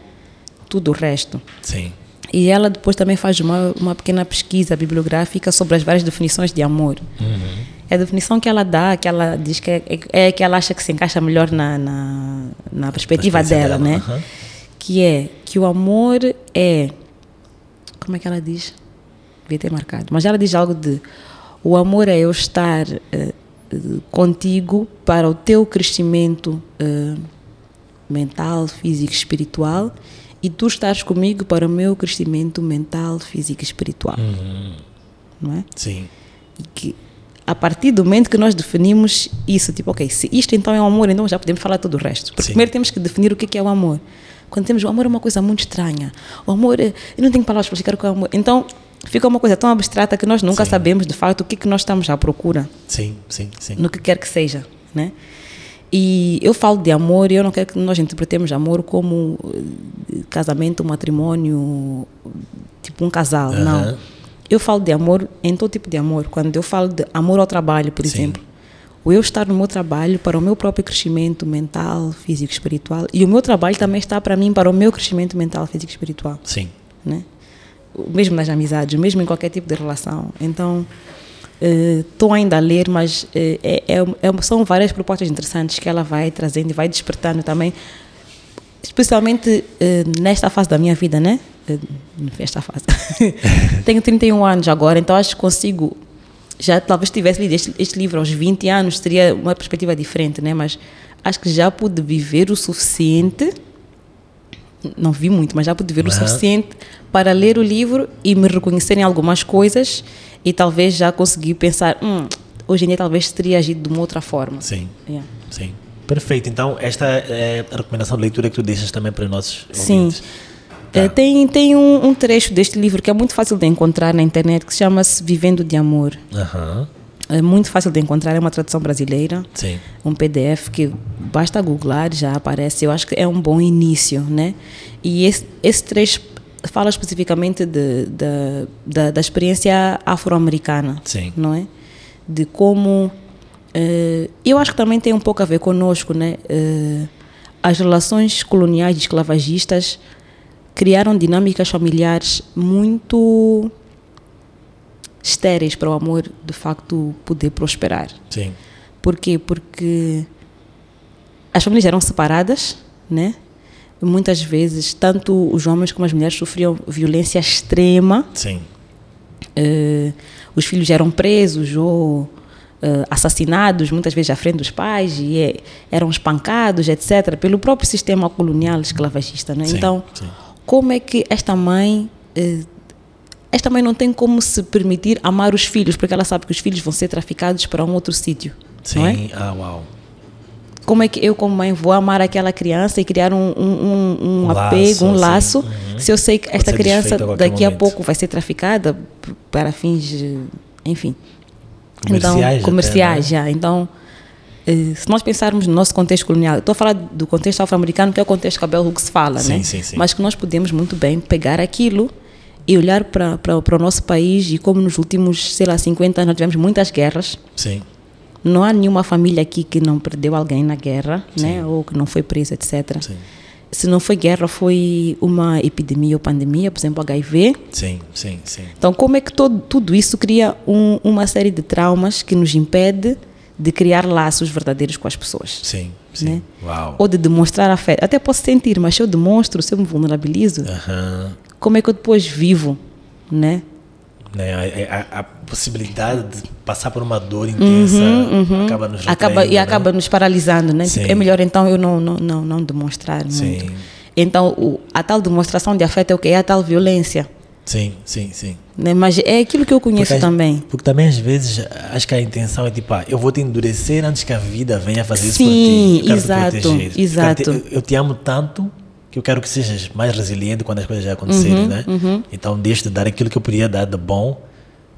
tudo 0.69 0.91
o 0.91 0.93
resto. 0.93 1.41
Sim. 1.61 1.91
E 2.31 2.49
ela 2.49 2.69
depois 2.69 2.95
também 2.95 3.15
faz 3.15 3.39
uma, 3.39 3.73
uma 3.79 3.93
pequena 3.93 4.25
pesquisa 4.25 4.75
bibliográfica 4.75 5.51
sobre 5.51 5.75
as 5.75 5.83
várias 5.83 6.01
definições 6.01 6.51
de 6.51 6.63
amor. 6.63 6.97
É 7.87 7.93
a 7.93 7.97
definição 7.97 8.39
que 8.39 8.49
ela 8.49 8.63
dá, 8.63 8.97
que 8.97 9.07
ela 9.07 9.35
diz 9.35 9.59
que 9.59 9.69
é, 9.69 9.83
é 10.11 10.31
que 10.31 10.43
ela 10.43 10.57
acha 10.57 10.73
que 10.73 10.81
se 10.81 10.91
encaixa 10.91 11.21
melhor 11.21 11.51
na, 11.51 11.77
na, 11.77 12.47
na 12.71 12.91
perspectiva 12.91 13.37
Perspectiva 13.37 13.43
dela, 13.43 13.77
dela, 13.77 13.97
né? 13.97 14.03
aham. 14.07 14.23
Que 14.79 15.01
é 15.03 15.29
que 15.45 15.59
o 15.59 15.65
amor 15.65 16.19
é. 16.55 16.89
Como 17.99 18.15
é 18.15 18.19
que 18.19 18.27
ela 18.27 18.41
diz? 18.41 18.73
Devia 19.43 19.59
ter 19.59 19.71
marcado. 19.71 20.07
Mas 20.09 20.25
ela 20.25 20.37
diz 20.37 20.55
algo 20.55 20.73
de: 20.73 20.99
o 21.63 21.77
amor 21.77 22.07
é 22.07 22.17
eu 22.17 22.31
estar 22.31 22.87
eh, 23.11 23.33
contigo 24.09 24.87
para 25.05 25.29
o 25.29 25.35
teu 25.35 25.65
crescimento 25.65 26.61
eh, 26.79 27.15
mental, 28.09 28.67
físico 28.67 29.11
e 29.11 29.15
espiritual 29.15 29.93
e 30.41 30.49
tu 30.49 30.67
estás 30.67 31.01
comigo 31.03 31.45
para 31.45 31.65
o 31.65 31.69
meu 31.69 31.95
crescimento 31.95 32.61
mental, 32.61 33.19
físico 33.19 33.61
e 33.61 33.65
espiritual. 33.65 34.17
Não 35.41 35.53
é? 35.53 35.63
Sim. 35.75 36.07
E 36.59 36.63
que 36.75 36.95
a 37.45 37.53
partir 37.55 37.91
do 37.91 38.03
momento 38.05 38.29
que 38.29 38.37
nós 38.37 38.55
definimos 38.55 39.27
isso, 39.47 39.73
tipo, 39.73 39.91
ok, 39.91 40.09
se 40.09 40.29
isto 40.31 40.55
então 40.55 40.73
é 40.73 40.81
o 40.81 40.85
amor, 40.85 41.09
então 41.09 41.27
já 41.27 41.37
podemos 41.37 41.61
falar 41.61 41.77
todo 41.77 41.95
o 41.95 41.97
resto. 41.97 42.27
Porque 42.31 42.43
Sim. 42.43 42.47
primeiro 42.49 42.71
temos 42.71 42.89
que 42.89 42.99
definir 42.99 43.33
o 43.33 43.35
que 43.35 43.45
é 43.45 43.47
que 43.47 43.57
é 43.57 43.61
o 43.61 43.67
amor. 43.67 43.99
Quando 44.49 44.65
temos 44.65 44.83
o 44.83 44.87
amor 44.87 45.05
é 45.05 45.07
uma 45.07 45.19
coisa 45.19 45.41
muito 45.41 45.59
estranha. 45.61 46.11
O 46.45 46.51
amor, 46.51 46.79
é- 46.79 46.93
eu 47.17 47.23
não 47.23 47.31
tenho 47.31 47.43
palavras 47.43 47.67
para 47.67 47.75
explicar 47.75 47.95
o 47.95 47.97
que 47.97 48.05
é 48.05 48.09
o 48.09 48.13
amor. 48.13 48.29
Então 48.31 48.65
fica 49.05 49.27
uma 49.27 49.39
coisa 49.39 49.57
tão 49.57 49.69
abstrata 49.69 50.15
que 50.15 50.25
nós 50.25 50.41
nunca 50.43 50.63
Sim. 50.63 50.71
sabemos 50.71 51.05
de 51.07 51.13
facto 51.13 51.41
o 51.41 51.43
que 51.43 51.55
é 51.55 51.57
que 51.57 51.67
nós 51.67 51.81
estamos 51.81 52.09
à 52.09 52.15
procura 52.17 52.69
Sim, 52.87 53.15
sim, 53.27 53.49
sim. 53.59 53.75
no 53.77 53.89
que 53.89 53.99
quer 53.99 54.17
que 54.17 54.27
seja, 54.29 54.65
né? 54.95 55.11
E 55.95 56.39
eu 56.41 56.55
falo 56.55 56.77
de 56.77 56.89
amor 56.89 57.31
e 57.31 57.35
eu 57.35 57.43
não 57.43 57.51
quero 57.51 57.67
que 57.71 57.77
nós 57.77 57.99
interpretemos 57.99 58.51
amor 58.51 58.81
como 58.81 59.37
eh, 60.11 60.21
casamento, 60.27 60.83
matrimônio, 60.83 62.07
tipo 62.81 63.05
um 63.05 63.11
casal, 63.11 63.51
Aham. 63.53 63.63
não. 63.63 63.97
Eu 64.49 64.59
falo 64.59 64.79
de 64.79 64.91
amor 64.91 65.29
em 65.43 65.55
todo 65.55 65.69
tipo 65.69 65.87
de 65.91 65.95
amor. 65.95 66.25
Quando 66.31 66.55
eu 66.55 66.63
falo 66.63 66.87
de 66.87 67.05
amor 67.13 67.39
ao 67.39 67.45
trabalho, 67.45 67.91
por 67.91 68.07
Sim. 68.07 68.11
exemplo, 68.23 68.41
o 69.05 69.13
eu 69.13 69.21
estar 69.21 69.45
no 69.45 69.53
meu 69.53 69.67
trabalho 69.67 70.17
para 70.17 70.35
o 70.35 70.41
meu 70.41 70.55
próprio 70.55 70.83
crescimento 70.83 71.45
mental, 71.45 72.11
físico 72.11 72.51
espiritual, 72.51 73.05
e 73.13 73.23
o 73.23 73.27
meu 73.27 73.43
trabalho 73.43 73.77
também 73.77 73.99
está 73.99 74.19
para 74.19 74.35
mim 74.35 74.51
para 74.51 74.67
o 74.67 74.73
meu 74.73 74.91
crescimento 74.91 75.37
mental, 75.37 75.67
físico 75.67 75.91
espiritual 75.91 76.39
Sim. 76.43 76.69
né? 77.05 77.23
Mesmo 78.09 78.35
nas 78.35 78.49
amizades, 78.49 78.99
mesmo 78.99 79.21
em 79.21 79.25
qualquer 79.27 79.49
tipo 79.49 79.67
de 79.67 79.75
relação. 79.75 80.29
Então, 80.41 80.83
estou 81.65 82.33
ainda 82.33 82.57
a 82.57 82.59
ler, 82.59 82.89
mas 82.89 83.25
eh, 83.33 83.59
é, 83.63 83.83
é, 83.87 83.97
é- 84.01 84.41
são 84.41 84.65
várias 84.65 84.91
propostas 84.91 85.29
interessantes 85.29 85.79
que 85.79 85.87
ela 85.87 86.03
vai 86.03 86.29
trazendo 86.31 86.71
e 86.71 86.73
vai 86.73 86.89
despertando 86.89 87.41
também, 87.43 87.73
especialmente 88.81 89.63
eh, 89.79 90.03
nesta 90.19 90.49
fase 90.49 90.69
da 90.69 90.77
minha 90.77 90.95
vida, 90.95 91.19
né? 91.19 91.39
Eh, 91.69 91.77
Nesta 92.39 92.61
fase. 92.61 92.85
Tenho 93.85 94.01
31 94.01 94.45
anos 94.45 94.67
agora, 94.67 94.99
então 94.99 95.15
acho 95.15 95.35
que 95.35 95.41
consigo. 95.41 95.95
Já 96.59 96.79
talvez 96.79 97.09
tivesse 97.09 97.41
lido 97.41 97.53
este, 97.53 97.73
este 97.79 97.97
livro 97.97 98.19
aos 98.19 98.29
20 98.29 98.69
anos, 98.69 98.99
teria 98.99 99.33
uma 99.33 99.55
perspectiva 99.55 99.95
diferente, 99.95 100.41
né? 100.41 100.53
Mas 100.53 100.77
acho 101.23 101.39
que 101.39 101.49
já 101.49 101.71
pude 101.71 102.01
viver 102.01 102.51
o 102.51 102.55
suficiente 102.55 103.51
não 104.97 105.11
vi 105.11 105.29
muito, 105.29 105.55
mas 105.55 105.65
já 105.65 105.73
pude 105.75 105.93
ver 105.93 106.05
o 106.05 106.09
Aham. 106.09 106.27
suficiente 106.27 106.69
para 107.11 107.31
ler 107.31 107.57
o 107.57 107.63
livro 107.63 108.09
e 108.23 108.35
me 108.35 108.47
reconhecer 108.47 108.97
em 108.97 109.03
algumas 109.03 109.43
coisas 109.43 110.03
e 110.43 110.51
talvez 110.51 110.95
já 110.95 111.11
conseguir 111.11 111.53
pensar, 111.55 111.97
hum, 112.01 112.27
hoje 112.67 112.85
em 112.85 112.87
dia 112.89 112.97
talvez 112.97 113.31
teria 113.31 113.57
agido 113.57 113.81
de 113.87 113.89
uma 113.89 114.01
outra 114.01 114.21
forma. 114.21 114.61
Sim. 114.61 114.89
Yeah. 115.07 115.27
Sim. 115.49 115.71
Perfeito. 116.07 116.49
Então, 116.49 116.77
esta 116.79 117.05
é 117.05 117.65
a 117.71 117.77
recomendação 117.77 118.17
de 118.17 118.21
leitura 118.21 118.49
que 118.49 118.55
tu 118.55 118.63
deixas 118.63 118.91
também 118.91 119.11
para 119.11 119.23
os 119.25 119.31
nossos 119.31 119.67
Sim. 119.71 119.99
ouvintes. 119.99 120.23
Tá. 120.91 121.09
Tem 121.09 121.47
tem 121.47 121.75
um, 121.75 122.05
um 122.05 122.13
trecho 122.13 122.53
deste 122.53 122.77
livro 122.77 123.01
que 123.01 123.09
é 123.09 123.13
muito 123.13 123.33
fácil 123.33 123.57
de 123.57 123.65
encontrar 123.65 124.13
na 124.13 124.21
internet 124.21 124.63
que 124.65 124.71
se 124.71 124.79
chama-se 124.79 125.23
Vivendo 125.23 125.63
de 125.63 125.75
Amor. 125.75 126.15
Aham. 126.33 126.87
É 127.29 127.41
muito 127.41 127.69
fácil 127.71 127.89
de 127.89 127.99
encontrar, 127.99 128.35
é 128.35 128.39
uma 128.39 128.51
tradução 128.51 128.79
brasileira. 128.81 129.43
Sim. 129.53 129.79
um 130.03 130.13
PDF 130.13 130.69
que 130.69 130.91
basta 131.19 131.61
googlar 131.61 132.13
já 132.13 132.33
aparece. 132.33 132.83
Eu 132.85 132.91
acho 132.91 133.07
que 133.07 133.15
é 133.17 133.27
um 133.27 133.39
bom 133.41 133.61
início, 133.61 134.19
né? 134.21 134.53
E 135.03 135.25
esse, 135.25 135.45
esse 135.63 135.83
trecho 135.83 136.21
fala 136.65 136.89
especificamente 136.89 137.65
de, 137.65 138.05
da- 138.07 138.67
da, 138.85 139.11
da 139.11 139.21
experiência 139.21 139.99
afro-americana, 140.05 141.01
Sim. 141.05 141.31
não 141.35 141.53
é? 141.53 141.65
De 142.27 142.45
como 142.45 143.09
eh, 143.73 144.29
eu 144.45 144.57
acho 144.57 144.71
que 144.71 144.77
também 144.77 144.99
tem 144.99 145.13
um 145.13 145.19
pouco 145.19 145.41
a 145.41 145.45
ver 145.45 145.59
conosco, 145.59 146.13
né? 146.13 146.35
Eh, 146.47 147.05
as 147.61 147.79
relações 147.79 148.43
coloniais 148.43 148.95
e 148.97 148.99
esclavagistas 148.99 149.97
criaram 150.75 151.17
dinâmicas 151.17 151.69
familiares 151.69 152.41
muito 152.55 153.71
estéreis 155.23 155.73
para 155.73 155.89
o 155.89 155.93
amor 155.93 156.29
de 156.45 156.53
facto 156.53 157.15
poder 157.25 157.49
prosperar. 157.51 158.09
Sim. 158.29 158.51
Por 159.01 159.15
quê? 159.17 159.39
Porque 159.39 160.25
as 161.53 161.63
famílias 161.63 161.85
eram 161.85 161.99
separadas, 162.01 162.77
né? 163.09 163.33
Muitas 164.01 164.41
vezes, 164.41 164.93
tanto 164.93 165.49
os 165.53 165.65
homens 165.65 165.93
como 165.93 166.05
as 166.05 166.11
mulheres 166.11 166.35
sofriam 166.37 166.77
violência 166.87 167.39
extrema. 167.39 168.25
Sim. 168.33 168.59
Eh, 169.55 170.11
os 170.55 170.65
filhos 170.65 170.89
eram 170.89 171.09
presos 171.09 171.75
ou 171.75 172.29
eh, 172.81 173.05
assassinados, 173.09 173.91
muitas 173.91 174.13
vezes 174.13 174.29
à 174.29 174.35
frente 174.35 174.57
dos 174.57 174.69
pais, 174.69 175.19
e 175.19 175.37
eh, 175.37 175.55
eram 175.89 176.09
espancados, 176.09 176.89
etc., 176.89 177.37
pelo 177.37 177.57
próprio 177.57 177.87
sistema 177.87 178.29
colonial 178.29 178.81
esclavagista. 178.81 179.55
Né? 179.55 179.65
Sim, 179.65 179.77
Então, 179.77 180.03
sim. 180.13 180.27
como 180.65 180.91
é 180.91 180.99
que 180.99 181.23
esta 181.29 181.55
mãe. 181.55 182.09
eh, 182.35 182.59
esta 183.53 183.69
mãe 183.69 183.81
não 183.81 183.93
tem 183.93 184.11
como 184.11 184.41
se 184.41 184.61
permitir 184.63 185.19
amar 185.23 185.53
os 185.53 185.65
filhos, 185.65 185.95
porque 185.95 186.13
ela 186.13 186.23
sabe 186.25 186.45
que 186.45 186.51
os 186.51 186.59
filhos 186.59 186.79
vão 186.79 186.91
ser 186.91 187.07
traficados 187.07 187.65
para 187.65 187.83
um 187.85 187.93
outro 187.93 188.11
sítio. 188.13 188.51
Sim. 188.83 189.29
É? 189.31 189.35
Ah, 189.35 189.53
uau. 189.53 189.83
como 190.85 191.01
é 191.01 191.07
que 191.07 191.25
eu 191.25 191.33
como 191.33 191.55
mãe 191.55 191.71
vou 191.71 191.93
amar 191.93 192.19
aquela 192.19 192.51
criança 192.51 192.99
e 192.99 193.05
criar 193.05 193.31
um, 193.33 193.53
um, 193.55 193.63
um- 193.63 194.43
um 194.45 194.49
apego, 194.51 195.05
um 195.05 195.13
laço, 195.13 195.59
laço, 195.59 195.59
assim. 195.59 195.93
Uhum. 195.93 195.99
se 195.99 196.11
eu 196.11 196.17
sei 196.17 196.37
que 196.39 196.49
esta 196.51 196.73
criança 196.73 197.15
a 197.15 197.35
daqui 197.37 197.63
a 197.63 197.67
momento. 197.69 197.79
pouco 197.79 198.03
vai 198.03 198.13
ser 198.15 198.27
traficada 198.27 198.97
para 199.49 199.71
fins, 199.71 200.03
de- 200.03 200.39
enfim. 200.85 201.15
Comerciais 202.05 202.35
então, 202.35 202.43
até, 202.49 202.59
comerciais 202.59 203.31
né? 203.31 203.43
já. 203.43 203.49
Então, 203.49 203.87
eh, 204.67 204.93
se 204.95 205.07
nós 205.07 205.23
pensarmos 205.23 205.65
no 205.67 205.73
nosso 205.73 205.93
contexto 205.95 206.25
colonial, 206.25 206.57
estou 206.57 206.73
a 206.73 206.75
falar 206.75 206.93
do 206.93 207.25
contexto 207.25 207.61
afro-americano, 207.61 208.11
que 208.11 208.19
é 208.19 208.23
o 208.23 208.25
contexto 208.25 208.57
que 208.59 208.65
a 208.65 208.67
Bell 208.67 208.85
Hooks 208.85 209.07
fala, 209.09 209.39
Sim, 209.39 209.57
né? 209.59 209.63
sim, 209.63 209.81
sim. 209.81 209.95
Mas 209.95 210.13
que 210.13 210.21
nós 210.21 210.35
podemos 210.35 210.69
muito 210.71 210.97
bem 210.97 211.17
pegar 211.21 211.61
aquilo 211.61 212.11
e 212.67 212.77
olhar 212.77 213.03
para, 213.05 213.37
para, 213.37 213.61
para 213.61 213.75
o 213.75 213.79
nosso 213.79 214.03
país 214.03 214.49
e 214.51 214.57
como 214.57 214.79
nos 214.81 214.97
últimos, 214.97 215.53
sei 215.55 215.65
lá, 215.67 215.77
50 215.77 216.21
anos 216.21 216.27
nós 216.29 216.35
tivemos 216.37 216.55
muitas 216.55 216.91
guerras, 216.91 217.37
Sim. 217.55 217.81
não 218.43 218.63
há 218.63 218.71
nenhuma 218.71 219.03
família 219.03 219.41
aqui 219.41 219.63
que 219.63 219.79
não 219.81 219.99
perdeu 219.99 220.33
alguém 220.35 220.63
na 220.63 220.75
guerra, 220.75 221.25
né? 221.37 221.65
Ou 221.65 221.83
que 221.83 221.97
não 221.97 222.05
foi 222.05 222.23
presa, 222.23 222.53
etc. 222.53 223.01
Sim. 223.01 223.15
Se 223.71 223.87
não 223.87 223.99
foi 223.99 224.15
guerra, 224.15 224.47
foi 224.47 225.17
uma 225.19 225.59
epidemia 225.59 226.15
ou 226.15 226.19
pandemia, 226.19 226.69
por 226.69 226.79
exemplo, 226.79 227.01
HIV. 227.01 227.55
Sim, 227.71 227.99
sim, 228.13 228.39
sim. 228.43 228.61
Então, 228.77 228.93
como 228.93 229.17
é 229.17 229.21
que 229.21 229.33
todo, 229.33 229.59
tudo 229.61 229.95
isso 229.95 230.15
cria 230.17 230.55
um- 230.67 230.99
uma 231.03 231.25
série 231.25 231.49
de 231.49 231.63
traumas 231.63 232.21
que 232.21 232.35
nos 232.35 232.53
impede 232.53 233.17
de 233.57 233.71
criar 233.71 234.05
laços 234.05 234.47
verdadeiros 234.49 234.95
com 234.95 235.07
as 235.07 235.15
pessoas? 235.15 235.59
Sim, 235.63 235.91
sim. 236.13 236.25
Né? 236.25 236.41
Uau. 236.63 236.95
Ou 236.99 237.07
de 237.07 237.17
demonstrar 237.17 237.71
afeto. 237.71 238.03
Até 238.03 238.19
posso 238.19 238.43
sentir, 238.43 238.79
mas 238.79 238.93
se 238.93 239.01
eu 239.01 239.07
demonstro, 239.07 239.59
se 239.63 239.73
eu 239.73 239.77
me 239.79 239.85
vulnerabilizo, 239.85 240.61
Aham. 240.61 241.31
Como 241.63 241.77
é 241.77 241.81
que 241.81 241.89
eu 241.89 241.93
depois 241.93 242.27
vivo, 242.27 242.77
né? 243.31 243.61
Né, 244.35 244.53
a, 244.89 245.17
a- 245.17 245.19
a 245.19 245.23
possibilidade 245.23 246.41
de 246.41 246.49
passar 246.65 246.91
por 246.91 247.01
uma 247.01 247.19
dor 247.19 247.47
intensa 247.47 248.03
acaba 248.65 248.87
nos 248.89 249.05
Uhum, 249.05 249.11
Acaba, 249.11 249.45
e 249.45 249.51
né? 249.51 249.57
acaba 249.59 249.91
nos 249.93 250.07
paralisando, 250.09 250.73
né? 250.73 250.85
Sim. 250.85 251.03
é 251.07 251.15
melhor 251.15 251.39
então 251.39 251.67
eu 251.67 251.77
não, 251.77 252.01
não, 252.01 252.15
não, 252.15 252.41
não 252.43 252.61
demonstrar 252.63 253.23
Sim. 253.31 253.45
muito. 253.45 253.73
Então, 254.17 254.49
o, 254.57 254.79
a 254.93 255.01
tal 255.03 255.21
demonstração 255.21 255.77
de 255.77 255.83
afeto 255.85 256.11
é 256.11 256.15
o 256.15 256.17
que? 256.17 256.27
É 256.29 256.37
a 256.37 256.43
tal 256.43 256.61
violência. 256.61 257.29
Sim, 257.65 257.93
sim, 258.03 258.29
sim. 258.33 258.57
Né? 258.77 258.93
Mas 258.93 259.19
é 259.19 259.39
aquilo 259.39 259.65
que 259.65 259.73
eu 259.73 259.79
conheço 259.79 260.11
Porque, 260.13 260.19
também. 260.19 260.63
Porque 260.69 260.83
também 260.83 261.07
às 261.07 261.17
vezes 261.17 261.65
acho 261.91 262.05
que 262.07 262.13
a 262.13 262.19
intenção 262.19 262.65
é 262.67 262.71
tipo, 262.71 262.93
ah, 262.93 263.05
eu 263.07 263.17
vou 263.17 263.31
te 263.31 263.39
endurecer 263.39 264.03
antes 264.03 264.23
que 264.25 264.33
a 264.33 264.37
vida 264.39 264.77
venha 264.79 265.05
fazer 265.05 265.27
isso 265.27 265.37
Sim, 265.37 265.45
por 265.45 266.01
ti. 266.01 266.07
Te 266.07 266.11
exato, 266.11 266.81
exato. 266.97 267.49
Eu, 267.51 267.63
eu 267.71 267.81
te 267.81 267.95
amo 267.95 268.15
tanto 268.15 268.69
que 269.13 269.19
eu 269.19 269.21
quero 269.21 269.39
que 269.39 269.47
sejas 269.47 269.91
mais 269.93 270.11
resiliente 270.17 270.63
quando 270.63 270.79
as 270.79 270.87
coisas 270.87 271.05
já 271.05 271.13
acontecerem, 271.13 271.65
Uhum, 271.65 272.17
né? 272.17 272.23
Então, 272.31 272.57
deixa 272.57 272.81
de 272.81 272.89
dar 272.89 273.05
aquilo 273.05 273.29
que 273.29 273.37
eu 273.37 273.41
podia 273.41 273.69
dar 273.69 273.85
de 273.85 273.95
bom, 273.95 274.41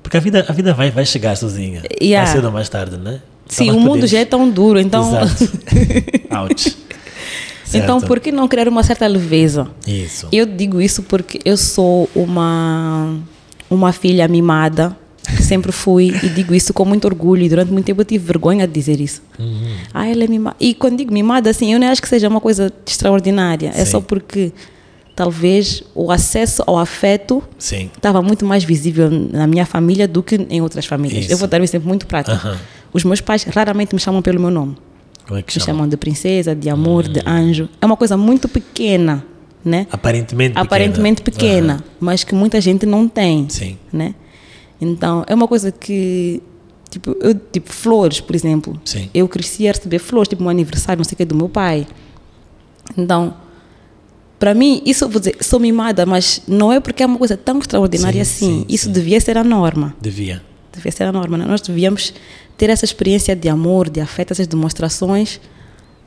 porque 0.02 0.16
a 0.16 0.22
vida, 0.22 0.46
a 0.48 0.54
vida 0.54 0.74
vai, 0.74 0.90
vai 0.90 1.06
chegar 1.06 1.36
sozinha, 1.36 1.82
Yeah. 2.02 2.26
mais 2.26 2.30
cedo 2.34 2.46
ou 2.46 2.52
mais 2.54 2.70
tarde, 2.70 2.96
né? 2.96 3.20
Então, 3.46 3.66
Sim, 3.66 3.72
o 3.72 3.80
mundo 3.80 4.08
já 4.08 4.20
é 4.20 4.24
tão 4.26 4.50
duro, 4.50 4.80
então. 4.80 5.06
Exato. 5.22 5.52
Ouch. 6.50 6.78
então, 7.74 8.00
por 8.00 8.22
que 8.22 8.32
não 8.32 8.48
criar 8.48 8.70
uma 8.70 8.84
certa 8.84 9.06
leveza? 9.06 9.68
Isso. 9.86 10.30
Eu 10.32 10.46
digo 10.46 10.80
isso 10.80 11.04
porque 11.04 11.42
eu 11.44 11.58
sou 11.58 12.10
uma, 12.16 13.18
uma 13.70 13.92
filha 13.92 14.30
mimada, 14.30 14.96
sempre 15.44 15.72
fui, 15.72 16.14
e 16.24 16.30
digo 16.30 16.54
isso 16.54 16.74
com 16.74 16.86
muito 16.86 17.06
orgulho, 17.06 17.44
e 17.44 17.50
durante 17.50 17.72
muito 17.72 17.86
tempo 17.86 18.02
eu 18.02 18.06
tive 18.06 18.26
vergonha 18.26 18.68
de 18.68 18.74
dizer 18.74 19.00
isso. 19.00 19.22
Uhum. 19.40 19.76
Ah, 19.94 20.08
ela 20.08 20.24
é 20.24 20.28
mimada. 20.28 20.56
E 20.60 20.74
quando 20.74 20.98
digo 20.98 21.14
mimada, 21.14 21.50
assim, 21.50 21.74
eu 21.74 21.80
nem 21.80 21.90
acho 21.90 22.02
que 22.02 22.10
seja 22.10 22.28
uma 22.28 22.42
coisa 22.42 22.72
extraordinária, 22.86 23.72
é 23.76 23.86
Sim. 23.86 23.92
só 23.92 24.02
porque 24.02 24.52
talvez 25.16 25.82
o 25.94 26.12
acesso 26.12 26.62
ao 26.68 26.78
afeto 26.78 27.42
Sim. 27.58 27.90
estava 27.96 28.22
muito 28.22 28.46
mais 28.46 28.64
visível 28.64 29.10
na 29.10 29.48
minha 29.48 29.66
família 29.66 30.08
do 30.08 30.22
que 30.22 30.36
em 30.50 30.62
outras 30.62 30.86
famílias. 30.86 31.26
Isso. 31.26 31.34
Eu 31.34 31.38
vou 31.38 31.48
dar 31.48 31.60
um 31.62 31.64
exemplo 31.64 31.88
muito 31.88 32.06
prático. 32.06 32.36
Aham. 32.36 32.58
Os 32.92 33.04
meus 33.04 33.22
pais 33.22 33.44
raramente 33.44 33.94
me 33.94 34.00
chamam 34.02 34.22
pelo 34.22 34.40
meu 34.40 34.50
nome. 34.50 34.76
Como 35.28 35.40
é 35.40 35.42
que 35.42 35.54
Me 35.58 35.62
chama? 35.62 35.66
chamam 35.66 35.88
de 35.90 35.98
princesa, 35.98 36.54
de 36.56 36.70
amor, 36.70 37.06
Hum. 37.08 37.14
de 37.14 37.22
anjo. 37.26 37.70
É 37.82 37.86
uma 37.86 37.98
coisa 37.98 38.16
muito 38.16 38.48
pequena, 38.48 39.26
né? 39.64 39.88
Aparentemente 39.92 40.50
pequena. 40.50 40.62
Aparentemente 40.66 41.22
pequena, 41.22 41.74
Aham. 41.76 41.84
mas 42.00 42.24
que 42.24 42.36
muita 42.36 42.60
gente 42.62 42.86
não 42.86 43.08
tem, 43.08 43.48
Sim. 43.50 43.78
né? 43.92 44.14
Então, 44.80 45.24
é 45.28 45.34
uma 45.34 45.48
coisa 45.48 45.72
que 45.72 46.42
tipo, 46.90 47.16
eu, 47.20 47.34
tipo 47.34 47.72
flores, 47.72 48.20
por 48.20 48.36
exemplo. 48.36 48.80
Sim. 48.86 49.10
Eu 49.14 49.28
cresci 49.28 49.68
a 49.68 49.72
receber 49.72 50.00
flores, 50.00 50.30
tipo 50.30 50.44
um 50.44 50.50
aniversário, 50.50 51.00
não 51.00 51.06
sei 51.06 51.14
o 51.14 51.18
que 51.18 51.26
do 51.26 51.36
meu 51.36 51.50
pai. 51.50 51.88
Então, 52.98 53.36
para 54.40 54.54
mim, 54.54 54.82
isso 54.86 55.06
eu 55.06 55.10
vou 55.10 55.20
dizer, 55.20 55.38
sou 55.42 55.60
mimada, 55.60 56.06
mas 56.06 56.42
não 56.48 56.72
é 56.72 56.80
porque 56.80 57.04
é 57.04 57.06
uma 57.06 57.18
coisa 57.18 57.38
tão 57.38 57.60
extraordinária 57.60 58.24
Sim, 58.24 58.46
assim. 58.46 58.60
sim, 58.60 58.66
isso 58.70 58.90
devia 58.90 59.20
ser 59.20 59.38
a 59.38 59.44
norma 59.44 59.96
Devia. 60.00 60.42
devia 60.74 60.92
ser 60.92 61.04
a 61.04 61.12
norma. 61.12 61.38
Né? 61.38 61.46
Nós 61.46 61.62
devíamos 61.62 62.14
ter 62.58 62.70
essa 62.70 62.86
experiência 62.86 63.36
de 63.36 63.50
amor, 63.50 63.90
de 63.90 64.00
afeto, 64.00 64.32
essas 64.32 64.48
demonstrações 64.48 65.40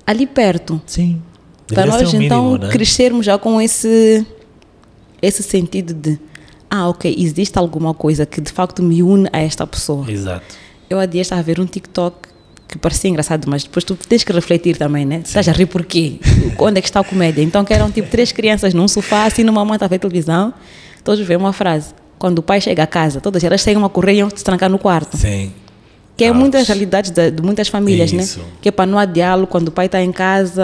ali 0.07 0.27
perto. 0.27 0.81
Sim. 0.87 1.21
Para 1.67 1.85
nós, 1.85 2.15
então, 2.15 2.57
né? 2.57 2.69
crescermos 2.71 3.27
já 3.27 3.37
com 3.37 3.61
esse, 3.61 4.27
esse 5.21 5.43
sentido 5.43 5.93
de 5.93 6.19
ah, 6.71 6.89
ok, 6.89 7.15
existe 7.19 7.59
alguma 7.59 7.95
coisa 7.95 8.27
que 8.27 8.41
de 8.41 8.53
facto 8.53 8.83
me 8.83 9.03
une 9.03 9.29
a 9.33 9.41
esta 9.41 9.67
pessoa. 9.67 10.11
Exato. 10.11 10.57
Eu 10.89 10.99
há 10.99 11.07
dias 11.07 11.27
estava 11.27 11.41
a 11.41 11.45
ver 11.45 11.61
um 11.61 11.67
TikTok 11.67 12.29
que 12.69 12.77
parecia 12.79 13.09
engraçado, 13.09 13.49
mas 13.49 13.65
depois 13.65 13.85
tu 13.85 13.97
tens 13.97 14.23
que 14.23 14.33
refletir 14.33 14.77
também, 14.77 15.07
né? 15.07 15.23
Estás 15.25 15.49
a 15.49 15.53
rir 15.53 15.67
por 15.67 15.85
quê? 15.87 16.19
Onde 16.59 16.79
é 16.79 16.83
que 16.83 16.89
está 16.89 17.01
a 17.01 17.05
comédia? 17.05 17.43
Então, 17.43 17.65
que 17.65 17.73
eram 17.73 17.91
tipo 17.91 18.11
três 18.11 18.31
crianças 18.31 18.75
num 18.75 18.87
sofá, 18.87 19.25
assim, 19.25 19.43
numa 19.43 19.65
manta 19.65 19.87
a 19.87 19.89
ver 19.89 19.99
televisão, 19.99 20.53
todos 21.03 21.27
veem 21.27 21.39
uma 21.39 21.53
frase. 21.53 21.95
Quando 22.19 22.41
o 22.41 22.43
pai 22.43 22.61
chega 22.61 22.83
a 22.83 22.87
casa, 22.87 23.21
todas 23.21 23.43
elas 23.43 23.63
saem 23.63 23.77
uma 23.77 23.89
correia 23.89 24.17
e 24.17 24.19
iam 24.19 24.29
se 24.29 24.45
trancar 24.45 24.69
no 24.69 24.79
quarto. 24.79 25.17
Sim. 25.17 25.53
Que 26.19 26.25
é 26.25 26.33
muitas 26.33 26.67
realidades 26.67 27.11
de, 27.13 27.31
de 27.31 27.43
muitas 27.43 27.69
famílias, 27.69 28.13
Isso. 28.13 28.41
né? 28.41 28.45
Que 28.61 28.69
é 28.69 28.73
para 28.73 28.85
não 28.87 28.99
há 28.99 29.05
diálogo, 29.05 29.47
quando 29.47 29.69
o 29.69 29.71
pai 29.71 29.87
está 29.87 30.03
em 30.03 30.11
casa, 30.13 30.63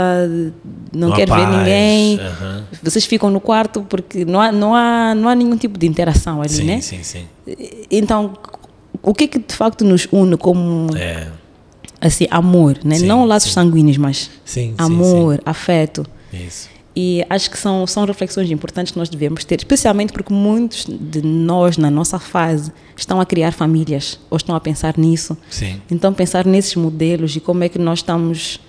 não, 0.92 1.12
há 1.12 1.16
quer 1.16 1.26
ver 1.28 1.46
paz, 1.46 1.57
ninguém. 1.59 2.18
aham. 2.20 2.64
Vocês 2.82 3.05
ficam 3.07 3.30
no 3.30 3.40
quarto 3.40 3.86
porque 3.88 4.24
não 4.24 4.40
há, 4.40 4.50
não 4.50 4.74
há, 4.74 5.14
não 5.14 5.28
há 5.28 5.34
nenhum 5.34 5.57
tipo 5.57 5.78
de 5.78 5.86
interação 5.86 6.40
ali, 6.42 6.48
Sim, 6.50 6.64
né? 6.64 6.80
sim, 6.80 7.02
sim. 7.05 7.24
Então, 7.90 8.32
o 9.00 9.14
que 9.14 9.24
é 9.24 9.26
que 9.28 9.38
de 9.38 9.55
facto 9.55 9.84
nos 9.84 10.09
une 10.11 10.36
como 10.36 10.88
É. 10.96 11.28
assim, 12.00 12.26
amor, 12.30 12.76
né? 12.84 12.96
Sim, 12.96 13.07
não 13.07 13.24
laços 13.24 13.50
sim. 13.50 13.55
sanguíneos, 13.55 13.96
mas 13.96 14.30
amor, 14.76 15.40
afeto. 15.46 16.05
Isso. 16.32 16.68
E 16.97 17.24
acho 17.28 17.51
que 17.51 17.59
são, 17.59 17.86
são 17.86 18.05
reflexões 18.05 18.49
importantes 18.51 18.92
que 18.92 18.99
nós 18.99 19.09
devemos 19.09 19.45
ter, 19.45 19.59
especialmente 19.59 20.12
porque 20.12 20.32
muitos 20.32 20.86
de 20.86 21.22
nós, 21.22 21.76
na 21.76 21.90
nossa 21.90 22.20
fase, 22.20 22.72
estão 22.97 23.20
a 23.20 23.26
criar 23.26 23.53
famílias 23.53 24.20
ou 24.30 24.36
estão 24.36 24.55
a 24.55 24.61
pensar 24.61 24.97
nisso. 24.97 25.36
Sim. 25.51 25.80
Então, 25.90 26.14
pensar 26.14 26.47
nesses 26.47 26.76
modelos 26.76 27.34
e 27.34 27.40
como 27.40 27.64
é 27.64 27.68
que 27.68 27.78
nós 27.78 27.99
estamos 27.99 28.61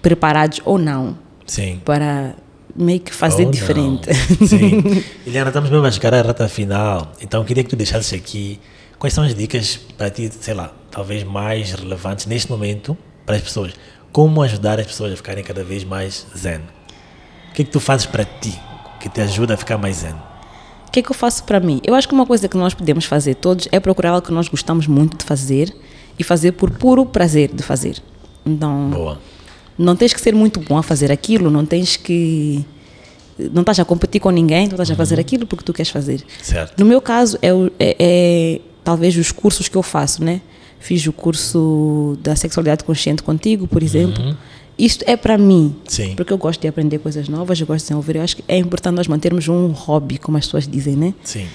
preparados 0.00 0.60
ou 0.64 0.78
não 0.78 1.18
Sim. 1.44 1.80
para 1.84 2.36
meio 2.76 3.00
que 3.00 3.12
fazer 3.12 3.50
diferente. 3.50 4.14
Sim. 4.46 5.02
Eliana, 5.26 5.50
estamos 5.50 5.68
mesmo 5.68 5.84
a 5.84 5.90
chegar 5.90 6.14
à 6.14 6.22
reta 6.22 6.48
final, 6.48 7.12
então 7.20 7.42
queria 7.44 7.64
que 7.64 7.70
tu 7.70 7.76
deixasses 7.76 8.12
aqui 8.12 8.60
quais 8.98 9.12
são 9.12 9.24
as 9.24 9.34
dicas 9.34 9.76
para 9.96 10.10
ti, 10.10 10.30
sei 10.40 10.54
lá, 10.54 10.72
talvez 10.90 11.24
mais 11.24 11.72
relevantes 11.72 12.26
neste 12.26 12.50
momento 12.50 12.96
para 13.24 13.36
as 13.36 13.42
pessoas. 13.42 13.72
Como 14.12 14.40
ajudar 14.42 14.78
as 14.78 14.86
pessoas 14.86 15.12
a 15.12 15.16
ficarem 15.16 15.42
cada 15.42 15.64
vez 15.64 15.82
mais 15.82 16.26
zen? 16.36 16.60
O 17.56 17.56
que 17.56 17.62
é 17.62 17.64
que 17.64 17.70
tu 17.70 17.80
fazes 17.80 18.04
para 18.04 18.22
ti 18.22 18.52
que 19.00 19.08
te 19.08 19.18
ajuda 19.22 19.54
a 19.54 19.56
ficar 19.56 19.78
mais 19.78 19.96
zen? 19.96 20.12
O 20.86 20.90
que 20.92 21.00
é 21.00 21.02
que 21.02 21.10
eu 21.10 21.14
faço 21.14 21.42
para 21.44 21.58
mim? 21.58 21.80
Eu 21.84 21.94
acho 21.94 22.06
que 22.06 22.12
uma 22.12 22.26
coisa 22.26 22.46
que 22.48 22.56
nós 22.58 22.74
podemos 22.74 23.06
fazer 23.06 23.34
todos 23.36 23.66
é 23.72 23.80
procurar 23.80 24.10
algo 24.10 24.26
que 24.26 24.30
nós 24.32 24.46
gostamos 24.46 24.86
muito 24.86 25.16
de 25.16 25.24
fazer 25.24 25.74
e 26.18 26.22
fazer 26.22 26.52
por 26.52 26.70
puro 26.70 27.06
prazer 27.06 27.50
de 27.54 27.62
fazer. 27.62 27.96
Então, 28.44 28.90
Boa. 28.90 29.18
não 29.78 29.96
tens 29.96 30.12
que 30.12 30.20
ser 30.20 30.34
muito 30.34 30.60
bom 30.60 30.76
a 30.76 30.82
fazer 30.82 31.10
aquilo, 31.10 31.50
não 31.50 31.64
tens 31.64 31.96
que. 31.96 32.62
Não 33.38 33.62
estás 33.62 33.80
a 33.80 33.86
competir 33.86 34.20
com 34.20 34.28
ninguém, 34.28 34.68
tu 34.68 34.72
estás 34.72 34.90
a 34.90 34.94
fazer 34.94 35.18
aquilo 35.18 35.46
porque 35.46 35.64
tu 35.64 35.72
queres 35.72 35.88
fazer. 35.90 36.22
Certo. 36.42 36.78
No 36.78 36.84
meu 36.84 37.00
caso, 37.00 37.38
é, 37.40 37.48
é- 37.78 37.96
é 37.98 38.60
talvez 38.84 39.16
os 39.16 39.32
cursos 39.32 39.66
que 39.66 39.76
eu 39.76 39.82
faço, 39.82 40.22
né? 40.22 40.42
Fiz 40.78 41.06
o 41.06 41.12
curso 41.12 42.18
da 42.22 42.36
sexualidade 42.36 42.84
consciente 42.84 43.22
contigo, 43.22 43.66
por 43.66 43.82
exemplo. 43.82 44.36
Isto 44.78 45.04
é 45.06 45.16
para 45.16 45.38
mim, 45.38 45.74
Sim. 45.88 46.14
porque 46.14 46.32
eu 46.32 46.36
gosto 46.38 46.60
de 46.60 46.68
aprender 46.68 46.98
coisas 46.98 47.28
novas, 47.28 47.58
eu 47.60 47.66
gosto 47.66 47.78
de 47.78 47.84
desenvolver. 47.84 48.16
Eu 48.16 48.22
acho 48.22 48.36
que 48.36 48.44
é 48.46 48.58
importante 48.58 48.94
nós 48.94 49.08
mantermos 49.08 49.48
um 49.48 49.68
hobby, 49.68 50.18
como 50.18 50.36
as 50.36 50.44
pessoas 50.44 50.68
dizem, 50.68 50.94
né? 50.94 51.14
Sim. 51.24 51.46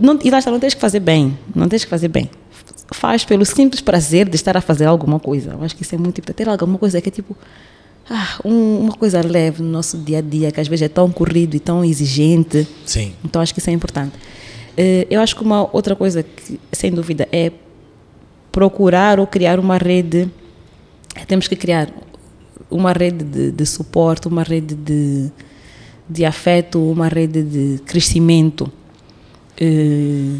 Não, 0.00 0.18
e 0.24 0.30
lá 0.30 0.38
está, 0.38 0.50
não 0.50 0.58
tens 0.58 0.72
que 0.74 0.80
fazer 0.80 1.00
bem, 1.00 1.36
não 1.54 1.68
tens 1.68 1.84
que 1.84 1.90
fazer 1.90 2.08
bem. 2.08 2.30
Faz 2.94 3.24
pelo 3.24 3.44
simples 3.44 3.80
prazer 3.82 4.28
de 4.28 4.36
estar 4.36 4.56
a 4.56 4.60
fazer 4.62 4.86
alguma 4.86 5.20
coisa. 5.20 5.52
Eu 5.52 5.62
acho 5.62 5.76
que 5.76 5.82
isso 5.82 5.94
é 5.94 5.98
muito 5.98 6.18
importante. 6.20 6.36
Ter 6.36 6.48
alguma 6.48 6.78
coisa 6.78 7.00
que 7.02 7.08
é 7.10 7.12
tipo, 7.12 7.36
ah, 8.08 8.38
um- 8.44 8.78
uma 8.80 8.92
coisa 8.94 9.20
leve 9.26 9.62
no 9.62 9.68
nosso 9.68 9.98
dia 9.98 10.18
a 10.18 10.20
dia, 10.22 10.50
que 10.50 10.58
às 10.60 10.68
vezes 10.68 10.82
é 10.84 10.88
tão 10.88 11.10
corrido 11.10 11.54
e 11.54 11.60
tão 11.60 11.84
exigente. 11.84 12.66
Sim. 12.86 13.12
Então 13.22 13.42
acho 13.42 13.52
que 13.52 13.60
isso 13.60 13.68
é 13.68 13.72
importante. 13.74 14.12
Eh, 14.76 15.06
Eu 15.10 15.20
acho 15.20 15.36
que 15.36 15.42
uma 15.42 15.68
outra 15.74 15.94
coisa 15.94 16.22
que, 16.22 16.58
sem 16.72 16.90
dúvida, 16.90 17.28
é 17.30 17.52
procurar 18.50 19.20
ou 19.20 19.26
criar 19.26 19.58
uma 19.60 19.76
rede. 19.76 20.28
Temos 21.26 21.46
que 21.46 21.54
criar 21.56 21.88
uma 22.70 22.92
rede 22.92 23.24
de, 23.24 23.50
de 23.52 23.66
suporte, 23.66 24.28
uma 24.28 24.42
rede 24.42 24.74
de, 24.74 25.30
de 26.08 26.24
afeto, 26.24 26.78
uma 26.90 27.08
rede 27.08 27.42
de 27.42 27.78
crescimento. 27.84 28.70
Eh, 29.60 30.36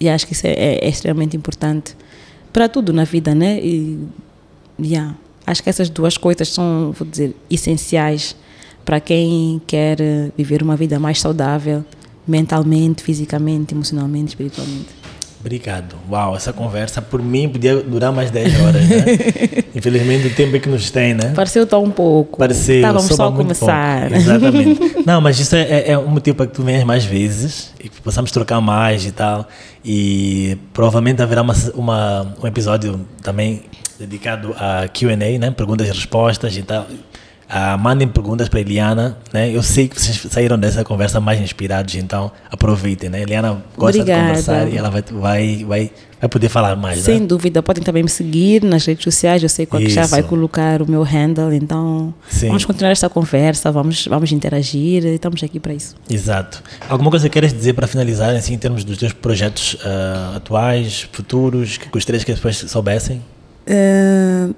E 0.00 0.08
acho 0.08 0.26
que 0.26 0.32
isso 0.32 0.46
é, 0.46 0.50
é- 0.52 0.84
é 0.84 0.88
extremamente 0.88 1.36
importante 1.36 1.96
para 2.52 2.68
tudo 2.68 2.92
na 2.92 3.04
vida, 3.04 3.34
né? 3.34 3.58
E, 3.60 3.98
yeah, 4.80 5.14
acho 5.46 5.62
que 5.62 5.70
essas 5.70 5.88
duas 5.88 6.18
coisas 6.18 6.48
são, 6.48 6.92
vou 6.92 7.06
dizer, 7.08 7.34
essenciais 7.48 8.36
para 8.84 9.00
quem 9.00 9.62
quer 9.66 9.96
viver 10.36 10.62
uma 10.62 10.76
vida 10.76 10.98
mais 10.98 11.20
saudável, 11.20 11.84
mentalmente, 12.26 13.02
fisicamente, 13.02 13.72
emocionalmente, 13.74 14.28
espiritualmente. 14.30 14.88
Obrigado. 15.44 15.94
Uau, 16.10 16.34
essa 16.34 16.54
conversa 16.54 17.02
por 17.02 17.20
mim 17.22 17.50
podia 17.50 17.76
durar 17.76 18.10
mais 18.10 18.30
10 18.30 18.60
horas, 18.62 18.88
né? 18.88 19.04
Infelizmente 19.76 20.26
o 20.28 20.34
tempo 20.34 20.56
é 20.56 20.58
que 20.58 20.70
nos 20.70 20.90
tem, 20.90 21.12
né? 21.12 21.34
Pareceu 21.36 21.66
tão 21.66 21.90
pouco. 21.90 22.38
Pareceu, 22.38 22.76
Estávamos 22.76 23.04
só 23.14 23.28
a 23.28 23.32
começar. 23.32 24.00
pouco. 24.08 24.14
Exatamente. 24.16 24.96
Não, 25.04 25.20
mas 25.20 25.38
isso 25.38 25.54
é, 25.54 25.60
é- 25.60 25.90
é 25.90 25.98
um 25.98 26.06
motivo 26.08 26.34
para 26.38 26.46
que 26.46 26.54
tu 26.54 26.62
venhas 26.62 26.82
mais 26.84 27.04
vezes 27.04 27.74
e 27.78 27.90
que 27.90 28.00
possamos 28.00 28.30
trocar 28.30 28.58
mais 28.62 29.04
e 29.04 29.12
tal. 29.12 29.46
E 29.84 30.56
provavelmente 30.72 31.20
haverá 31.20 31.42
uma, 31.42 31.54
uma- 31.74 32.34
um 32.42 32.46
episódio 32.46 33.00
também 33.22 33.64
dedicado 34.00 34.54
a 34.58 34.88
QA, 34.88 35.14
né? 35.38 35.50
Perguntas 35.50 35.86
e 35.86 35.90
respostas 35.90 36.56
e 36.56 36.62
tal. 36.62 36.86
Ah, 37.48 37.76
mandem 37.76 38.08
perguntas 38.08 38.48
para 38.48 38.58
a 38.58 38.62
Eliana, 38.62 39.18
né? 39.32 39.50
Eu 39.50 39.62
sei 39.62 39.86
que 39.88 40.00
vocês 40.00 40.26
saíram 40.30 40.58
dessa 40.58 40.82
conversa 40.82 41.20
mais 41.20 41.40
inspirados, 41.40 41.94
então 41.94 42.32
aproveitem, 42.50 43.10
né? 43.10 43.22
Eliana 43.22 43.62
gosta 43.76 44.00
Obrigada. 44.00 44.22
de 44.22 44.28
conversar 44.28 44.68
e 44.68 44.76
ela 44.76 44.90
vai, 44.90 45.02
vai, 45.02 45.64
vai, 45.64 45.90
vai 46.20 46.28
poder 46.28 46.48
falar 46.48 46.74
mais, 46.74 47.00
Sem 47.00 47.20
né? 47.20 47.26
dúvida, 47.26 47.62
podem 47.62 47.82
também 47.82 48.02
me 48.02 48.08
seguir 48.08 48.62
nas 48.62 48.86
redes 48.86 49.04
sociais. 49.04 49.42
Eu 49.42 49.48
sei 49.48 49.66
que 49.66 49.76
o 49.76 49.88
já 49.88 50.06
vai 50.06 50.22
colocar 50.22 50.80
o 50.80 50.90
meu 50.90 51.02
handle, 51.02 51.52
então 51.54 52.14
Sim. 52.28 52.48
vamos 52.48 52.64
continuar 52.64 52.92
esta 52.92 53.08
conversa, 53.10 53.70
vamos, 53.70 54.06
vamos 54.06 54.32
interagir, 54.32 55.04
estamos 55.04 55.42
aqui 55.42 55.60
para 55.60 55.74
isso. 55.74 55.94
Exato. 56.08 56.62
Alguma 56.88 57.10
coisa 57.10 57.28
que 57.28 57.32
queres 57.34 57.52
dizer 57.52 57.74
para 57.74 57.86
finalizar, 57.86 58.34
assim, 58.34 58.54
em 58.54 58.58
termos 58.58 58.84
dos 58.84 58.96
teus 58.96 59.12
projetos 59.12 59.76
ah, 59.84 60.32
atuais, 60.36 61.06
futuros, 61.12 61.76
que 61.76 61.88
gostarias 61.88 62.24
que 62.24 62.32
as 62.32 62.40
pessoas 62.40 62.70
soubessem? 62.70 63.22
Eh, 63.66 64.48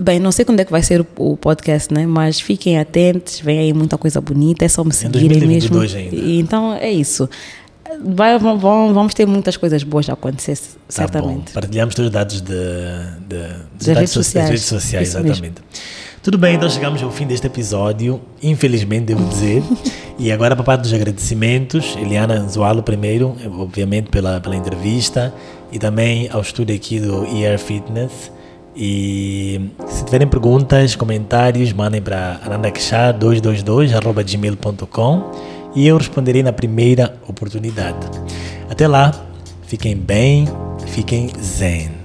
bem, 0.00 0.18
não 0.18 0.32
sei 0.32 0.44
quando 0.44 0.60
é 0.60 0.64
que 0.64 0.70
vai 0.72 0.82
ser 0.82 1.00
o, 1.00 1.06
o 1.16 1.36
podcast, 1.36 1.92
né? 1.92 2.06
Mas 2.06 2.40
fiquem 2.40 2.78
atentos, 2.78 3.40
vem 3.40 3.58
aí 3.58 3.72
muita 3.72 3.96
coisa 3.98 4.20
bonita, 4.20 4.64
é 4.64 4.68
só 4.68 4.82
me 4.84 4.92
seguirem 4.92 5.40
mesmo. 5.46 5.78
2022 5.78 5.94
ainda. 5.94 6.16
Então 6.16 6.74
é 6.74 6.90
isso. 6.90 7.28
Vai, 8.04 8.38
vão, 8.38 8.56
vamos 8.58 9.14
ter 9.14 9.26
muitas 9.26 9.56
coisas 9.56 9.82
boas 9.82 10.08
a 10.08 10.12
acontecer, 10.12 10.56
Tá 10.56 10.62
bom. 10.66 10.78
certamente. 10.88 11.52
Partilhamos 11.52 11.94
todos 11.94 12.06
os 12.08 12.12
dados 12.12 12.40
de, 12.40 12.52
de, 13.28 13.48
dos 13.76 13.86
Das 13.86 13.96
redes 13.96 14.10
sociais. 14.12 14.48
redes 14.48 14.64
sociais, 14.64 15.08
Isso 15.08 15.16
mesmo. 15.18 15.30
exatamente. 15.32 15.62
Tudo 16.22 16.36
bem, 16.38 16.54
então 16.54 16.68
chegamos 16.68 17.02
ao 17.02 17.10
fim 17.10 17.26
deste 17.26 17.46
episódio, 17.46 18.20
infelizmente 18.42 19.06
devo 19.06 19.24
dizer. 19.24 19.62
e 20.18 20.30
agora 20.30 20.54
para 20.54 20.62
a 20.62 20.66
parte 20.66 20.82
dos 20.82 20.92
agradecimentos, 20.92 21.96
Eliana 22.00 22.34
Anzualo 22.34 22.82
primeiro, 22.82 23.34
obviamente 23.58 24.08
pela, 24.10 24.38
pela 24.40 24.54
entrevista, 24.54 25.32
e 25.72 25.78
também 25.78 26.28
ao 26.30 26.42
estúdio 26.42 26.76
aqui 26.76 27.00
do 27.00 27.24
ER 27.24 27.58
Fitness. 27.58 28.30
E 28.74 29.70
se 29.86 30.04
tiverem 30.04 30.26
perguntas, 30.28 30.94
comentários, 30.94 31.72
mandem 31.72 32.00
para 32.00 32.40
anandaquechar222.gmail.com 32.44 35.30
e 35.74 35.86
eu 35.86 35.96
responderei 35.96 36.42
na 36.42 36.52
primeira 36.52 37.14
oportunidade. 37.28 37.96
Até 38.68 38.88
lá, 38.88 39.12
fiquem 39.62 39.96
bem, 39.96 40.46
fiquem 40.86 41.30
zen. 41.42 41.99